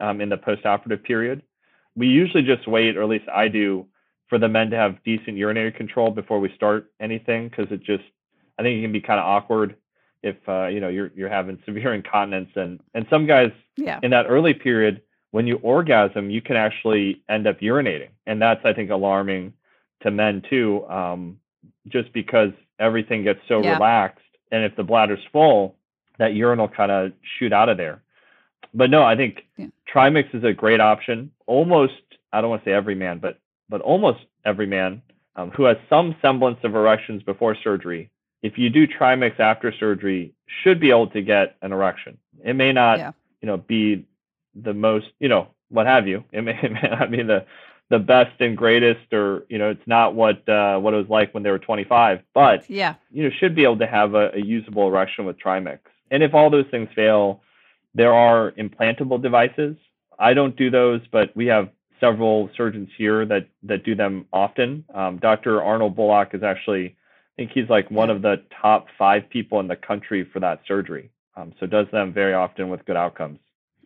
um, 0.00 0.20
in 0.20 0.28
the 0.28 0.36
postoperative 0.38 1.02
period. 1.02 1.42
We 1.96 2.08
usually 2.08 2.42
just 2.42 2.66
wait, 2.66 2.96
or 2.96 3.02
at 3.02 3.08
least 3.08 3.28
I 3.28 3.48
do, 3.48 3.86
for 4.30 4.38
the 4.38 4.48
men 4.48 4.70
to 4.70 4.76
have 4.76 5.02
decent 5.04 5.36
urinary 5.36 5.72
control 5.72 6.10
before 6.10 6.40
we 6.40 6.50
start 6.54 6.90
anything 7.00 7.48
because 7.50 7.70
it 7.70 7.82
just, 7.82 8.04
I 8.58 8.62
think 8.62 8.78
it 8.78 8.82
can 8.82 8.92
be 8.92 9.00
kind 9.02 9.20
of 9.20 9.26
awkward 9.26 9.76
if 10.22 10.36
uh, 10.48 10.66
you 10.68 10.80
know 10.80 10.88
you're 10.88 11.10
you're 11.14 11.28
having 11.28 11.58
severe 11.66 11.92
incontinence 11.92 12.50
and 12.56 12.80
and 12.94 13.06
some 13.10 13.26
guys 13.26 13.52
yeah, 13.76 14.00
in 14.02 14.10
that 14.12 14.26
early 14.28 14.54
period 14.54 15.02
when 15.32 15.46
you 15.46 15.56
orgasm 15.56 16.30
you 16.30 16.40
can 16.42 16.56
actually 16.56 17.22
end 17.28 17.46
up 17.46 17.58
urinating 17.60 18.10
and 18.26 18.42
that's 18.42 18.60
i 18.64 18.72
think 18.72 18.90
alarming 18.90 19.52
to 20.02 20.10
men 20.10 20.42
too 20.50 20.86
um, 20.88 21.38
just 21.88 22.12
because 22.12 22.50
everything 22.78 23.22
gets 23.22 23.40
so 23.48 23.62
Yeah. 23.62 23.74
relaxed 23.74 24.24
and 24.52 24.62
if 24.64 24.76
the 24.76 24.82
bladder's 24.84 25.24
full 25.32 25.76
that 26.20 26.34
urine 26.34 26.58
will 26.58 26.68
kind 26.68 26.92
of 26.92 27.12
shoot 27.38 27.52
out 27.52 27.68
of 27.70 27.78
there. 27.78 28.02
But 28.74 28.90
no, 28.90 29.02
I 29.02 29.16
think 29.16 29.46
yeah. 29.56 29.66
Trimix 29.92 30.32
is 30.34 30.44
a 30.44 30.52
great 30.52 30.80
option. 30.80 31.32
Almost, 31.46 31.94
I 32.32 32.40
don't 32.40 32.50
want 32.50 32.62
to 32.62 32.70
say 32.70 32.74
every 32.74 32.94
man, 32.94 33.18
but 33.18 33.38
but 33.70 33.80
almost 33.80 34.18
every 34.44 34.66
man 34.66 35.00
um, 35.36 35.50
who 35.52 35.64
has 35.64 35.76
some 35.88 36.16
semblance 36.20 36.58
of 36.64 36.74
erections 36.74 37.22
before 37.22 37.56
surgery, 37.62 38.10
if 38.42 38.58
you 38.58 38.68
do 38.68 38.86
Trimix 38.86 39.38
after 39.38 39.72
surgery, 39.72 40.34
should 40.62 40.80
be 40.80 40.90
able 40.90 41.06
to 41.08 41.22
get 41.22 41.56
an 41.62 41.72
erection. 41.72 42.18
It 42.44 42.54
may 42.54 42.72
not, 42.72 42.98
yeah. 42.98 43.12
you 43.40 43.46
know, 43.46 43.56
be 43.56 44.06
the 44.54 44.74
most, 44.74 45.06
you 45.20 45.28
know, 45.28 45.48
what 45.68 45.86
have 45.86 46.08
you. 46.08 46.24
It 46.32 46.42
may, 46.42 46.58
it 46.62 46.72
may 46.72 46.88
not 46.90 47.10
be 47.10 47.22
the 47.22 47.46
the 47.90 47.98
best 47.98 48.40
and 48.40 48.56
greatest, 48.56 49.12
or 49.12 49.44
you 49.48 49.58
know, 49.58 49.70
it's 49.70 49.86
not 49.86 50.14
what 50.14 50.48
uh, 50.48 50.78
what 50.78 50.94
it 50.94 50.96
was 50.96 51.08
like 51.08 51.34
when 51.34 51.42
they 51.42 51.50
were 51.50 51.58
25. 51.58 52.20
But 52.32 52.68
yeah, 52.70 52.94
you 53.10 53.24
know, 53.24 53.30
should 53.38 53.54
be 53.54 53.64
able 53.64 53.78
to 53.78 53.86
have 53.86 54.14
a, 54.14 54.30
a 54.34 54.40
usable 54.40 54.86
erection 54.86 55.24
with 55.24 55.38
Trimix. 55.38 55.80
And 56.10 56.22
if 56.22 56.34
all 56.34 56.50
those 56.50 56.66
things 56.70 56.88
fail, 56.94 57.42
there 57.94 58.14
are 58.14 58.52
implantable 58.52 59.20
devices. 59.20 59.76
I 60.18 60.34
don't 60.34 60.56
do 60.56 60.70
those, 60.70 61.00
but 61.10 61.34
we 61.34 61.46
have 61.46 61.70
several 62.00 62.50
surgeons 62.56 62.88
here 62.96 63.24
that 63.26 63.48
that 63.62 63.84
do 63.84 63.94
them 63.94 64.26
often. 64.32 64.84
Um, 64.94 65.18
Dr. 65.18 65.62
Arnold 65.62 65.96
Bullock 65.96 66.30
is 66.34 66.42
actually, 66.42 66.86
I 66.86 67.36
think 67.36 67.50
he's 67.52 67.68
like 67.68 67.90
one 67.90 68.10
of 68.10 68.22
the 68.22 68.42
top 68.60 68.86
five 68.98 69.28
people 69.30 69.60
in 69.60 69.68
the 69.68 69.76
country 69.76 70.28
for 70.32 70.40
that 70.40 70.60
surgery. 70.66 71.10
Um, 71.36 71.52
so 71.60 71.66
does 71.66 71.86
them 71.92 72.12
very 72.12 72.34
often 72.34 72.68
with 72.68 72.84
good 72.84 72.96
outcomes 72.96 73.38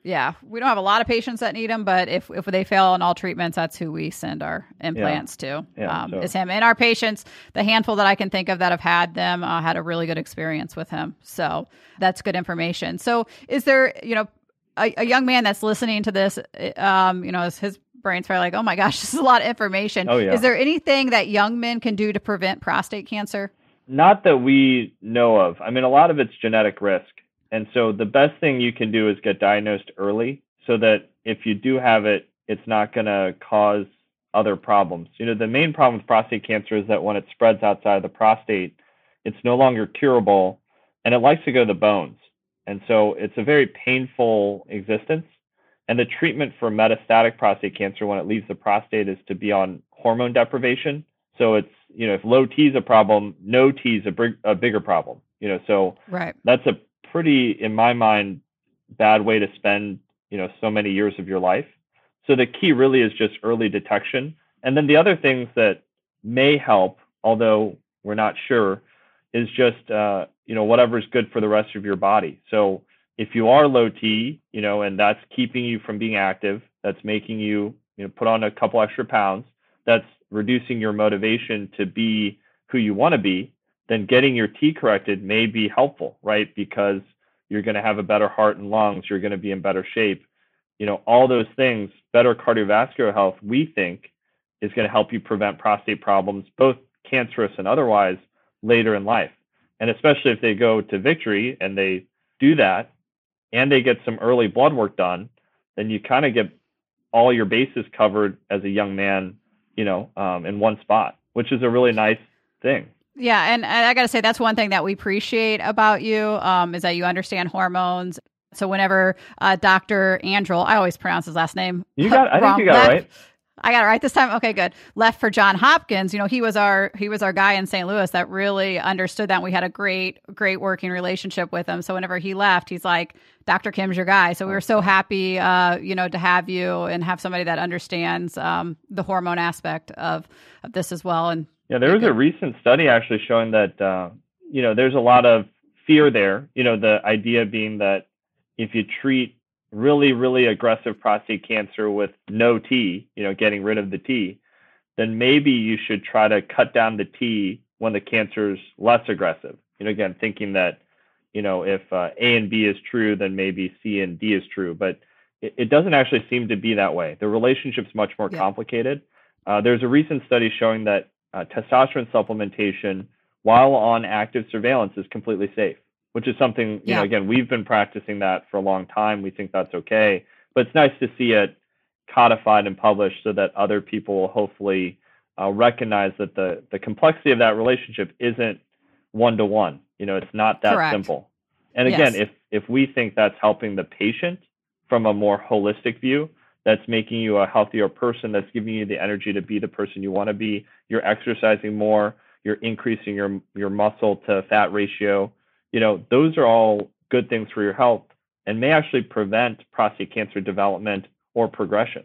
yeah, 0.05 0.35
we 0.47 0.61
don't 0.61 0.69
have 0.69 0.77
a 0.77 0.83
lot 0.83 1.01
of 1.01 1.07
patients 1.07 1.41
that 1.41 1.55
need 1.55 1.71
them, 1.71 1.85
but 1.85 2.09
if 2.09 2.31
if 2.31 2.45
they 2.45 2.63
fail 2.63 2.85
on 2.85 3.01
all 3.01 3.15
treatments, 3.15 3.57
that's 3.57 3.79
who 3.79 3.91
we 3.91 4.11
send 4.11 4.43
our 4.43 4.67
implants 4.79 5.37
yeah. 5.41 5.61
to. 5.61 5.67
Yeah, 5.79 6.03
um, 6.03 6.11
so. 6.11 6.21
Is 6.21 6.33
him 6.35 6.51
and 6.51 6.63
our 6.63 6.75
patients. 6.75 7.25
The 7.55 7.65
handful 7.65 7.97
that 7.97 8.07
I 8.07 8.15
can 8.15 8.29
think 8.29 8.51
of 8.51 8.59
that 8.59 8.71
have 8.71 8.81
had 8.81 9.15
them 9.15 9.43
uh, 9.43 9.63
had 9.63 9.79
a 9.79 9.83
really 9.83 10.07
good 10.07 10.19
experience 10.19 10.77
with 10.77 10.91
him. 10.91 11.17
So 11.23 11.67
that's 11.99 12.21
good 12.21 12.37
information. 12.37 12.99
So 12.99 13.27
is 13.49 13.65
there, 13.65 13.95
you 14.03 14.15
know, 14.15 14.29
a, 14.77 14.93
a 14.99 15.05
young 15.05 15.25
man 15.25 15.43
that's 15.43 15.63
listening 15.63 16.03
to 16.03 16.13
this, 16.13 16.39
um, 16.77 17.25
you 17.25 17.33
know, 17.33 17.45
is 17.45 17.59
his 17.59 17.79
brain's 18.05 18.29
probably 18.29 18.41
like, 18.41 18.55
oh 18.55 18.63
my 18.63 18.77
gosh, 18.77 19.01
this 19.01 19.13
is 19.13 19.19
a 19.19 19.25
lot 19.25 19.43
of 19.43 19.49
information. 19.49 20.09
Oh, 20.09 20.19
yeah. 20.19 20.35
Is 20.35 20.41
there 20.41 20.57
anything 20.57 21.11
that 21.11 21.27
young 21.27 21.59
men 21.59 21.81
can 21.81 21.97
do 21.97 22.13
to 22.13 22.21
prevent 22.21 22.61
prostate 22.61 23.09
cancer? 23.09 23.51
Not 23.89 24.23
that 24.23 24.39
we 24.39 24.95
know 25.03 25.37
of. 25.41 25.61
I 25.61 25.71
mean, 25.71 25.83
a 25.83 25.89
lot 25.89 26.13
of 26.13 26.21
it's 26.21 26.33
genetic 26.41 26.81
risk. 26.81 27.11
And 27.51 27.67
so 27.75 27.91
the 27.91 28.05
best 28.05 28.39
thing 28.41 28.61
you 28.61 28.73
can 28.73 28.93
do 28.93 29.09
is 29.11 29.17
get 29.23 29.41
diagnosed 29.41 29.91
early 29.99 30.43
so 30.67 30.77
that 30.79 31.11
if 31.25 31.45
you 31.45 31.55
do 31.55 31.75
have 31.79 32.07
it, 32.07 32.29
it's 32.47 32.67
not 32.67 32.95
going 32.95 33.07
to 33.07 33.35
cause 33.41 33.87
other 34.33 34.57
problems. 34.57 35.09
You 35.17 35.27
know, 35.27 35.35
the 35.35 35.47
main 35.47 35.73
problem 35.73 35.99
with 35.99 36.07
prostate 36.07 36.47
cancer 36.47 36.77
is 36.77 36.87
that 36.89 37.03
when 37.03 37.17
it 37.17 37.27
spreads 37.31 37.63
outside 37.63 37.97
of 37.97 38.03
the 38.03 38.09
prostate, 38.09 38.77
it's 39.25 39.37
no 39.45 39.57
longer 39.57 39.87
curable 39.87 40.61
and 41.05 41.15
it 41.15 41.19
likes 41.19 41.45
to 41.45 41.53
go 41.53 41.61
to 41.61 41.67
the 41.67 41.79
bones. 41.79 42.19
And 42.67 42.81
so 42.89 43.15
it's 43.15 43.35
a 43.37 43.45
very 43.45 43.67
painful 43.67 44.67
existence. 44.69 45.27
And 45.89 45.99
the 45.99 46.07
treatment 46.07 46.55
for 46.59 46.71
metastatic 46.71 47.37
prostate 47.37 47.77
cancer 47.77 48.07
when 48.07 48.19
it 48.19 48.27
leaves 48.27 48.49
the 48.49 48.55
prostate 48.55 49.09
is 49.09 49.19
to 49.29 49.35
be 49.35 49.53
on 49.53 49.83
hormone 49.91 50.33
deprivation. 50.33 51.05
So 51.37 51.55
it's, 51.55 51.69
you 51.95 52.07
know, 52.07 52.15
if 52.15 52.25
low 52.25 52.47
T 52.47 52.69
is 52.69 52.75
a 52.75 52.81
problem, 52.81 53.35
no 53.43 53.71
T 53.71 53.97
is 53.97 54.07
a, 54.07 54.11
big, 54.11 54.37
a 54.45 54.55
bigger 54.55 54.81
problem. 54.81 55.21
You 55.41 55.49
know, 55.49 55.61
so 55.67 55.97
right. 56.09 56.35
that's 56.45 56.67
a 56.67 56.79
pretty, 57.11 57.51
in 57.51 57.75
my 57.75 57.93
mind, 57.93 58.41
bad 58.97 59.23
way 59.23 59.39
to 59.39 59.49
spend 59.57 59.99
you 60.35 60.39
know 60.39 60.49
so 60.61 60.69
many 60.69 60.91
years 60.91 61.15
of 61.19 61.29
your 61.29 61.39
life. 61.39 61.67
So 62.27 62.35
the 62.35 62.47
key 62.47 62.73
really 62.73 63.03
is 63.03 63.13
just 63.13 63.35
early 63.45 63.69
detection, 63.69 64.35
and 64.65 64.77
then 64.77 64.89
the 64.89 64.97
other 64.97 65.17
things 65.17 65.49
that 65.55 65.83
may 66.25 66.57
help, 66.59 66.99
although 67.23 67.77
we're 68.03 68.15
not 68.15 68.35
sure, 68.49 68.83
is 69.33 69.49
just 69.51 69.91
uh, 69.93 70.27
you 70.47 70.57
know 70.57 70.65
whatever's 70.65 71.07
good 71.13 71.31
for 71.31 71.41
the 71.41 71.49
rest 71.49 71.77
of 71.77 71.85
your 71.85 71.95
body. 71.95 72.41
So 72.51 72.83
if 73.17 73.35
you 73.35 73.49
are 73.49 73.67
low 73.67 73.89
T, 73.89 74.41
you 74.53 74.61
know, 74.61 74.83
and 74.83 74.99
that's 74.99 75.21
keeping 75.35 75.65
you 75.65 75.79
from 75.79 75.99
being 75.99 76.17
active, 76.17 76.63
that's 76.83 77.03
making 77.05 77.39
you 77.41 77.75
you 77.97 78.05
know 78.05 78.11
put 78.15 78.29
on 78.29 78.45
a 78.45 78.51
couple 78.51 78.81
extra 78.81 79.05
pounds, 79.05 79.45
that's 79.87 80.07
reducing 80.31 80.81
your 80.81 80.93
motivation 80.93 81.71
to 81.77 81.87
be 81.87 82.39
who 82.69 82.79
you 82.79 82.95
want 82.95 83.13
to 83.13 83.19
be, 83.19 83.53
then 83.89 84.07
getting 84.07 84.35
your 84.35 84.49
T 84.49 84.73
corrected 84.73 85.23
may 85.23 85.47
be 85.47 85.69
helpful, 85.69 86.19
right? 86.23 86.53
Because 86.55 87.01
you're 87.49 87.63
going 87.63 87.77
to 87.77 87.83
have 87.83 87.99
a 87.99 88.03
better 88.03 88.29
heart 88.29 88.57
and 88.57 88.71
lungs, 88.71 89.05
you're 89.09 89.21
going 89.21 89.31
to 89.31 89.39
be 89.39 89.53
in 89.53 89.61
better 89.61 89.87
shape. 89.95 90.25
You 90.79 90.87
know, 90.87 91.03
all 91.07 91.29
those 91.29 91.47
things, 91.55 91.91
better 92.13 92.35
cardiovascular 92.35 93.15
health, 93.15 93.37
we 93.43 93.67
think 93.67 94.11
is 94.61 94.73
going 94.73 94.89
to 94.89 94.93
help 94.93 95.13
you 95.13 95.21
prevent 95.21 95.59
prostate 95.59 96.01
problems, 96.01 96.47
both 96.57 96.77
cancerous 97.09 97.53
and 97.59 97.69
otherwise, 97.69 98.17
later 98.63 98.95
in 98.97 99.05
life. 99.05 99.31
And 99.79 99.91
especially 99.91 100.33
if 100.33 100.41
they 100.41 100.55
go 100.55 100.81
to 100.81 100.99
victory 100.99 101.57
and 101.61 101.77
they 101.77 102.07
do 102.41 102.57
that 102.57 102.94
and 103.55 103.71
they 103.73 103.81
get 103.81 103.99
some 104.05 104.19
early 104.21 104.49
blood 104.49 104.75
work 104.75 104.97
done, 104.97 105.31
then 105.77 105.89
you 105.89 106.01
kind 106.01 106.27
of 106.27 106.35
get 106.35 106.51
all 107.13 107.33
your 107.33 107.45
bases 107.45 107.87
covered 107.97 108.37
as 108.51 108.63
a 108.65 108.69
young 108.69 108.97
man, 108.97 109.37
you 109.77 109.85
know, 109.85 110.11
um, 110.17 110.45
in 110.45 110.59
one 110.59 110.79
spot, 110.81 111.17
which 111.33 111.53
is 111.53 111.63
a 111.63 111.71
really 111.71 111.93
nice 111.93 112.19
thing. 112.61 112.89
Yeah, 113.17 113.55
and, 113.55 113.65
I 113.65 113.95
got 113.95 114.03
to 114.03 114.09
say 114.09 114.21
that's 114.21 114.41
one 114.41 114.57
thing 114.57 114.71
that 114.71 114.83
we 114.83 114.93
appreciate 114.93 115.61
about 115.61 116.03
you 116.03 116.27
um, 116.27 116.75
is 116.75 116.83
that 116.83 116.97
you 116.97 117.05
understand 117.05 117.49
hormones. 117.49 118.19
So 118.53 118.67
whenever 118.67 119.15
uh, 119.41 119.55
Dr. 119.57 120.21
Andriole, 120.25 120.67
I 120.67 120.75
always 120.77 120.97
pronounce 120.97 121.27
his 121.27 121.37
last 121.37 121.55
name. 121.55 121.85
You 121.95 122.11
got, 122.11 122.33
I 122.33 122.41
think 122.41 122.59
you 122.59 122.65
got 122.65 122.89
right. 122.89 123.11
I 123.65 123.73
got 123.73 123.83
it 123.83 123.87
right 123.87 124.03
this 124.03 124.13
time. 124.13 124.31
Okay, 124.37 124.53
good. 124.53 124.75
Left 124.95 125.19
for 125.19 125.31
John 125.31 125.57
Hopkins. 125.57 126.13
You 126.13 126.19
know, 126.19 126.27
he 126.27 126.43
was 126.43 126.55
our 126.55 126.91
he 126.99 127.09
was 127.09 127.23
our 127.23 127.33
guy 127.33 127.55
in 127.55 127.67
St. 127.67 127.89
Louis 127.89 128.11
that 128.11 128.29
really 128.29 128.79
understood 128.79 129.31
that. 129.31 129.43
we 129.43 129.53
had 129.53 129.65
a 129.65 129.71
great 129.71 130.21
great 130.35 130.61
working 130.61 130.91
relationship 130.91 131.51
with 131.51 131.67
him. 131.67 131.81
So 131.81 131.95
whenever 131.95 132.19
he 132.19 132.35
left, 132.35 132.69
he's 132.69 132.85
like, 132.85 133.15
"Dr. 133.47 133.73
Kim's 133.73 133.97
your 133.97 134.05
guy." 134.05 134.35
So 134.35 134.47
we 134.47 134.53
were 134.53 134.61
so 134.61 134.83
happy, 134.83 135.39
uh, 135.39 135.79
you 135.79 135.95
know, 135.95 136.09
to 136.09 136.19
have 136.19 136.51
you 136.51 136.83
and 136.83 137.03
have 137.03 137.23
somebody 137.23 137.45
that 137.45 137.59
understands 137.59 138.37
um, 138.37 138.77
the 138.91 139.03
hormone 139.03 139.39
aspect 139.39 139.91
of 139.93 140.29
of 140.63 140.73
this 140.73 140.93
as 140.93 141.03
well. 141.03 141.31
And 141.31 141.47
yeah, 141.71 141.79
there 141.79 141.95
was 141.95 142.05
a 142.05 142.13
recent 142.13 142.57
study 142.61 142.87
actually 142.87 143.21
showing 143.27 143.53
that 143.53 143.81
uh, 143.81 144.11
you 144.53 144.61
know 144.61 144.75
there's 144.75 144.95
a 144.95 145.01
lot 145.01 145.25
of 145.25 145.47
fear 145.87 146.11
there. 146.11 146.51
You 146.55 146.65
know, 146.65 146.79
the 146.79 147.01
idea 147.03 147.47
being 147.47 147.79
that 147.79 148.09
if 148.59 148.75
you 148.75 148.85
treat 149.01 149.34
really 149.75 150.13
really 150.13 150.47
aggressive 150.47 150.99
prostate 150.99 151.47
cancer 151.47 151.91
with 151.91 152.11
no 152.29 152.59
T, 152.59 153.09
you 153.17 153.23
know, 153.23 153.35
getting 153.35 153.63
rid 153.63 153.79
of 153.79 153.91
the 153.91 153.99
T, 153.99 154.39
then 154.97 155.19
maybe 155.19 155.51
you 155.51 155.77
should 155.77 156.05
try 156.05 156.29
to 156.29 156.43
cut 156.43 156.73
down 156.73 156.97
the 156.97 157.05
T 157.05 157.63
when 157.79 157.93
the 157.93 158.01
cancer's 158.01 158.59
less 158.79 159.07
aggressive. 159.09 159.57
You 159.79 159.85
know, 159.85 159.91
again, 159.91 160.15
thinking 160.21 160.53
that 160.55 160.81
you 161.33 161.43
know 161.43 161.65
if 161.65 161.81
uh, 161.93 162.11
A 162.19 162.37
and 162.37 162.49
B 162.49 162.65
is 162.65 162.77
true, 162.91 163.17
then 163.17 163.37
maybe 163.37 163.75
C 163.83 164.01
and 164.01 164.19
D 164.19 164.35
is 164.35 164.45
true, 164.55 164.75
but 164.75 165.01
it, 165.43 165.55
it 165.59 165.69
doesn't 165.69 165.95
actually 165.95 166.25
seem 166.31 166.49
to 166.49 166.57
be 166.57 166.75
that 166.75 166.95
way. 166.95 167.17
The 167.21 167.29
relationship's 167.29 167.95
much 167.95 168.13
more 168.19 168.31
yeah. 168.33 168.39
complicated. 168.39 169.03
Uh, 169.47 169.61
there's 169.61 169.83
a 169.83 169.89
recent 169.89 170.23
study 170.27 170.51
showing 170.59 170.85
that 170.85 171.11
uh, 171.35 171.45
testosterone 171.45 172.11
supplementation 172.11 173.07
while 173.43 173.75
on 173.75 174.05
active 174.05 174.47
surveillance 174.51 174.95
is 174.97 175.05
completely 175.11 175.53
safe, 175.55 175.77
which 176.15 176.29
is 176.29 176.37
something, 176.39 176.75
you 176.75 176.81
yeah. 176.85 176.97
know, 176.97 177.03
again, 177.03 177.27
we've 177.27 177.49
been 177.49 177.65
practicing 177.65 178.21
that 178.21 178.49
for 178.51 178.59
a 178.59 178.61
long 178.61 178.87
time. 178.87 179.21
We 179.21 179.31
think 179.31 179.51
that's 179.51 179.75
okay, 179.75 180.25
but 180.55 180.67
it's 180.67 180.75
nice 180.75 180.93
to 181.01 181.11
see 181.19 181.33
it 181.33 181.59
codified 182.13 182.67
and 182.67 182.79
published 182.79 183.25
so 183.25 183.33
that 183.33 183.55
other 183.57 183.81
people 183.81 184.21
will 184.21 184.29
hopefully 184.29 184.99
uh, 185.41 185.51
recognize 185.51 186.13
that 186.19 186.37
the, 186.37 186.63
the 186.71 186.79
complexity 186.79 187.33
of 187.33 187.39
that 187.41 187.57
relationship 187.57 188.15
isn't 188.21 188.61
one 189.11 189.37
to 189.37 189.45
one. 189.45 189.81
You 189.99 190.07
know, 190.07 190.17
it's 190.17 190.33
not 190.33 190.63
that 190.63 190.75
Correct. 190.75 190.95
simple. 190.95 191.31
And 191.75 191.89
again, 191.89 192.15
yes. 192.15 192.29
if, 192.53 192.63
if 192.63 192.69
we 192.69 192.87
think 192.87 193.17
that's 193.17 193.35
helping 193.41 193.75
the 193.75 193.83
patient 193.85 194.39
from 194.89 195.07
a 195.07 195.13
more 195.13 195.43
holistic 195.51 196.01
view, 196.01 196.31
that's 196.65 196.87
making 196.87 197.21
you 197.21 197.39
a 197.39 197.47
healthier 197.47 197.89
person, 197.89 198.31
that's 198.31 198.51
giving 198.53 198.75
you 198.75 198.87
the 198.87 199.03
energy 199.03 199.33
to 199.33 199.43
be 199.43 199.59
the 199.59 199.69
person 199.69 200.03
you 200.03 200.13
want 200.13 200.29
to 200.29 200.35
be. 200.35 200.65
You're 200.89 201.05
exercising 201.05 201.77
more, 201.77 202.15
you're 202.45 202.57
increasing 202.57 203.15
your 203.15 203.41
your 203.55 203.71
muscle 203.71 204.17
to 204.27 204.43
fat 204.49 204.73
ratio. 204.73 205.33
You 205.75 205.81
know, 205.81 206.05
those 206.09 206.39
are 206.39 206.47
all 206.47 206.93
good 207.09 207.29
things 207.29 207.49
for 207.53 207.61
your 207.61 207.73
health 207.73 208.05
and 208.47 208.61
may 208.61 208.71
actually 208.71 209.03
prevent 209.03 209.69
prostate 209.73 210.15
cancer 210.15 210.41
development 210.41 211.09
or 211.35 211.49
progression. 211.49 212.05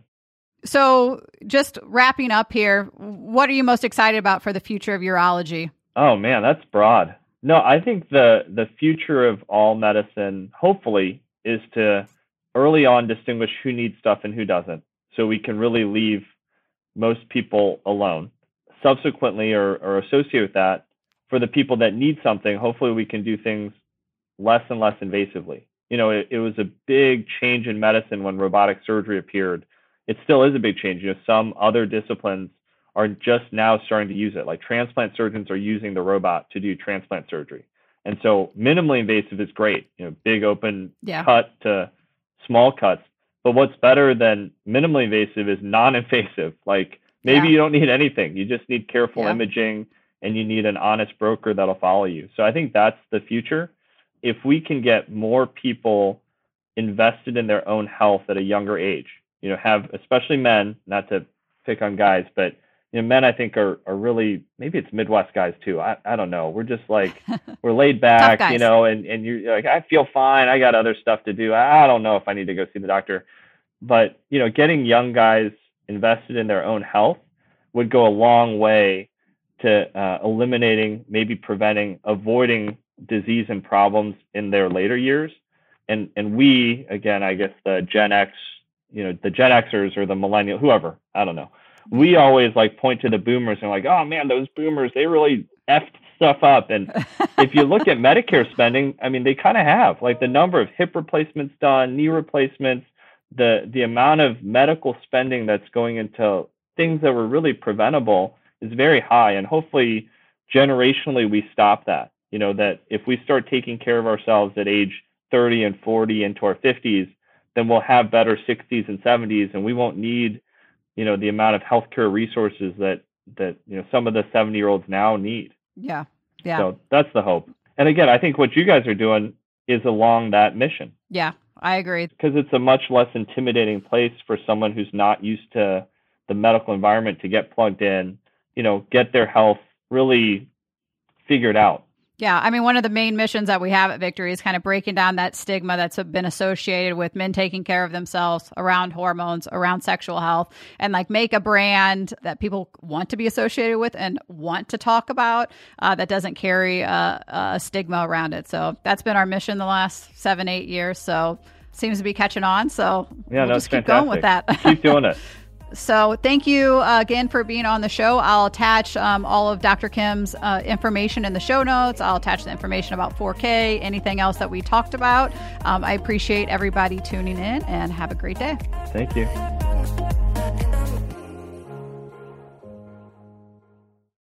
So, 0.66 1.24
just 1.46 1.78
wrapping 1.84 2.32
up 2.32 2.52
here, 2.52 2.86
what 2.96 3.48
are 3.48 3.54
you 3.54 3.64
most 3.64 3.84
excited 3.84 4.18
about 4.18 4.42
for 4.42 4.52
the 4.52 4.60
future 4.60 4.96
of 4.96 5.02
urology? 5.04 5.70
Oh 5.96 6.16
man, 6.16 6.42
that's 6.42 6.66
broad. 6.72 7.16
No, 7.44 7.58
I 7.58 7.80
think 7.80 8.10
the 8.10 8.46
the 8.48 8.68
future 8.80 9.28
of 9.28 9.44
all 9.48 9.76
medicine 9.76 10.52
hopefully 10.60 11.22
is 11.46 11.62
to 11.76 12.08
early 12.56 12.88
on 12.88 13.06
distinguish 13.06 13.52
who 13.62 13.72
needs 13.72 14.00
stuff 14.00 14.22
and 14.24 14.34
who 14.34 14.46
doesn't 14.46 14.82
so 15.16 15.28
we 15.28 15.38
can 15.38 15.60
really 15.60 15.84
leave 15.84 16.26
most 16.96 17.30
people 17.30 17.82
alone 17.86 18.32
subsequently 18.82 19.54
or, 19.54 19.76
or 19.76 20.00
associate 20.00 20.42
with 20.42 20.54
that 20.54 20.88
for 21.30 21.40
the 21.40 21.48
people 21.48 21.78
that 21.78 21.94
need 21.94 22.20
something 22.24 22.58
hopefully 22.58 22.92
we 22.92 23.06
can 23.06 23.24
do 23.24 23.38
things 23.38 23.72
less 24.38 24.64
and 24.70 24.80
less 24.80 24.96
invasively 25.02 25.64
you 25.90 25.98
know 25.98 26.10
it, 26.10 26.28
it 26.32 26.40
was 26.40 26.58
a 26.58 26.64
big 26.88 27.26
change 27.40 27.68
in 27.68 27.80
medicine 27.80 28.24
when 28.24 28.38
robotic 28.38 28.80
surgery 28.86 29.18
appeared 29.18 29.66
it 30.08 30.18
still 30.24 30.44
is 30.44 30.56
a 30.56 30.60
big 30.60 30.78
change 30.78 31.02
you 31.02 31.14
know 31.14 31.20
some 31.26 31.54
other 31.60 31.86
disciplines 31.86 32.50
are 32.96 33.08
just 33.08 33.46
now 33.52 33.80
starting 33.86 34.10
to 34.10 34.16
use 34.16 34.36
it 34.36 34.46
like 34.46 34.62
transplant 34.62 35.16
surgeons 35.16 35.50
are 35.50 35.58
using 35.58 35.94
the 35.94 36.02
robot 36.02 36.50
to 36.50 36.60
do 36.60 36.76
transplant 36.76 37.30
surgery 37.30 37.64
And 38.06 38.18
so 38.24 38.52
minimally 38.58 39.00
invasive 39.00 39.40
is 39.40 39.52
great, 39.52 39.90
you 39.98 40.06
know, 40.06 40.16
big 40.24 40.44
open 40.44 40.92
yeah. 41.04 41.24
cut 41.24 41.54
to 41.62 41.92
small 42.48 42.72
cuts. 42.72 43.04
But 43.44 43.52
what's 43.52 43.76
better 43.78 44.14
than 44.16 44.52
minimally 44.68 45.06
invasive 45.06 45.48
is 45.48 45.60
non-invasive. 45.62 46.54
Like 46.66 47.00
maybe 47.24 47.48
yeah. 47.48 47.52
you 47.52 47.58
don't 47.58 47.72
need 47.72 47.90
anything. 47.90 48.36
You 48.36 48.46
just 48.46 48.68
need 48.70 48.88
careful 48.88 49.24
yeah. 49.24 49.32
imaging 49.32 49.88
and 50.22 50.36
you 50.36 50.44
need 50.44 50.66
an 50.66 50.78
honest 50.78 51.18
broker 51.20 51.54
that'll 51.54 51.76
follow 51.76 52.06
you. 52.06 52.30
So 52.36 52.44
I 52.44 52.52
think 52.52 52.74
that's 52.74 53.00
the 53.12 53.22
future. 53.22 53.72
If 54.22 54.38
we 54.44 54.60
can 54.60 54.82
get 54.82 55.12
more 55.12 55.48
people 55.48 56.22
invested 56.76 57.38
in 57.38 57.48
their 57.48 57.68
own 57.68 57.88
health 57.88 58.24
at 58.30 58.38
a 58.38 58.42
younger 58.42 58.78
age, 58.78 59.08
you 59.42 59.50
know, 59.50 59.58
have 59.58 59.90
especially 59.94 60.38
men, 60.38 60.76
not 60.88 61.10
to 61.10 61.26
pick 61.66 61.82
on 61.82 61.96
guys, 61.96 62.26
but 62.36 62.56
you 62.92 63.02
know, 63.02 63.08
men 63.08 63.24
I 63.24 63.32
think 63.32 63.56
are 63.56 63.80
are 63.86 63.96
really 63.96 64.44
maybe 64.58 64.78
it's 64.78 64.92
Midwest 64.92 65.34
guys 65.34 65.54
too. 65.64 65.80
I, 65.80 65.98
I 66.04 66.16
don't 66.16 66.30
know. 66.30 66.50
We're 66.50 66.64
just 66.64 66.84
like 66.90 67.22
we're 67.62 67.74
laid 67.74 68.02
back, 68.02 68.52
you 68.52 68.58
know, 68.58 68.86
and 68.86 69.06
and 69.06 69.24
you're 69.24 69.56
like 69.56 69.66
I 69.66 69.82
feel 69.90 70.08
fine. 70.14 70.48
I 70.48 70.60
got 70.60 70.76
other 70.76 70.96
stuff 71.00 71.24
to 71.26 71.34
do. 71.34 71.54
I, 71.54 71.84
I 71.84 71.88
don't 71.88 72.04
know 72.04 72.16
if 72.16 72.28
I 72.28 72.34
need 72.34 72.48
to 72.48 72.56
go 72.56 72.66
see 72.74 72.80
the 72.80 72.88
doctor. 72.88 73.26
But 73.82 74.20
you 74.30 74.40
know, 74.40 74.50
getting 74.50 74.86
young 74.86 75.14
guys 75.14 75.52
invested 75.88 76.36
in 76.36 76.48
their 76.48 76.66
own 76.66 76.82
health 76.82 77.18
would 77.74 77.90
go 77.90 78.08
a 78.08 78.10
long 78.10 78.60
way 78.60 79.09
to 79.62 79.98
uh, 79.98 80.20
eliminating, 80.24 81.06
maybe 81.10 81.36
preventing, 81.36 82.00
avoiding 82.04 82.78
disease 83.08 83.46
and 83.50 83.64
problems 83.64 84.16
in 84.34 84.52
their 84.52 84.70
later 84.70 84.98
years. 84.98 85.32
And 85.88 86.10
and 86.16 86.36
we 86.36 86.86
again, 86.90 87.24
I 87.24 87.34
guess 87.34 87.52
the 87.66 87.82
Gen 87.82 88.12
X, 88.12 88.34
you 88.92 89.04
know, 89.04 89.18
the 89.24 89.30
Gen 89.30 89.52
Xers 89.52 89.98
or 89.98 90.06
the 90.06 90.16
millennial, 90.16 90.58
whoever, 90.58 90.98
I 91.16 91.26
don't 91.26 91.36
know 91.36 91.50
we 91.90 92.16
always 92.16 92.56
like 92.56 92.78
point 92.78 93.02
to 93.02 93.10
the 93.10 93.18
boomers 93.18 93.58
and 93.62 93.70
like, 93.70 93.86
oh 93.86 94.06
man, 94.06 94.28
those 94.28 94.48
boomers, 94.56 94.92
they 94.94 95.06
really 95.06 95.48
effed 95.70 95.96
stuff 96.16 96.44
up. 96.44 96.70
And 96.70 96.92
if 97.38 97.56
you 97.56 97.64
look 97.64 97.88
at 97.88 97.98
Medicare 97.98 98.50
spending, 98.52 98.96
I 99.02 99.10
mean, 99.10 99.24
they 99.24 99.36
kind 99.36 99.58
of 99.58 99.66
have 99.66 100.02
like 100.02 100.20
the 100.20 100.28
number 100.28 100.62
of 100.62 100.70
hip 100.70 100.96
replacements 100.96 101.56
done, 101.60 101.96
knee 101.96 102.10
replacements, 102.10 102.86
the 103.36 103.70
the 103.72 103.84
amount 103.84 104.22
of 104.22 104.42
medical 104.42 104.98
spending 105.04 105.46
that's 105.46 105.68
going 105.70 105.98
into 105.98 106.48
things 106.76 107.02
that 107.02 107.14
were 107.14 107.28
really 107.28 107.54
preventable 107.54 108.38
is 108.62 108.74
very 108.74 109.00
high. 109.00 109.34
And 109.34 109.46
hopefully, 109.46 110.10
generationally, 110.54 111.30
we 111.30 111.48
stop 111.54 111.86
that. 111.86 112.12
You 112.32 112.40
know, 112.40 112.54
that 112.54 112.82
if 112.90 113.08
we 113.08 113.20
start 113.24 113.50
taking 113.50 113.78
care 113.78 113.98
of 113.98 114.06
ourselves 114.06 114.54
at 114.58 114.68
age 114.68 115.04
30 115.32 115.64
and 115.64 115.80
40 115.80 116.24
into 116.24 116.46
our 116.46 116.56
50s, 116.56 117.10
then 117.56 117.68
we'll 117.68 117.82
have 117.82 118.12
better 118.12 118.38
60s 118.48 118.88
and 118.88 119.02
70s, 119.02 119.54
and 119.54 119.64
we 119.64 119.74
won't 119.74 119.98
need 119.98 120.42
you 121.00 121.06
know 121.06 121.16
the 121.16 121.30
amount 121.30 121.56
of 121.56 121.62
healthcare 121.62 122.12
resources 122.12 122.74
that 122.78 123.02
that 123.38 123.56
you 123.66 123.78
know 123.78 123.86
some 123.90 124.06
of 124.06 124.14
the 124.14 124.26
70 124.34 124.58
year 124.58 124.68
olds 124.68 124.84
now 124.90 125.16
need. 125.16 125.54
Yeah. 125.78 126.04
Yeah. 126.44 126.58
So 126.58 126.80
that's 126.92 127.08
the 127.14 127.22
hope. 127.22 127.50
And 127.78 127.88
again 127.88 128.10
i 128.10 128.18
think 128.18 128.38
what 128.38 128.54
you 128.56 128.66
guys 128.66 128.86
are 128.86 128.94
doing 128.94 129.34
is 129.68 129.84
along 129.86 130.32
that 130.32 130.58
mission. 130.58 130.92
Yeah 131.10 131.32
i 131.62 131.78
agree. 131.78 132.08
Because 132.08 132.36
it's 132.36 132.52
a 132.52 132.60
much 132.60 132.84
less 132.90 133.08
intimidating 133.14 133.80
place 133.80 134.12
for 134.28 134.38
someone 134.46 134.74
who's 134.74 134.90
not 134.92 135.24
used 135.24 135.50
to 135.54 135.88
the 136.28 136.34
medical 136.34 136.74
environment 136.74 137.22
to 137.22 137.30
get 137.30 137.56
plugged 137.56 137.82
in 137.82 138.18
you 138.60 138.64
know 138.64 138.86
get 138.92 139.14
their 139.14 139.26
health 139.26 139.60
really 139.90 140.50
figured 141.30 141.56
out 141.56 141.86
yeah, 142.18 142.38
I 142.38 142.50
mean, 142.50 142.64
one 142.64 142.76
of 142.76 142.84
the 142.84 142.90
main 142.90 143.16
missions 143.16 143.48
that 143.48 143.62
we 143.62 143.70
have 143.70 143.92
at 143.92 144.02
Victory 144.02 144.34
is 144.34 144.42
kind 144.42 144.58
of 144.58 144.62
breaking 144.62 144.94
down 144.94 145.16
that 145.16 145.38
stigma 145.38 145.78
that's 145.78 145.96
been 145.96 146.26
associated 146.26 146.98
with 146.98 147.16
men 147.16 147.32
taking 147.32 147.64
care 147.64 147.86
of 147.86 147.94
themselves 147.94 148.52
around 148.58 148.92
hormones, 148.92 149.48
around 149.50 149.84
sexual 149.84 150.20
health, 150.20 150.54
and 150.80 150.92
like 150.92 151.10
make 151.10 151.32
a 151.32 151.40
brand 151.40 152.14
that 152.24 152.42
people 152.42 152.70
want 152.82 153.12
to 153.12 153.16
be 153.16 153.26
associated 153.26 153.78
with 153.78 153.96
and 153.96 154.20
want 154.28 154.68
to 154.68 154.78
talk 154.78 155.10
about 155.10 155.50
uh, 155.82 155.96
that 155.96 156.10
doesn't 156.10 156.36
carry 156.36 156.82
a, 156.82 157.24
a 157.30 157.58
stigma 157.58 158.06
around 158.06 158.34
it. 158.34 158.50
So 158.50 158.76
that's 158.84 159.02
been 159.02 159.16
our 159.16 159.26
mission 159.26 159.58
the 159.58 159.66
last 159.66 160.10
seven, 160.20 160.50
eight 160.50 160.68
years. 160.68 161.00
So 161.00 161.40
seems 161.72 162.00
to 162.00 162.04
be 162.04 162.14
catching 162.14 162.44
on. 162.44 162.70
So 162.70 163.08
yeah, 163.32 163.46
we'll 163.46 163.56
just 163.56 163.70
keep 163.70 163.86
fantastic. 163.86 163.88
going 163.88 164.10
with 164.10 164.22
that. 164.24 164.46
keep 164.64 164.84
doing 164.84 165.06
it. 165.06 165.18
So, 165.74 166.16
thank 166.22 166.48
you 166.48 166.80
uh, 166.80 167.00
again 167.02 167.28
for 167.28 167.44
being 167.44 167.66
on 167.66 167.82
the 167.82 167.90
show. 167.90 168.18
I'll 168.18 168.48
attach 168.48 168.98
um, 168.98 169.26
all 169.26 169.52
of 169.52 169.62
Dr. 169.62 169.90
Kim's 169.90 170.36
uh, 170.36 170.62
information 170.66 171.26
in 171.26 171.34
the 171.34 171.40
show 171.40 171.64
notes. 171.64 172.02
I'll 172.02 172.18
attach 172.18 172.44
the 172.44 172.52
information 172.52 172.94
about 172.94 173.18
4K, 173.18 173.80
anything 173.82 174.20
else 174.20 174.38
that 174.38 174.50
we 174.50 174.62
talked 174.62 174.94
about. 174.94 175.32
Um, 175.66 175.84
I 175.84 175.94
appreciate 175.94 176.50
everybody 176.50 177.00
tuning 177.00 177.38
in 177.38 177.64
and 177.64 177.92
have 177.92 178.12
a 178.12 178.16
great 178.16 178.40
day. 178.40 178.58
Thank 178.88 179.16
you. 179.16 179.28